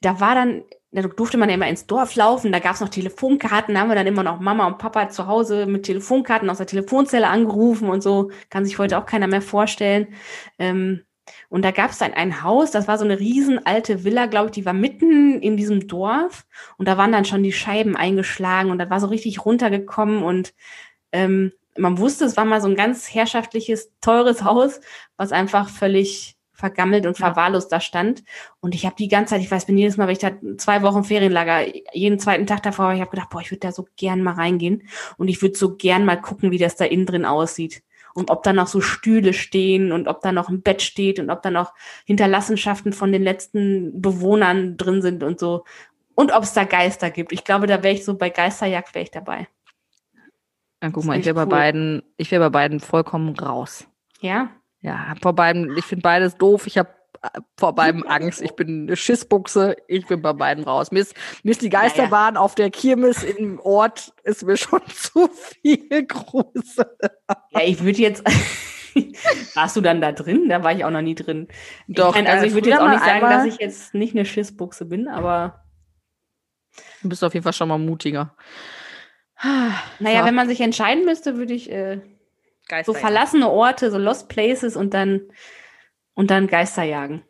da 0.00 0.20
war 0.20 0.34
dann, 0.34 0.64
da 0.90 1.02
durfte 1.02 1.38
man 1.38 1.48
ja 1.48 1.54
immer 1.54 1.68
ins 1.68 1.86
Dorf 1.86 2.16
laufen, 2.16 2.52
da 2.52 2.58
gab 2.58 2.74
es 2.74 2.80
noch 2.80 2.88
Telefonkarten, 2.88 3.74
da 3.74 3.80
haben 3.80 3.88
wir 3.88 3.94
dann 3.94 4.06
immer 4.06 4.22
noch 4.24 4.40
Mama 4.40 4.66
und 4.66 4.78
Papa 4.78 5.08
zu 5.08 5.26
Hause 5.26 5.66
mit 5.66 5.84
Telefonkarten 5.84 6.50
aus 6.50 6.58
der 6.58 6.66
Telefonzelle 6.66 7.28
angerufen 7.28 7.88
und 7.88 8.02
so. 8.02 8.30
Kann 8.50 8.64
sich 8.64 8.78
heute 8.78 8.98
auch 8.98 9.06
keiner 9.06 9.28
mehr 9.28 9.42
vorstellen. 9.42 10.14
Ähm, 10.58 11.04
und 11.48 11.64
da 11.64 11.70
gab 11.70 11.90
es 11.92 11.98
dann 11.98 12.14
ein 12.14 12.42
Haus, 12.42 12.72
das 12.72 12.88
war 12.88 12.98
so 12.98 13.04
eine 13.04 13.20
riesen 13.20 13.64
alte 13.64 14.04
Villa, 14.04 14.26
glaube 14.26 14.46
ich, 14.46 14.52
die 14.52 14.66
war 14.66 14.72
mitten 14.72 15.40
in 15.40 15.56
diesem 15.56 15.86
Dorf 15.86 16.44
und 16.78 16.88
da 16.88 16.98
waren 16.98 17.12
dann 17.12 17.24
schon 17.24 17.42
die 17.44 17.52
Scheiben 17.52 17.96
eingeschlagen 17.96 18.70
und 18.70 18.78
das 18.78 18.90
war 18.90 19.00
so 19.00 19.06
richtig 19.06 19.44
runtergekommen 19.44 20.22
und 20.24 20.52
ähm, 21.12 21.52
man 21.78 21.98
wusste, 21.98 22.24
es 22.24 22.36
war 22.36 22.44
mal 22.44 22.60
so 22.60 22.68
ein 22.68 22.76
ganz 22.76 23.12
herrschaftliches, 23.12 23.92
teures 24.00 24.44
Haus, 24.44 24.80
was 25.16 25.32
einfach 25.32 25.68
völlig 25.68 26.36
vergammelt 26.52 27.06
und 27.06 27.16
verwahrlost 27.16 27.72
da 27.72 27.80
stand. 27.80 28.22
Und 28.60 28.74
ich 28.74 28.86
habe 28.86 28.94
die 28.96 29.08
ganze 29.08 29.34
Zeit, 29.34 29.42
ich 29.42 29.50
weiß, 29.50 29.66
bin 29.66 29.78
jedes 29.78 29.96
Mal, 29.96 30.06
wenn 30.06 30.12
ich 30.12 30.18
da 30.18 30.30
zwei 30.58 30.82
Wochen 30.82 31.02
Ferienlager, 31.02 31.66
jeden 31.92 32.18
zweiten 32.18 32.46
Tag 32.46 32.62
davor, 32.62 32.92
ich 32.92 33.00
habe 33.00 33.10
gedacht, 33.10 33.30
boah, 33.30 33.40
ich 33.40 33.50
würde 33.50 33.60
da 33.60 33.72
so 33.72 33.86
gern 33.96 34.22
mal 34.22 34.34
reingehen 34.34 34.88
und 35.16 35.28
ich 35.28 35.42
würde 35.42 35.58
so 35.58 35.76
gern 35.76 36.04
mal 36.04 36.20
gucken, 36.20 36.50
wie 36.50 36.58
das 36.58 36.76
da 36.76 36.84
innen 36.84 37.06
drin 37.06 37.24
aussieht. 37.24 37.82
Und 38.14 38.30
ob 38.30 38.42
da 38.42 38.52
noch 38.52 38.66
so 38.66 38.80
Stühle 38.80 39.32
stehen 39.32 39.90
und 39.90 40.06
ob 40.06 40.20
da 40.20 40.32
noch 40.32 40.50
ein 40.50 40.62
Bett 40.62 40.82
steht 40.82 41.18
und 41.18 41.30
ob 41.30 41.42
da 41.42 41.50
noch 41.50 41.72
Hinterlassenschaften 42.04 42.92
von 42.92 43.10
den 43.10 43.22
letzten 43.22 44.00
Bewohnern 44.00 44.76
drin 44.76 45.00
sind 45.00 45.22
und 45.22 45.40
so. 45.40 45.64
Und 46.14 46.30
ob 46.32 46.42
es 46.42 46.52
da 46.52 46.64
Geister 46.64 47.10
gibt. 47.10 47.32
Ich 47.32 47.42
glaube, 47.42 47.66
da 47.66 47.82
wäre 47.82 47.94
ich 47.94 48.04
so 48.04 48.16
bei 48.18 48.28
Geisterjagd 48.28 48.94
wäre 48.94 49.04
ich 49.04 49.10
dabei. 49.10 49.48
Ja, 50.82 50.90
guck 50.90 51.04
Ist 51.04 51.06
mal, 51.06 51.18
ich 51.18 51.24
wäre 51.24 51.34
bei 51.34 51.42
cool. 51.42 51.48
beiden, 51.48 52.02
ich 52.16 52.30
wäre 52.30 52.42
bei 52.42 52.50
beiden 52.50 52.80
vollkommen 52.80 53.36
raus. 53.38 53.86
Ja? 54.20 54.50
Ja, 54.80 55.14
vor 55.22 55.32
beiden, 55.32 55.76
ich 55.76 55.84
finde 55.84 56.02
beides 56.02 56.36
doof. 56.36 56.66
Ich 56.66 56.76
habe 56.76 56.90
vor 57.56 57.74
beiden 57.74 58.02
Angst. 58.06 58.42
Ich 58.42 58.52
bin 58.56 58.88
eine 58.88 58.96
Schissbuchse. 58.96 59.76
Ich 59.86 60.06
bin 60.08 60.22
bei 60.22 60.32
beiden 60.32 60.64
raus. 60.64 60.90
Mir 60.90 61.00
ist, 61.00 61.14
mir 61.44 61.52
ist 61.52 61.62
die 61.62 61.70
Geisterbahn 61.70 62.36
auf 62.36 62.56
der 62.56 62.70
Kirmes 62.70 63.22
im 63.22 63.60
Ort 63.60 64.12
ist 64.24 64.44
mir 64.44 64.56
schon 64.56 64.80
zu 64.88 65.28
viel 65.28 66.06
Grusel. 66.06 66.98
Ja, 67.50 67.60
ich 67.62 67.82
würde 67.82 67.98
jetzt. 67.98 68.24
Warst 69.54 69.76
du 69.76 69.80
dann 69.80 70.00
da 70.00 70.12
drin? 70.12 70.48
Da 70.48 70.64
war 70.64 70.72
ich 70.72 70.84
auch 70.84 70.90
noch 70.90 71.00
nie 71.00 71.14
drin. 71.14 71.48
Doch, 71.86 72.16
ich 72.16 72.22
mein, 72.22 72.26
also 72.26 72.44
äh, 72.44 72.48
ich 72.48 72.54
würde 72.54 72.70
jetzt 72.70 72.80
auch 72.80 72.88
nicht 72.88 73.04
sagen, 73.04 73.20
dass 73.20 73.46
ich 73.46 73.58
jetzt 73.58 73.94
nicht 73.94 74.14
eine 74.14 74.26
Schissbuchse 74.26 74.84
bin, 74.84 75.08
aber 75.08 75.62
Du 77.02 77.08
bist 77.08 77.22
auf 77.24 77.34
jeden 77.34 77.44
Fall 77.44 77.52
schon 77.52 77.68
mal 77.68 77.78
mutiger. 77.78 78.34
Naja, 79.42 80.20
Ja. 80.20 80.24
wenn 80.24 80.34
man 80.34 80.48
sich 80.48 80.60
entscheiden 80.60 81.04
müsste, 81.04 81.36
würde 81.36 81.54
ich 81.54 81.70
äh, 81.70 82.00
so 82.84 82.94
verlassene 82.94 83.48
Orte, 83.50 83.90
so 83.90 83.98
Lost 83.98 84.28
Places 84.28 84.76
und 84.76 84.94
dann 84.94 85.22
und 86.14 86.30
dann 86.30 86.46
Geister 86.46 86.82
jagen. 86.84 87.22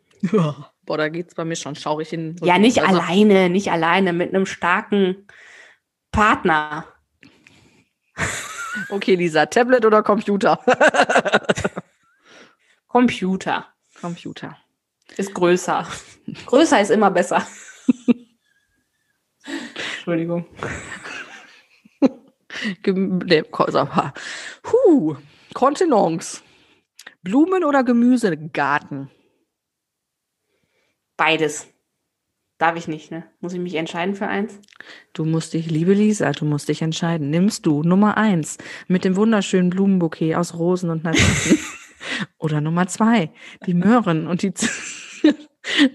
Boah, 0.85 0.97
da 0.97 1.09
geht's 1.09 1.35
bei 1.35 1.45
mir 1.45 1.55
schon 1.55 1.75
schaurig 1.75 2.09
hin. 2.09 2.35
Ja, 2.43 2.57
nicht 2.59 2.81
Also, 2.83 2.99
alleine, 2.99 3.49
nicht 3.49 3.71
alleine, 3.71 4.13
mit 4.13 4.29
einem 4.33 4.45
starken 4.45 5.27
Partner. 6.11 6.85
Okay, 8.89 9.15
Lisa, 9.15 9.45
Tablet 9.47 9.85
oder 9.85 10.03
Computer? 10.03 10.59
Computer 12.87 13.67
Computer. 13.99 14.57
ist 15.17 15.33
größer. 15.33 15.87
größer 16.45 16.81
ist 16.81 16.91
immer 16.91 17.09
besser. 17.11 17.45
Entschuldigung. 19.95 20.45
Huh, 24.71 25.15
Kontenance. 25.53 26.41
Blumen 27.21 27.63
oder 27.63 27.83
Gemüsegarten? 27.83 29.09
Beides. 31.17 31.67
Darf 32.57 32.77
ich 32.77 32.87
nicht, 32.87 33.11
ne? 33.11 33.23
Muss 33.39 33.53
ich 33.53 33.59
mich 33.59 33.75
entscheiden 33.75 34.15
für 34.15 34.27
eins? 34.27 34.59
Du 35.13 35.25
musst 35.25 35.53
dich, 35.53 35.69
liebe 35.69 35.93
Lisa, 35.93 36.31
du 36.31 36.45
musst 36.45 36.69
dich 36.69 36.81
entscheiden. 36.81 37.29
Nimmst 37.29 37.65
du 37.65 37.83
Nummer 37.83 38.15
eins 38.17 38.57
mit 38.87 39.03
dem 39.03 39.15
wunderschönen 39.15 39.69
Blumenbouquet 39.69 40.35
aus 40.35 40.53
Rosen 40.53 40.89
und 40.89 41.03
Narzissen? 41.03 41.59
oder 42.37 42.61
Nummer 42.61 42.87
zwei, 42.87 43.31
die 43.65 43.73
Möhren 43.73 44.27
und 44.27 44.41
die, 44.43 44.53
Z- 44.53 44.69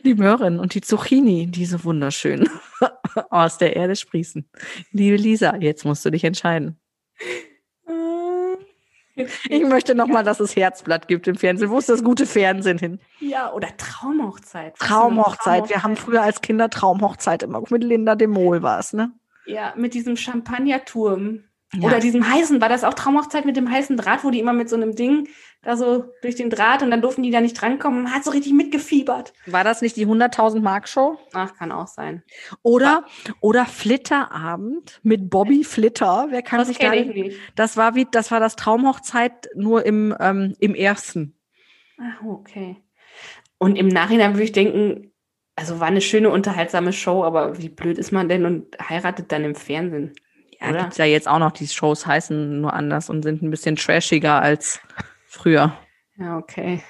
die 0.05 0.15
Möhren 0.15 0.61
und 0.61 0.75
die 0.75 0.81
Zucchini, 0.81 1.47
die 1.47 1.67
so 1.67 1.85
wunderschön 1.85 2.49
aus 3.31 3.59
der 3.59 3.77
Erde 3.77 3.97
sprießen. 3.97 4.49
Liebe 4.93 5.17
Lisa, 5.17 5.57
jetzt 5.57 5.85
musst 5.85 6.05
du 6.05 6.11
dich 6.11 6.25
entscheiden. 6.25 6.79
Ich 9.49 9.65
möchte 9.65 9.97
nochmal, 9.97 10.23
dass 10.23 10.39
es 10.39 10.55
Herzblatt 10.55 11.09
gibt 11.09 11.27
im 11.27 11.35
Fernsehen. 11.35 11.71
Wo 11.71 11.79
ist 11.79 11.89
das 11.89 12.05
gute 12.05 12.25
Fernsehen 12.25 12.79
hin? 12.79 13.01
Ja, 13.19 13.53
oder 13.53 13.77
Traumhochzeit. 13.77 14.81
Noch, 14.81 14.87
Traumhochzeit. 14.87 15.69
Wir 15.69 15.83
haben 15.83 15.97
früher 15.97 16.23
als 16.23 16.41
Kinder 16.41 16.71
Traumhochzeit 16.71 17.43
immer 17.43 17.61
mit 17.69 17.83
Linda 17.83 18.15
de 18.15 18.29
Mol 18.29 18.63
war 18.63 18.79
es, 18.79 18.93
ne? 18.93 19.11
Ja, 19.47 19.75
mit 19.77 19.95
diesem 19.95 20.17
Champagnerturm. 20.17 21.43
Ja. 21.75 21.87
Oder 21.87 22.01
diesem 22.01 22.27
heißen, 22.27 22.63
war 22.63 22.71
das 22.71 22.83
auch 22.83 22.95
Traumhochzeit 22.95 23.45
mit 23.45 23.57
dem 23.57 23.71
heißen 23.71 23.97
Draht, 23.99 24.25
wo 24.25 24.31
die 24.31 24.41
immer 24.41 24.55
mit 24.55 24.71
so 24.71 24.77
einem 24.77 24.95
Ding 24.95 25.29
da 25.63 25.77
so 25.77 26.05
durch 26.23 26.35
den 26.35 26.49
Draht 26.49 26.83
und 26.83 26.91
dann 26.91 27.03
durften 27.03 27.23
die 27.23 27.31
da 27.31 27.43
nicht 27.43 27.61
drankommen. 27.61 28.05
Man 28.05 28.15
hat 28.15 28.25
so 28.25 28.31
richtig 28.31 28.55
mitgefiebert. 28.55 29.35
War 29.45 29.65
das 29.65 29.83
nicht 29.83 29.97
die 29.97 30.07
100.000 30.07 30.61
Mark 30.61 30.89
Show? 30.89 31.19
Ach, 31.35 31.55
kann 31.57 31.71
auch 31.71 31.89
sein. 31.89 32.23
Oder, 32.63 33.05
oder 33.41 33.67
Flitterabend 33.67 35.01
mit 35.03 35.29
Bobby 35.29 35.63
Flitter. 35.63 36.29
Wer 36.31 36.43
kann 36.43 36.61
Das 36.61 36.69
sich 36.69 36.79
da 36.79 36.95
ich 36.95 37.09
nicht. 37.09 37.37
Das 37.55 37.77
war 37.77 37.95
wie, 37.95 38.07
das 38.11 38.31
war 38.31 38.41
das 38.41 38.57
Traumhochzeit 38.57 39.51
nur 39.55 39.85
im, 39.85 40.17
ähm, 40.21 40.55
im 40.61 40.75
ersten. 40.75 41.37
Ach, 42.01 42.23
okay. 42.25 42.77
Und 43.59 43.77
im 43.77 43.89
Nachhinein 43.89 44.35
würde 44.35 44.45
ich 44.45 44.53
denken, 44.53 45.13
also 45.57 45.81
war 45.81 45.89
eine 45.89 46.01
schöne, 46.01 46.31
unterhaltsame 46.31 46.93
Show, 46.93 47.25
aber 47.25 47.59
wie 47.59 47.69
blöd 47.69 47.99
ist 47.99 48.13
man 48.13 48.29
denn 48.29 48.47
und 48.47 48.77
heiratet 48.89 49.33
dann 49.33 49.45
im 49.45 49.57
Fernsehen? 49.57 50.15
Ja, 50.61 50.71
Oder? 50.71 50.81
gibt's 50.83 50.97
ja 50.99 51.05
jetzt 51.05 51.29
auch 51.29 51.39
noch, 51.39 51.53
die 51.53 51.69
Shows 51.69 52.07
heißen 52.07 52.61
nur 52.61 52.73
anders 52.73 53.11
und 53.11 53.23
sind 53.23 53.43
ein 53.43 53.51
bisschen 53.51 53.77
trashiger 53.77 54.41
als 54.43 54.81
früher. 55.27 55.77
Ja, 56.17 56.37
okay. 56.37 56.83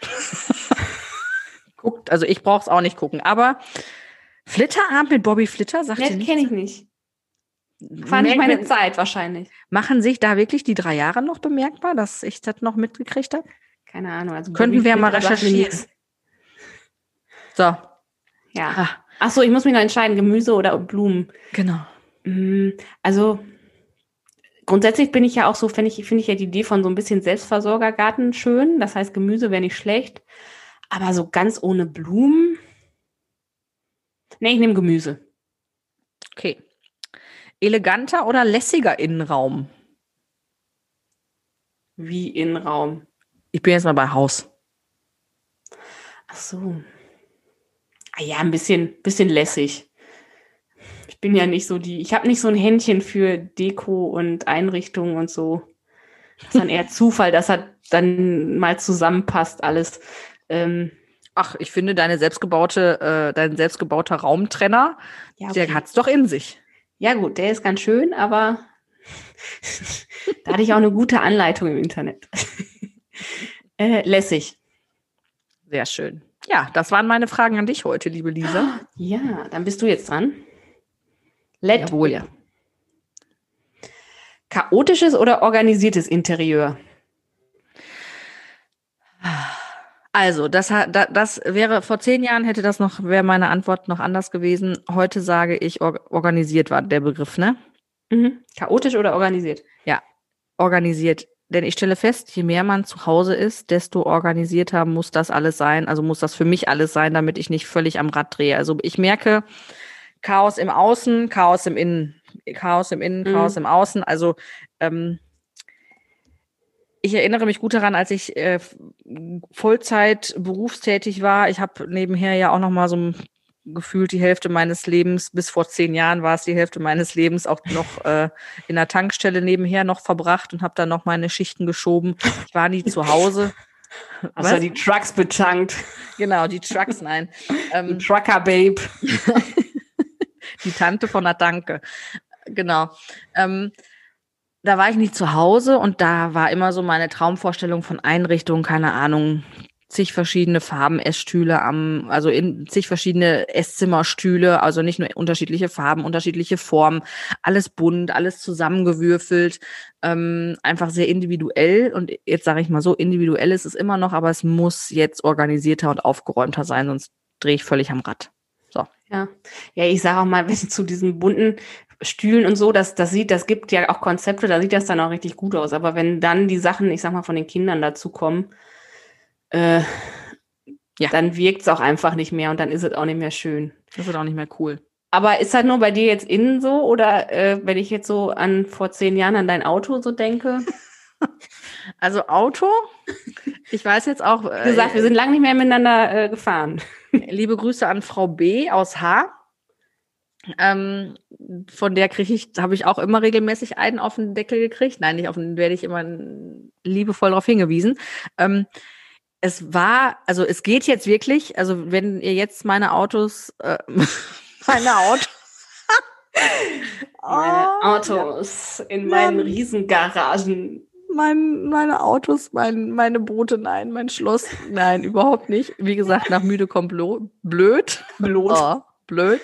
Guckt, 1.76 2.10
also 2.10 2.24
ich 2.24 2.42
brauch's 2.42 2.68
auch 2.68 2.80
nicht 2.80 2.96
gucken. 2.96 3.20
Aber 3.20 3.58
Flitterabend 4.46 5.10
mit 5.10 5.22
Bobby 5.22 5.46
Flitter, 5.46 5.84
sagt 5.84 6.00
ihr 6.00 6.06
Das 6.08 6.16
nicht? 6.16 6.26
kenne 6.28 6.40
ich 6.42 6.50
nicht. 6.50 6.86
War 7.80 8.22
nicht 8.22 8.36
meine 8.36 8.62
Zeit 8.64 8.96
wahrscheinlich. 8.96 9.50
Machen 9.68 10.00
sich 10.00 10.18
da 10.20 10.36
wirklich 10.38 10.64
die 10.64 10.74
drei 10.74 10.94
Jahre 10.94 11.20
noch 11.22 11.38
bemerkbar, 11.38 11.94
dass 11.94 12.22
ich 12.22 12.40
das 12.40 12.62
noch 12.62 12.76
mitgekriegt 12.76 13.34
habe? 13.34 13.46
Keine 13.86 14.12
Ahnung. 14.12 14.34
Also 14.34 14.52
Könnten 14.52 14.76
Bobby 14.76 14.86
wir 14.86 14.96
mal 14.96 15.10
recherchieren. 15.10 15.76
So. 17.54 17.62
Ja. 18.52 18.70
Ah, 18.76 18.88
Ach 19.18 19.30
so, 19.30 19.42
ich 19.42 19.50
muss 19.50 19.64
mich 19.64 19.74
noch 19.74 19.80
entscheiden, 19.80 20.16
Gemüse 20.16 20.54
oder 20.54 20.76
Blumen. 20.78 21.30
genau. 21.52 21.80
Mm, 22.24 22.70
Also 23.02 23.44
grundsätzlich 24.66 25.12
bin 25.12 25.24
ich 25.24 25.34
ja 25.34 25.48
auch 25.48 25.54
so, 25.54 25.68
finde 25.68 25.90
ich, 25.90 26.04
finde 26.06 26.22
ich 26.22 26.26
ja 26.26 26.34
die 26.34 26.44
Idee 26.44 26.64
von 26.64 26.82
so 26.82 26.88
ein 26.88 26.94
bisschen 26.94 27.22
Selbstversorgergarten 27.22 28.32
schön. 28.32 28.80
Das 28.80 28.94
heißt, 28.94 29.14
Gemüse 29.14 29.50
wäre 29.50 29.60
nicht 29.60 29.76
schlecht. 29.76 30.22
Aber 30.90 31.12
so 31.14 31.28
ganz 31.28 31.62
ohne 31.62 31.86
Blumen. 31.86 32.58
Nee, 34.40 34.52
ich 34.52 34.58
nehme 34.58 34.74
Gemüse. 34.74 35.26
Okay. 36.36 36.62
Eleganter 37.60 38.26
oder 38.26 38.44
lässiger 38.44 38.98
Innenraum? 38.98 39.68
Wie 41.96 42.28
Innenraum. 42.28 43.06
Ich 43.52 43.62
bin 43.62 43.72
jetzt 43.72 43.84
mal 43.84 43.92
bei 43.92 44.08
Haus. 44.08 44.50
Ach 46.26 46.36
so. 46.36 46.82
Ah 48.12 48.22
ja, 48.22 48.38
ein 48.38 48.50
bisschen, 48.50 49.00
bisschen 49.02 49.28
lässig. 49.28 49.90
Ich 51.24 51.30
bin 51.30 51.36
ja 51.36 51.46
nicht 51.46 51.66
so 51.66 51.78
die, 51.78 52.02
ich 52.02 52.12
habe 52.12 52.26
nicht 52.26 52.38
so 52.38 52.48
ein 52.48 52.54
Händchen 52.54 53.00
für 53.00 53.38
Deko 53.38 54.08
und 54.08 54.46
Einrichtungen 54.46 55.16
und 55.16 55.30
so. 55.30 55.62
Das 56.36 56.48
ist 56.48 56.54
dann 56.54 56.68
eher 56.68 56.86
Zufall, 56.88 57.32
dass 57.32 57.46
das 57.46 57.60
dann 57.88 58.58
mal 58.58 58.78
zusammenpasst 58.78 59.64
alles. 59.64 60.00
Ähm, 60.50 60.90
Ach, 61.34 61.56
ich 61.60 61.72
finde 61.72 61.94
deine 61.94 62.18
selbstgebaute, 62.18 63.00
äh, 63.00 63.32
dein 63.32 63.56
selbstgebauter 63.56 64.16
Raumtrenner, 64.16 64.98
ja, 65.36 65.50
der 65.50 65.64
okay. 65.64 65.72
hat's 65.72 65.94
doch 65.94 66.08
in 66.08 66.28
sich. 66.28 66.60
ja 66.98 67.14
gut, 67.14 67.38
der 67.38 67.50
ist 67.52 67.64
ganz 67.64 67.80
schön, 67.80 68.12
aber 68.12 68.58
da 70.44 70.52
hatte 70.52 70.62
ich 70.62 70.74
auch 70.74 70.76
eine 70.76 70.92
gute 70.92 71.22
Anleitung 71.22 71.68
im 71.68 71.78
Internet. 71.78 72.28
äh, 73.78 74.06
lässig. 74.06 74.58
Sehr 75.70 75.86
schön. 75.86 76.20
Ja, 76.50 76.68
das 76.74 76.90
waren 76.90 77.06
meine 77.06 77.28
Fragen 77.28 77.58
an 77.58 77.64
dich 77.64 77.86
heute, 77.86 78.10
liebe 78.10 78.28
Lisa. 78.28 78.80
Ja, 78.96 79.48
dann 79.50 79.64
bist 79.64 79.80
du 79.80 79.86
jetzt 79.86 80.10
dran. 80.10 80.34
Let 81.64 81.88
Jawohl. 81.88 82.10
Will. 82.10 82.22
Chaotisches 84.50 85.14
oder 85.14 85.40
organisiertes 85.40 86.06
Interieur? 86.06 86.76
Also, 90.12 90.48
das, 90.48 90.68
das 90.90 91.40
wäre 91.46 91.80
vor 91.80 92.00
zehn 92.00 92.22
Jahren 92.22 92.44
hätte 92.44 92.60
das 92.60 92.80
noch, 92.80 93.02
wäre 93.02 93.22
meine 93.22 93.48
Antwort 93.48 93.88
noch 93.88 93.98
anders 93.98 94.30
gewesen. 94.30 94.76
Heute 94.90 95.22
sage 95.22 95.56
ich, 95.56 95.80
or 95.80 96.00
organisiert 96.10 96.70
war 96.70 96.82
der 96.82 97.00
Begriff, 97.00 97.38
ne? 97.38 97.56
Mhm. 98.10 98.40
Chaotisch 98.58 98.94
oder 98.94 99.14
organisiert? 99.14 99.64
Organisiert. 100.58 101.26
Denn 101.48 101.64
ich 101.64 101.74
stelle 101.74 101.96
fest, 101.96 102.34
je 102.36 102.42
mehr 102.42 102.62
man 102.62 102.84
zu 102.84 103.06
Hause 103.06 103.34
ist, 103.34 103.70
desto 103.70 104.02
organisierter 104.02 104.84
muss 104.84 105.10
das 105.10 105.30
alles 105.30 105.56
sein. 105.56 105.88
Also 105.88 106.02
muss 106.02 106.20
das 106.20 106.34
für 106.34 106.44
mich 106.44 106.68
alles 106.68 106.92
sein, 106.92 107.14
damit 107.14 107.38
ich 107.38 107.48
nicht 107.48 107.66
völlig 107.66 107.98
am 107.98 108.10
Rad 108.10 108.38
drehe. 108.38 108.56
Also 108.56 108.76
ich 108.82 108.98
merke 108.98 109.44
Chaos 110.24 110.56
im 110.56 110.70
Außen, 110.70 111.28
Chaos 111.28 111.66
im 111.66 111.76
Innen, 111.76 112.20
Chaos 112.54 112.90
im 112.92 113.02
Innen, 113.02 113.24
Mhm. 113.24 113.32
Chaos 113.34 113.56
im 113.58 113.66
Außen. 113.66 114.02
Also 114.02 114.36
ähm, 114.80 115.20
ich 117.02 117.14
erinnere 117.14 117.44
mich 117.44 117.60
gut 117.60 117.74
daran, 117.74 117.94
als 117.94 118.10
ich 118.10 118.34
äh, 118.34 118.58
Vollzeit 119.52 120.34
berufstätig 120.38 121.20
war. 121.20 121.50
Ich 121.50 121.60
habe 121.60 121.86
nebenher 121.86 122.34
ja 122.36 122.50
auch 122.50 122.58
noch 122.58 122.70
mal 122.70 122.88
so 122.88 123.12
gefühlt 123.66 124.12
die 124.12 124.20
Hälfte 124.20 124.48
meines 124.48 124.86
Lebens, 124.86 125.30
bis 125.30 125.50
vor 125.50 125.68
zehn 125.68 125.94
Jahren 125.94 126.22
war 126.22 126.34
es 126.34 126.44
die 126.44 126.54
Hälfte 126.54 126.80
meines 126.80 127.14
Lebens 127.14 127.46
auch 127.46 127.60
noch 127.66 128.04
äh, 128.06 128.30
in 128.66 128.76
der 128.76 128.88
Tankstelle 128.88 129.42
nebenher 129.42 129.84
noch 129.84 130.00
verbracht 130.00 130.54
und 130.54 130.62
habe 130.62 130.72
dann 130.74 130.88
noch 130.88 131.04
meine 131.04 131.28
Schichten 131.28 131.66
geschoben. 131.66 132.16
Ich 132.48 132.54
war 132.54 132.70
nie 132.70 132.82
zu 132.84 133.06
Hause. 133.06 133.52
Hast 134.34 134.50
du 134.50 134.54
Was? 134.54 134.60
die 134.60 134.72
Trucks 134.72 135.12
betankt? 135.12 135.76
Genau, 136.16 136.46
die 136.46 136.60
Trucks, 136.60 137.02
nein. 137.02 137.28
Ähm, 137.74 137.98
Trucker 137.98 138.40
Babe. 138.40 138.76
die 140.64 140.72
Tante 140.72 141.08
von 141.08 141.24
der 141.24 141.38
Tanke. 141.38 141.80
Genau. 142.46 142.90
Ähm, 143.34 143.72
da 144.62 144.78
war 144.78 144.88
ich 144.88 144.96
nicht 144.96 145.14
zu 145.14 145.34
Hause 145.34 145.78
und 145.78 146.00
da 146.00 146.32
war 146.32 146.50
immer 146.50 146.72
so 146.72 146.82
meine 146.82 147.08
Traumvorstellung 147.08 147.82
von 147.82 148.00
Einrichtungen, 148.00 148.62
keine 148.62 148.92
Ahnung, 148.92 149.44
zig 149.94 150.12
verschiedene 150.12 150.60
Farben 150.60 150.98
Essstühle 150.98 151.62
am, 151.62 152.06
also 152.08 152.28
in 152.28 152.66
zig 152.66 152.88
verschiedene 152.88 153.48
Esszimmerstühle, 153.54 154.62
also 154.62 154.82
nicht 154.82 154.98
nur 154.98 155.08
unterschiedliche 155.14 155.68
Farben, 155.68 156.04
unterschiedliche 156.04 156.56
Formen, 156.56 157.02
alles 157.42 157.68
bunt, 157.68 158.10
alles 158.10 158.40
zusammengewürfelt, 158.40 159.60
ähm, 160.02 160.56
einfach 160.62 160.90
sehr 160.90 161.08
individuell. 161.08 161.92
Und 161.92 162.10
jetzt 162.26 162.44
sage 162.44 162.60
ich 162.60 162.68
mal 162.68 162.82
so, 162.82 162.94
individuell 162.94 163.52
ist 163.52 163.66
es 163.66 163.74
immer 163.74 163.96
noch, 163.96 164.12
aber 164.12 164.30
es 164.30 164.42
muss 164.42 164.90
jetzt 164.90 165.22
organisierter 165.22 165.90
und 165.90 166.04
aufgeräumter 166.04 166.64
sein, 166.64 166.86
sonst 166.86 167.12
drehe 167.38 167.54
ich 167.54 167.64
völlig 167.64 167.90
am 167.90 168.00
Rad. 168.00 168.33
Ja, 169.14 169.28
ja 169.74 169.84
ich 169.84 170.02
sage 170.02 170.20
auch 170.20 170.24
mal, 170.24 170.48
wenn 170.48 170.56
zu 170.56 170.82
diesen 170.82 171.18
bunten 171.18 171.56
Stühlen 172.02 172.46
und 172.46 172.56
so, 172.56 172.72
das, 172.72 172.94
das 172.94 173.10
sieht, 173.10 173.30
das 173.30 173.46
gibt 173.46 173.72
ja 173.72 173.88
auch 173.88 174.00
Konzepte, 174.00 174.46
da 174.46 174.60
sieht 174.60 174.72
das 174.72 174.84
dann 174.84 175.00
auch 175.00 175.10
richtig 175.10 175.36
gut 175.36 175.54
aus. 175.54 175.72
Aber 175.72 175.94
wenn 175.94 176.20
dann 176.20 176.48
die 176.48 176.58
Sachen, 176.58 176.90
ich 176.90 177.00
sag 177.00 177.12
mal, 177.12 177.22
von 177.22 177.36
den 177.36 177.46
Kindern 177.46 177.80
dazu 177.80 178.10
kommen, 178.10 178.54
äh, 179.50 179.80
ja. 180.98 181.08
dann 181.10 181.36
wirkt 181.36 181.62
es 181.62 181.68
auch 181.68 181.80
einfach 181.80 182.14
nicht 182.14 182.32
mehr 182.32 182.50
und 182.50 182.60
dann 182.60 182.70
ist 182.70 182.82
es 182.82 182.92
auch 182.92 183.04
nicht 183.04 183.18
mehr 183.18 183.30
schön. 183.30 183.72
Das 183.96 184.06
wird 184.06 184.16
auch 184.16 184.24
nicht 184.24 184.36
mehr 184.36 184.48
cool. 184.58 184.80
Aber 185.10 185.40
ist 185.40 185.54
das 185.54 185.64
nur 185.64 185.78
bei 185.78 185.92
dir 185.92 186.06
jetzt 186.06 186.28
innen 186.28 186.60
so 186.60 186.82
oder 186.82 187.32
äh, 187.32 187.60
wenn 187.62 187.78
ich 187.78 187.88
jetzt 187.88 188.08
so 188.08 188.30
an 188.30 188.66
vor 188.66 188.90
zehn 188.90 189.16
Jahren 189.16 189.36
an 189.36 189.46
dein 189.46 189.62
Auto 189.62 190.00
so 190.00 190.10
denke? 190.10 190.58
Also 191.98 192.26
Auto, 192.26 192.66
ich 193.70 193.84
weiß 193.84 194.06
jetzt 194.06 194.22
auch. 194.22 194.44
Wie 194.44 194.70
gesagt, 194.70 194.94
wir 194.94 195.02
sind 195.02 195.14
lange 195.14 195.32
nicht 195.32 195.40
mehr 195.40 195.54
miteinander 195.54 196.24
äh, 196.24 196.28
gefahren. 196.28 196.80
Liebe 197.12 197.56
Grüße 197.56 197.86
an 197.86 198.02
Frau 198.02 198.28
B 198.28 198.70
aus 198.70 199.00
H. 199.00 199.32
Ähm, 200.58 201.16
von 201.70 201.94
der 201.94 202.08
kriege 202.08 202.34
ich, 202.34 202.50
habe 202.58 202.74
ich 202.74 202.84
auch 202.84 202.98
immer 202.98 203.22
regelmäßig 203.22 203.78
einen 203.78 203.98
auf 203.98 204.16
den 204.16 204.34
Deckel 204.34 204.58
gekriegt. 204.58 205.00
Nein, 205.00 205.16
nicht 205.16 205.28
auf 205.28 205.36
den, 205.36 205.56
werde 205.56 205.74
ich 205.74 205.84
immer 205.84 206.04
liebevoll 206.84 207.30
darauf 207.30 207.46
hingewiesen. 207.46 207.98
Ähm, 208.38 208.66
es 209.40 209.72
war, 209.74 210.18
also 210.26 210.44
es 210.44 210.62
geht 210.62 210.86
jetzt 210.86 211.06
wirklich, 211.06 211.58
also 211.58 211.90
wenn 211.90 212.20
ihr 212.20 212.34
jetzt 212.34 212.64
meine 212.64 212.92
Autos, 212.92 213.54
äh, 213.58 213.78
meine 214.66 214.96
Autos, 214.96 215.28
meine 217.22 217.68
oh, 217.82 217.86
Autos 217.86 218.82
in 218.88 219.08
meinen. 219.08 219.40
Riesengaragen. 219.40 220.86
Mein, 221.14 221.66
meine 221.66 222.02
Autos, 222.02 222.52
mein, 222.52 222.90
meine 222.90 223.20
Boote, 223.20 223.58
nein, 223.58 223.92
mein 223.92 224.08
Schloss, 224.08 224.46
nein, 224.70 225.04
überhaupt 225.04 225.48
nicht. 225.48 225.74
Wie 225.78 225.96
gesagt, 225.96 226.30
nach 226.30 226.42
müde 226.42 226.66
kommt 226.66 226.88
blöd. 226.88 227.30
Blöd. 227.42 228.02
Oh, 228.18 228.80
blöd. 229.06 229.40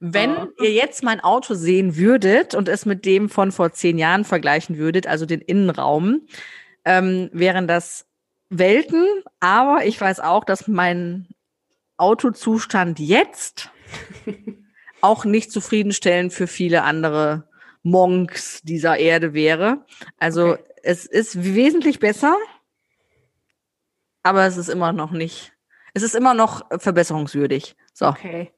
Wenn 0.00 0.36
oh. 0.36 0.48
ihr 0.60 0.72
jetzt 0.72 1.02
mein 1.02 1.20
Auto 1.20 1.54
sehen 1.54 1.96
würdet 1.96 2.54
und 2.54 2.68
es 2.68 2.84
mit 2.84 3.04
dem 3.04 3.28
von 3.28 3.52
vor 3.52 3.72
zehn 3.72 3.98
Jahren 3.98 4.24
vergleichen 4.24 4.76
würdet, 4.76 5.06
also 5.06 5.26
den 5.26 5.40
Innenraum, 5.40 6.22
ähm, 6.84 7.30
wären 7.32 7.66
das 7.66 8.06
Welten. 8.50 9.06
Aber 9.40 9.84
ich 9.86 10.00
weiß 10.00 10.20
auch, 10.20 10.44
dass 10.44 10.68
mein 10.68 11.28
Autozustand 11.96 12.98
jetzt 12.98 13.70
auch 15.00 15.24
nicht 15.24 15.52
zufriedenstellend 15.52 16.32
für 16.32 16.46
viele 16.46 16.82
andere 16.82 17.48
Monks 17.82 18.62
dieser 18.62 18.98
Erde 18.98 19.34
wäre. 19.34 19.84
Also 20.18 20.52
okay. 20.52 20.64
Es 20.84 21.06
ist 21.06 21.42
wesentlich 21.54 21.98
besser, 21.98 22.36
aber 24.22 24.44
es 24.46 24.56
ist 24.56 24.68
immer 24.68 24.92
noch 24.92 25.10
nicht. 25.10 25.52
Es 25.94 26.02
ist 26.02 26.14
immer 26.14 26.34
noch 26.34 26.62
verbesserungswürdig. 26.78 27.76
So. 27.92 28.08
Okay. 28.08 28.52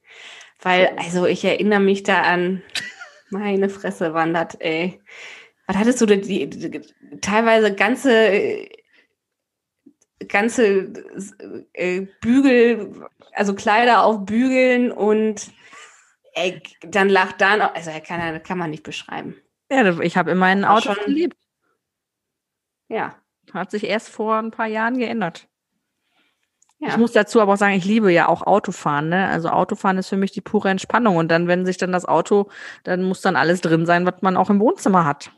Weil, 0.61 0.95
also 0.97 1.25
ich 1.25 1.45
erinnere 1.45 1.79
mich 1.79 2.03
da 2.03 2.21
an, 2.21 2.63
meine 3.29 3.69
Fresse 3.69 4.13
wandert, 4.13 4.59
ey. 4.59 5.01
Was 5.67 5.77
hattest 5.77 6.01
du 6.01 6.05
denn, 6.05 6.21
die, 6.21 6.49
die, 6.49 6.71
die, 6.71 6.81
teilweise 7.21 7.73
ganze, 7.75 8.67
ganze 10.27 10.93
äh, 11.73 12.07
Bügel, 12.21 13.05
also 13.33 13.53
Kleider 13.53 14.03
auf 14.03 14.25
Bügeln 14.25 14.91
und 14.91 15.51
ey, 16.33 16.61
dann 16.81 17.09
lacht 17.09 17.41
dann, 17.41 17.61
also 17.61 17.91
kann, 18.05 18.41
kann 18.43 18.57
man 18.57 18.69
nicht 18.71 18.83
beschreiben. 18.83 19.35
Ja, 19.69 19.99
ich 19.99 20.15
habe 20.17 20.31
in 20.31 20.37
meinen 20.37 20.65
Autos 20.65 20.95
schon 20.95 21.05
geliebt. 21.05 21.37
Ja. 22.89 23.15
Hat 23.53 23.71
sich 23.71 23.85
erst 23.85 24.09
vor 24.09 24.35
ein 24.35 24.51
paar 24.51 24.67
Jahren 24.67 24.97
geändert. 24.97 25.47
Ja. 26.79 26.89
Ich 26.89 26.97
muss 26.97 27.11
dazu 27.11 27.41
aber 27.41 27.53
auch 27.53 27.57
sagen, 27.57 27.73
ich 27.73 27.85
liebe 27.85 28.11
ja 28.11 28.27
auch 28.27 28.45
Autofahren. 28.45 29.09
Ne? 29.09 29.27
Also 29.29 29.49
Autofahren 29.49 29.97
ist 29.97 30.09
für 30.09 30.17
mich 30.17 30.31
die 30.31 30.41
pure 30.41 30.69
Entspannung. 30.69 31.15
Und 31.15 31.29
dann, 31.29 31.47
wenn 31.47 31.65
sich 31.65 31.77
dann 31.77 31.91
das 31.91 32.05
Auto, 32.05 32.49
dann 32.83 33.03
muss 33.03 33.21
dann 33.21 33.35
alles 33.35 33.61
drin 33.61 33.85
sein, 33.85 34.05
was 34.05 34.21
man 34.21 34.37
auch 34.37 34.49
im 34.49 34.59
Wohnzimmer 34.59 35.05
hat. 35.05 35.31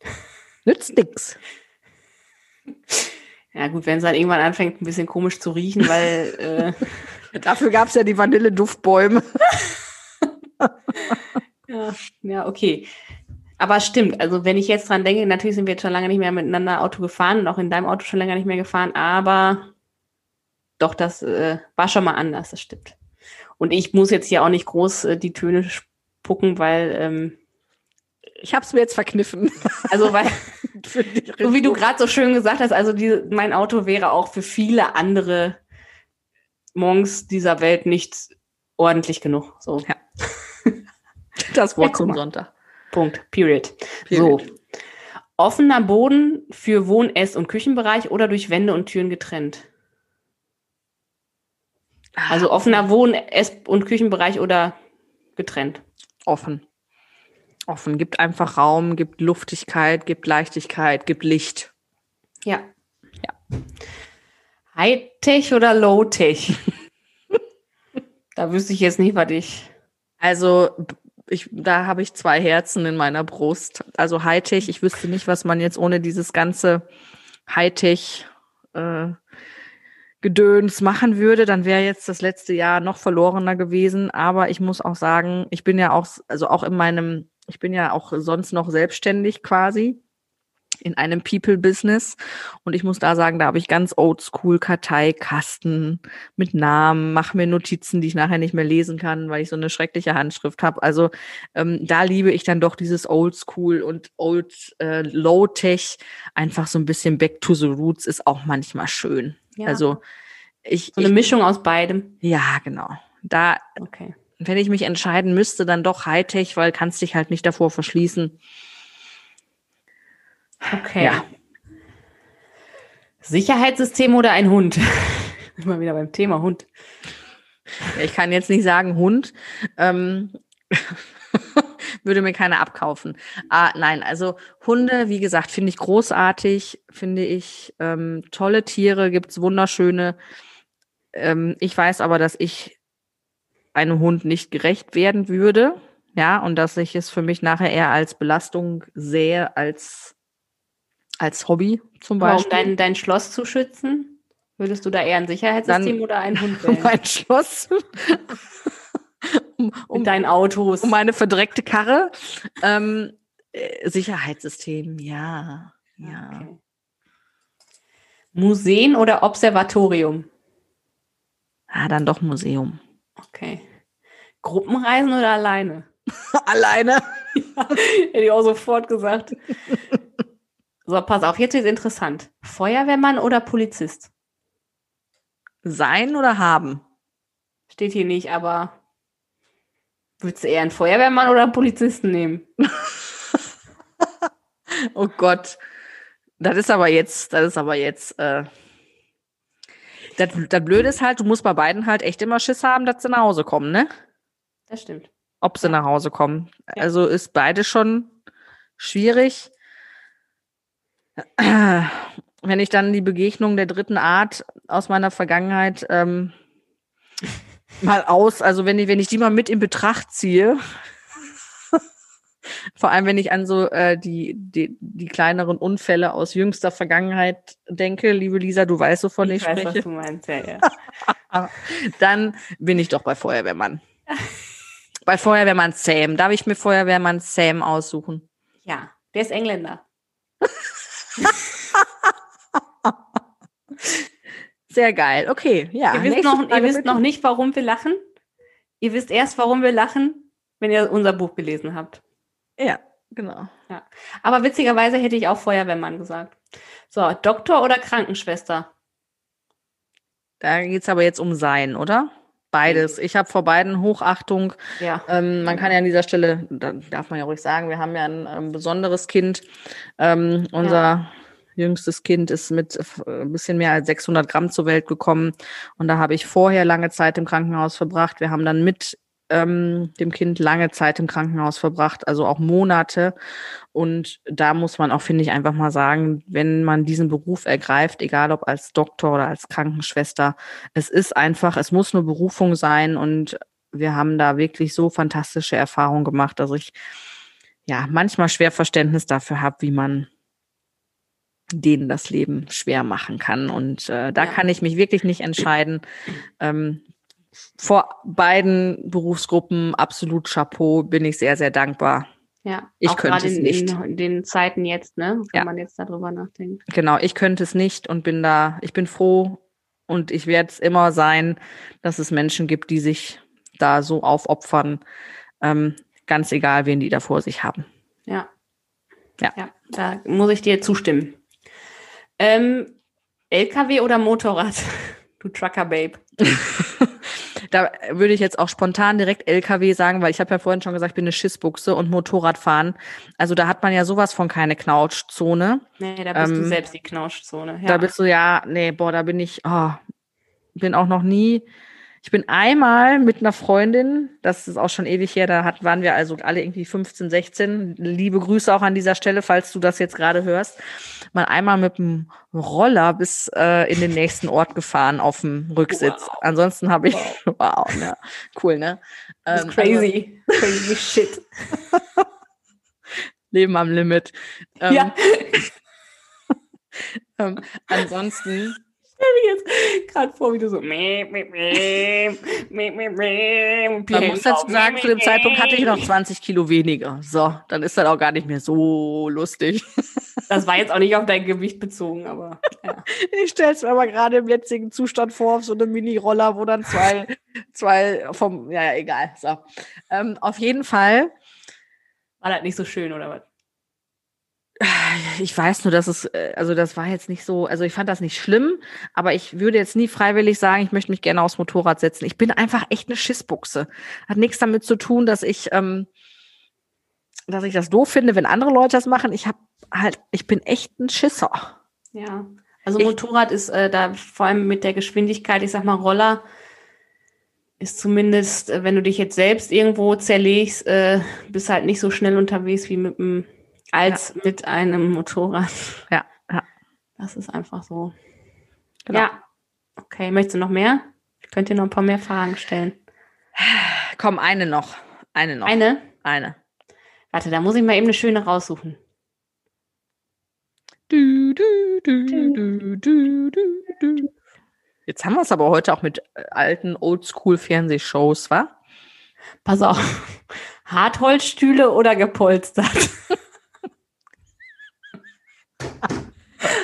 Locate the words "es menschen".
322.00-322.48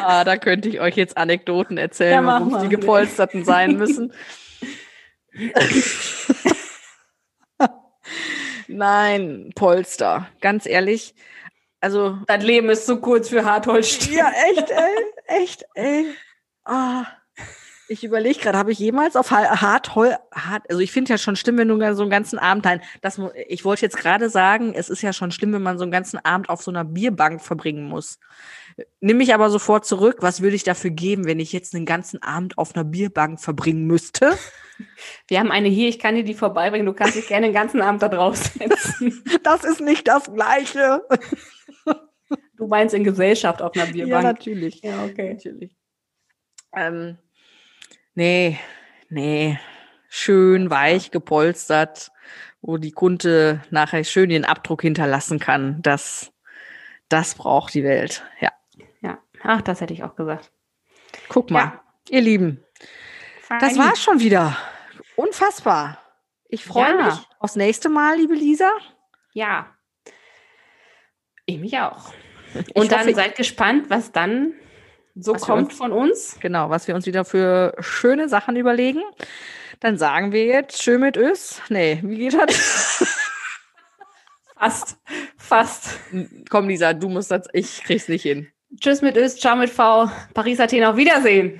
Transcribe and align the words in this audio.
Ah, 0.00 0.24
da 0.24 0.36
könnte 0.36 0.68
ich 0.68 0.80
euch 0.80 0.96
jetzt 0.96 1.16
Anekdoten 1.16 1.78
erzählen, 1.78 2.24
Ja, 2.24 2.26
warum 2.26 2.60
die 2.62 2.68
gepolsterten 2.68 3.44
sein 3.44 3.76
müssen. 3.76 4.12
Nein, 8.66 9.50
Polster. 9.54 10.28
Ganz 10.40 10.66
ehrlich. 10.66 11.14
Also, 11.80 12.18
Das 12.26 12.42
Leben 12.42 12.68
ist 12.70 12.86
zu 12.86 13.00
kurz 13.00 13.28
für 13.28 13.44
Hartholzstühle. 13.44 14.16
ja, 14.18 14.32
echt, 14.50 14.70
ey. 14.70 15.04
Echt, 15.26 15.64
ey. 15.74 16.06
Ah. 16.64 17.04
Ich 17.90 18.04
überlege 18.04 18.38
gerade, 18.38 18.58
habe 18.58 18.70
ich 18.72 18.78
jemals 18.78 19.16
auf 19.16 19.30
Ha- 19.30 19.62
Harthol, 19.62 20.14
hart, 20.34 20.68
also 20.68 20.82
ich 20.82 20.92
finde 20.92 21.10
ja 21.10 21.16
schon 21.16 21.36
schlimm, 21.36 21.56
wenn 21.56 21.68
du 21.68 21.94
so 21.94 22.02
einen 22.02 22.10
ganzen 22.10 22.38
Abend 22.38 22.66
ein, 22.66 22.82
das, 23.00 23.18
ich 23.48 23.64
wollte 23.64 23.80
jetzt 23.80 23.96
gerade 23.96 24.28
sagen, 24.28 24.74
es 24.74 24.90
ist 24.90 25.00
ja 25.00 25.14
schon 25.14 25.30
schlimm, 25.30 25.54
wenn 25.54 25.62
man 25.62 25.78
so 25.78 25.84
einen 25.84 25.92
ganzen 25.92 26.22
Abend 26.22 26.50
auf 26.50 26.60
so 26.60 26.70
einer 26.70 26.84
Bierbank 26.84 27.40
verbringen 27.40 27.84
muss. 27.88 28.18
Nimm 29.00 29.18
mich 29.18 29.34
aber 29.34 29.50
sofort 29.50 29.84
zurück, 29.86 30.18
was 30.20 30.40
würde 30.40 30.56
ich 30.56 30.64
dafür 30.64 30.90
geben, 30.90 31.26
wenn 31.26 31.40
ich 31.40 31.52
jetzt 31.52 31.74
einen 31.74 31.86
ganzen 31.86 32.22
Abend 32.22 32.58
auf 32.58 32.74
einer 32.74 32.84
Bierbank 32.84 33.40
verbringen 33.40 33.86
müsste? 33.86 34.36
Wir 35.26 35.40
haben 35.40 35.50
eine 35.50 35.68
hier, 35.68 35.88
ich 35.88 35.98
kann 35.98 36.14
dir 36.14 36.22
die 36.24 36.34
vorbeibringen. 36.34 36.86
Du 36.86 36.92
kannst 36.92 37.16
dich 37.16 37.26
gerne 37.26 37.46
den 37.48 37.54
ganzen 37.54 37.82
Abend 37.82 38.02
da 38.02 38.08
drauf 38.08 38.36
setzen. 38.36 39.22
Das 39.42 39.64
ist 39.64 39.80
nicht 39.80 40.06
das 40.06 40.32
Gleiche. 40.32 41.02
Du 42.56 42.66
meinst 42.66 42.94
in 42.94 43.04
Gesellschaft 43.04 43.62
auf 43.62 43.74
einer 43.74 43.86
Ja, 43.86 43.92
Bierbank. 43.92 44.24
natürlich. 44.24 44.80
Ja, 44.82 45.04
okay. 45.04 45.34
Natürlich. 45.34 45.76
Ähm, 46.76 47.18
nee, 48.14 48.58
nee. 49.08 49.58
Schön 50.08 50.70
weich 50.70 51.10
gepolstert, 51.10 52.10
wo 52.60 52.76
die 52.76 52.92
Kunde 52.92 53.62
nachher 53.70 54.04
schön 54.04 54.30
ihren 54.30 54.44
Abdruck 54.44 54.82
hinterlassen 54.82 55.38
kann. 55.38 55.82
Das, 55.82 56.32
das 57.08 57.34
braucht 57.34 57.74
die 57.74 57.84
Welt. 57.84 58.24
Ja. 58.40 58.50
Ach, 59.42 59.62
das 59.62 59.80
hätte 59.80 59.92
ich 59.94 60.02
auch 60.04 60.14
gesagt. 60.16 60.50
Guck 61.28 61.50
mal, 61.50 61.60
Ja. 61.60 61.84
ihr 62.10 62.20
Lieben, 62.20 62.64
das 63.60 63.78
war's 63.78 64.02
schon 64.02 64.20
wieder. 64.20 64.56
Unfassbar. 65.16 65.98
Ich 66.48 66.64
freue 66.64 66.96
Ja. 66.98 67.04
mich 67.06 67.14
aufs 67.38 67.56
nächste 67.56 67.88
Mal, 67.88 68.16
liebe 68.16 68.34
Lisa. 68.34 68.70
Ja. 69.32 69.74
Ich 71.46 71.58
mich 71.58 71.78
auch. 71.78 72.12
Ich 72.54 72.76
Und 72.76 72.92
dann 72.92 73.00
hoffe, 73.00 73.14
seid 73.14 73.36
gespannt, 73.36 73.90
was 73.90 74.12
dann 74.12 74.54
so 75.14 75.34
Was 75.34 75.42
kommt 75.42 75.68
uns- 75.70 75.76
von 75.76 75.92
uns. 75.92 76.38
Genau, 76.40 76.70
was 76.70 76.88
wir 76.88 76.94
uns 76.94 77.06
wieder 77.06 77.24
für 77.24 77.74
schöne 77.80 78.28
Sachen 78.28 78.56
überlegen. 78.56 79.02
Dann 79.80 79.96
sagen 79.98 80.32
wir 80.32 80.44
jetzt 80.44 80.82
schön 80.82 81.00
mit 81.00 81.16
Ös. 81.16 81.60
Nee, 81.68 82.00
wie 82.02 82.16
geht 82.18 82.34
das? 82.34 83.04
Fast. 84.56 84.98
Fast. 85.36 85.98
Komm, 86.50 86.68
Lisa, 86.68 86.92
du 86.92 87.08
musst 87.08 87.30
das, 87.30 87.46
ich 87.52 87.82
krieg's 87.84 88.08
nicht 88.08 88.22
hin. 88.22 88.50
Tschüss 88.80 89.00
mit 89.00 89.16
Öst, 89.16 89.40
ciao 89.40 89.56
mit 89.56 89.70
V. 89.70 90.10
Paris, 90.34 90.60
Athen, 90.60 90.84
auf 90.84 90.96
Wiedersehen. 90.96 91.58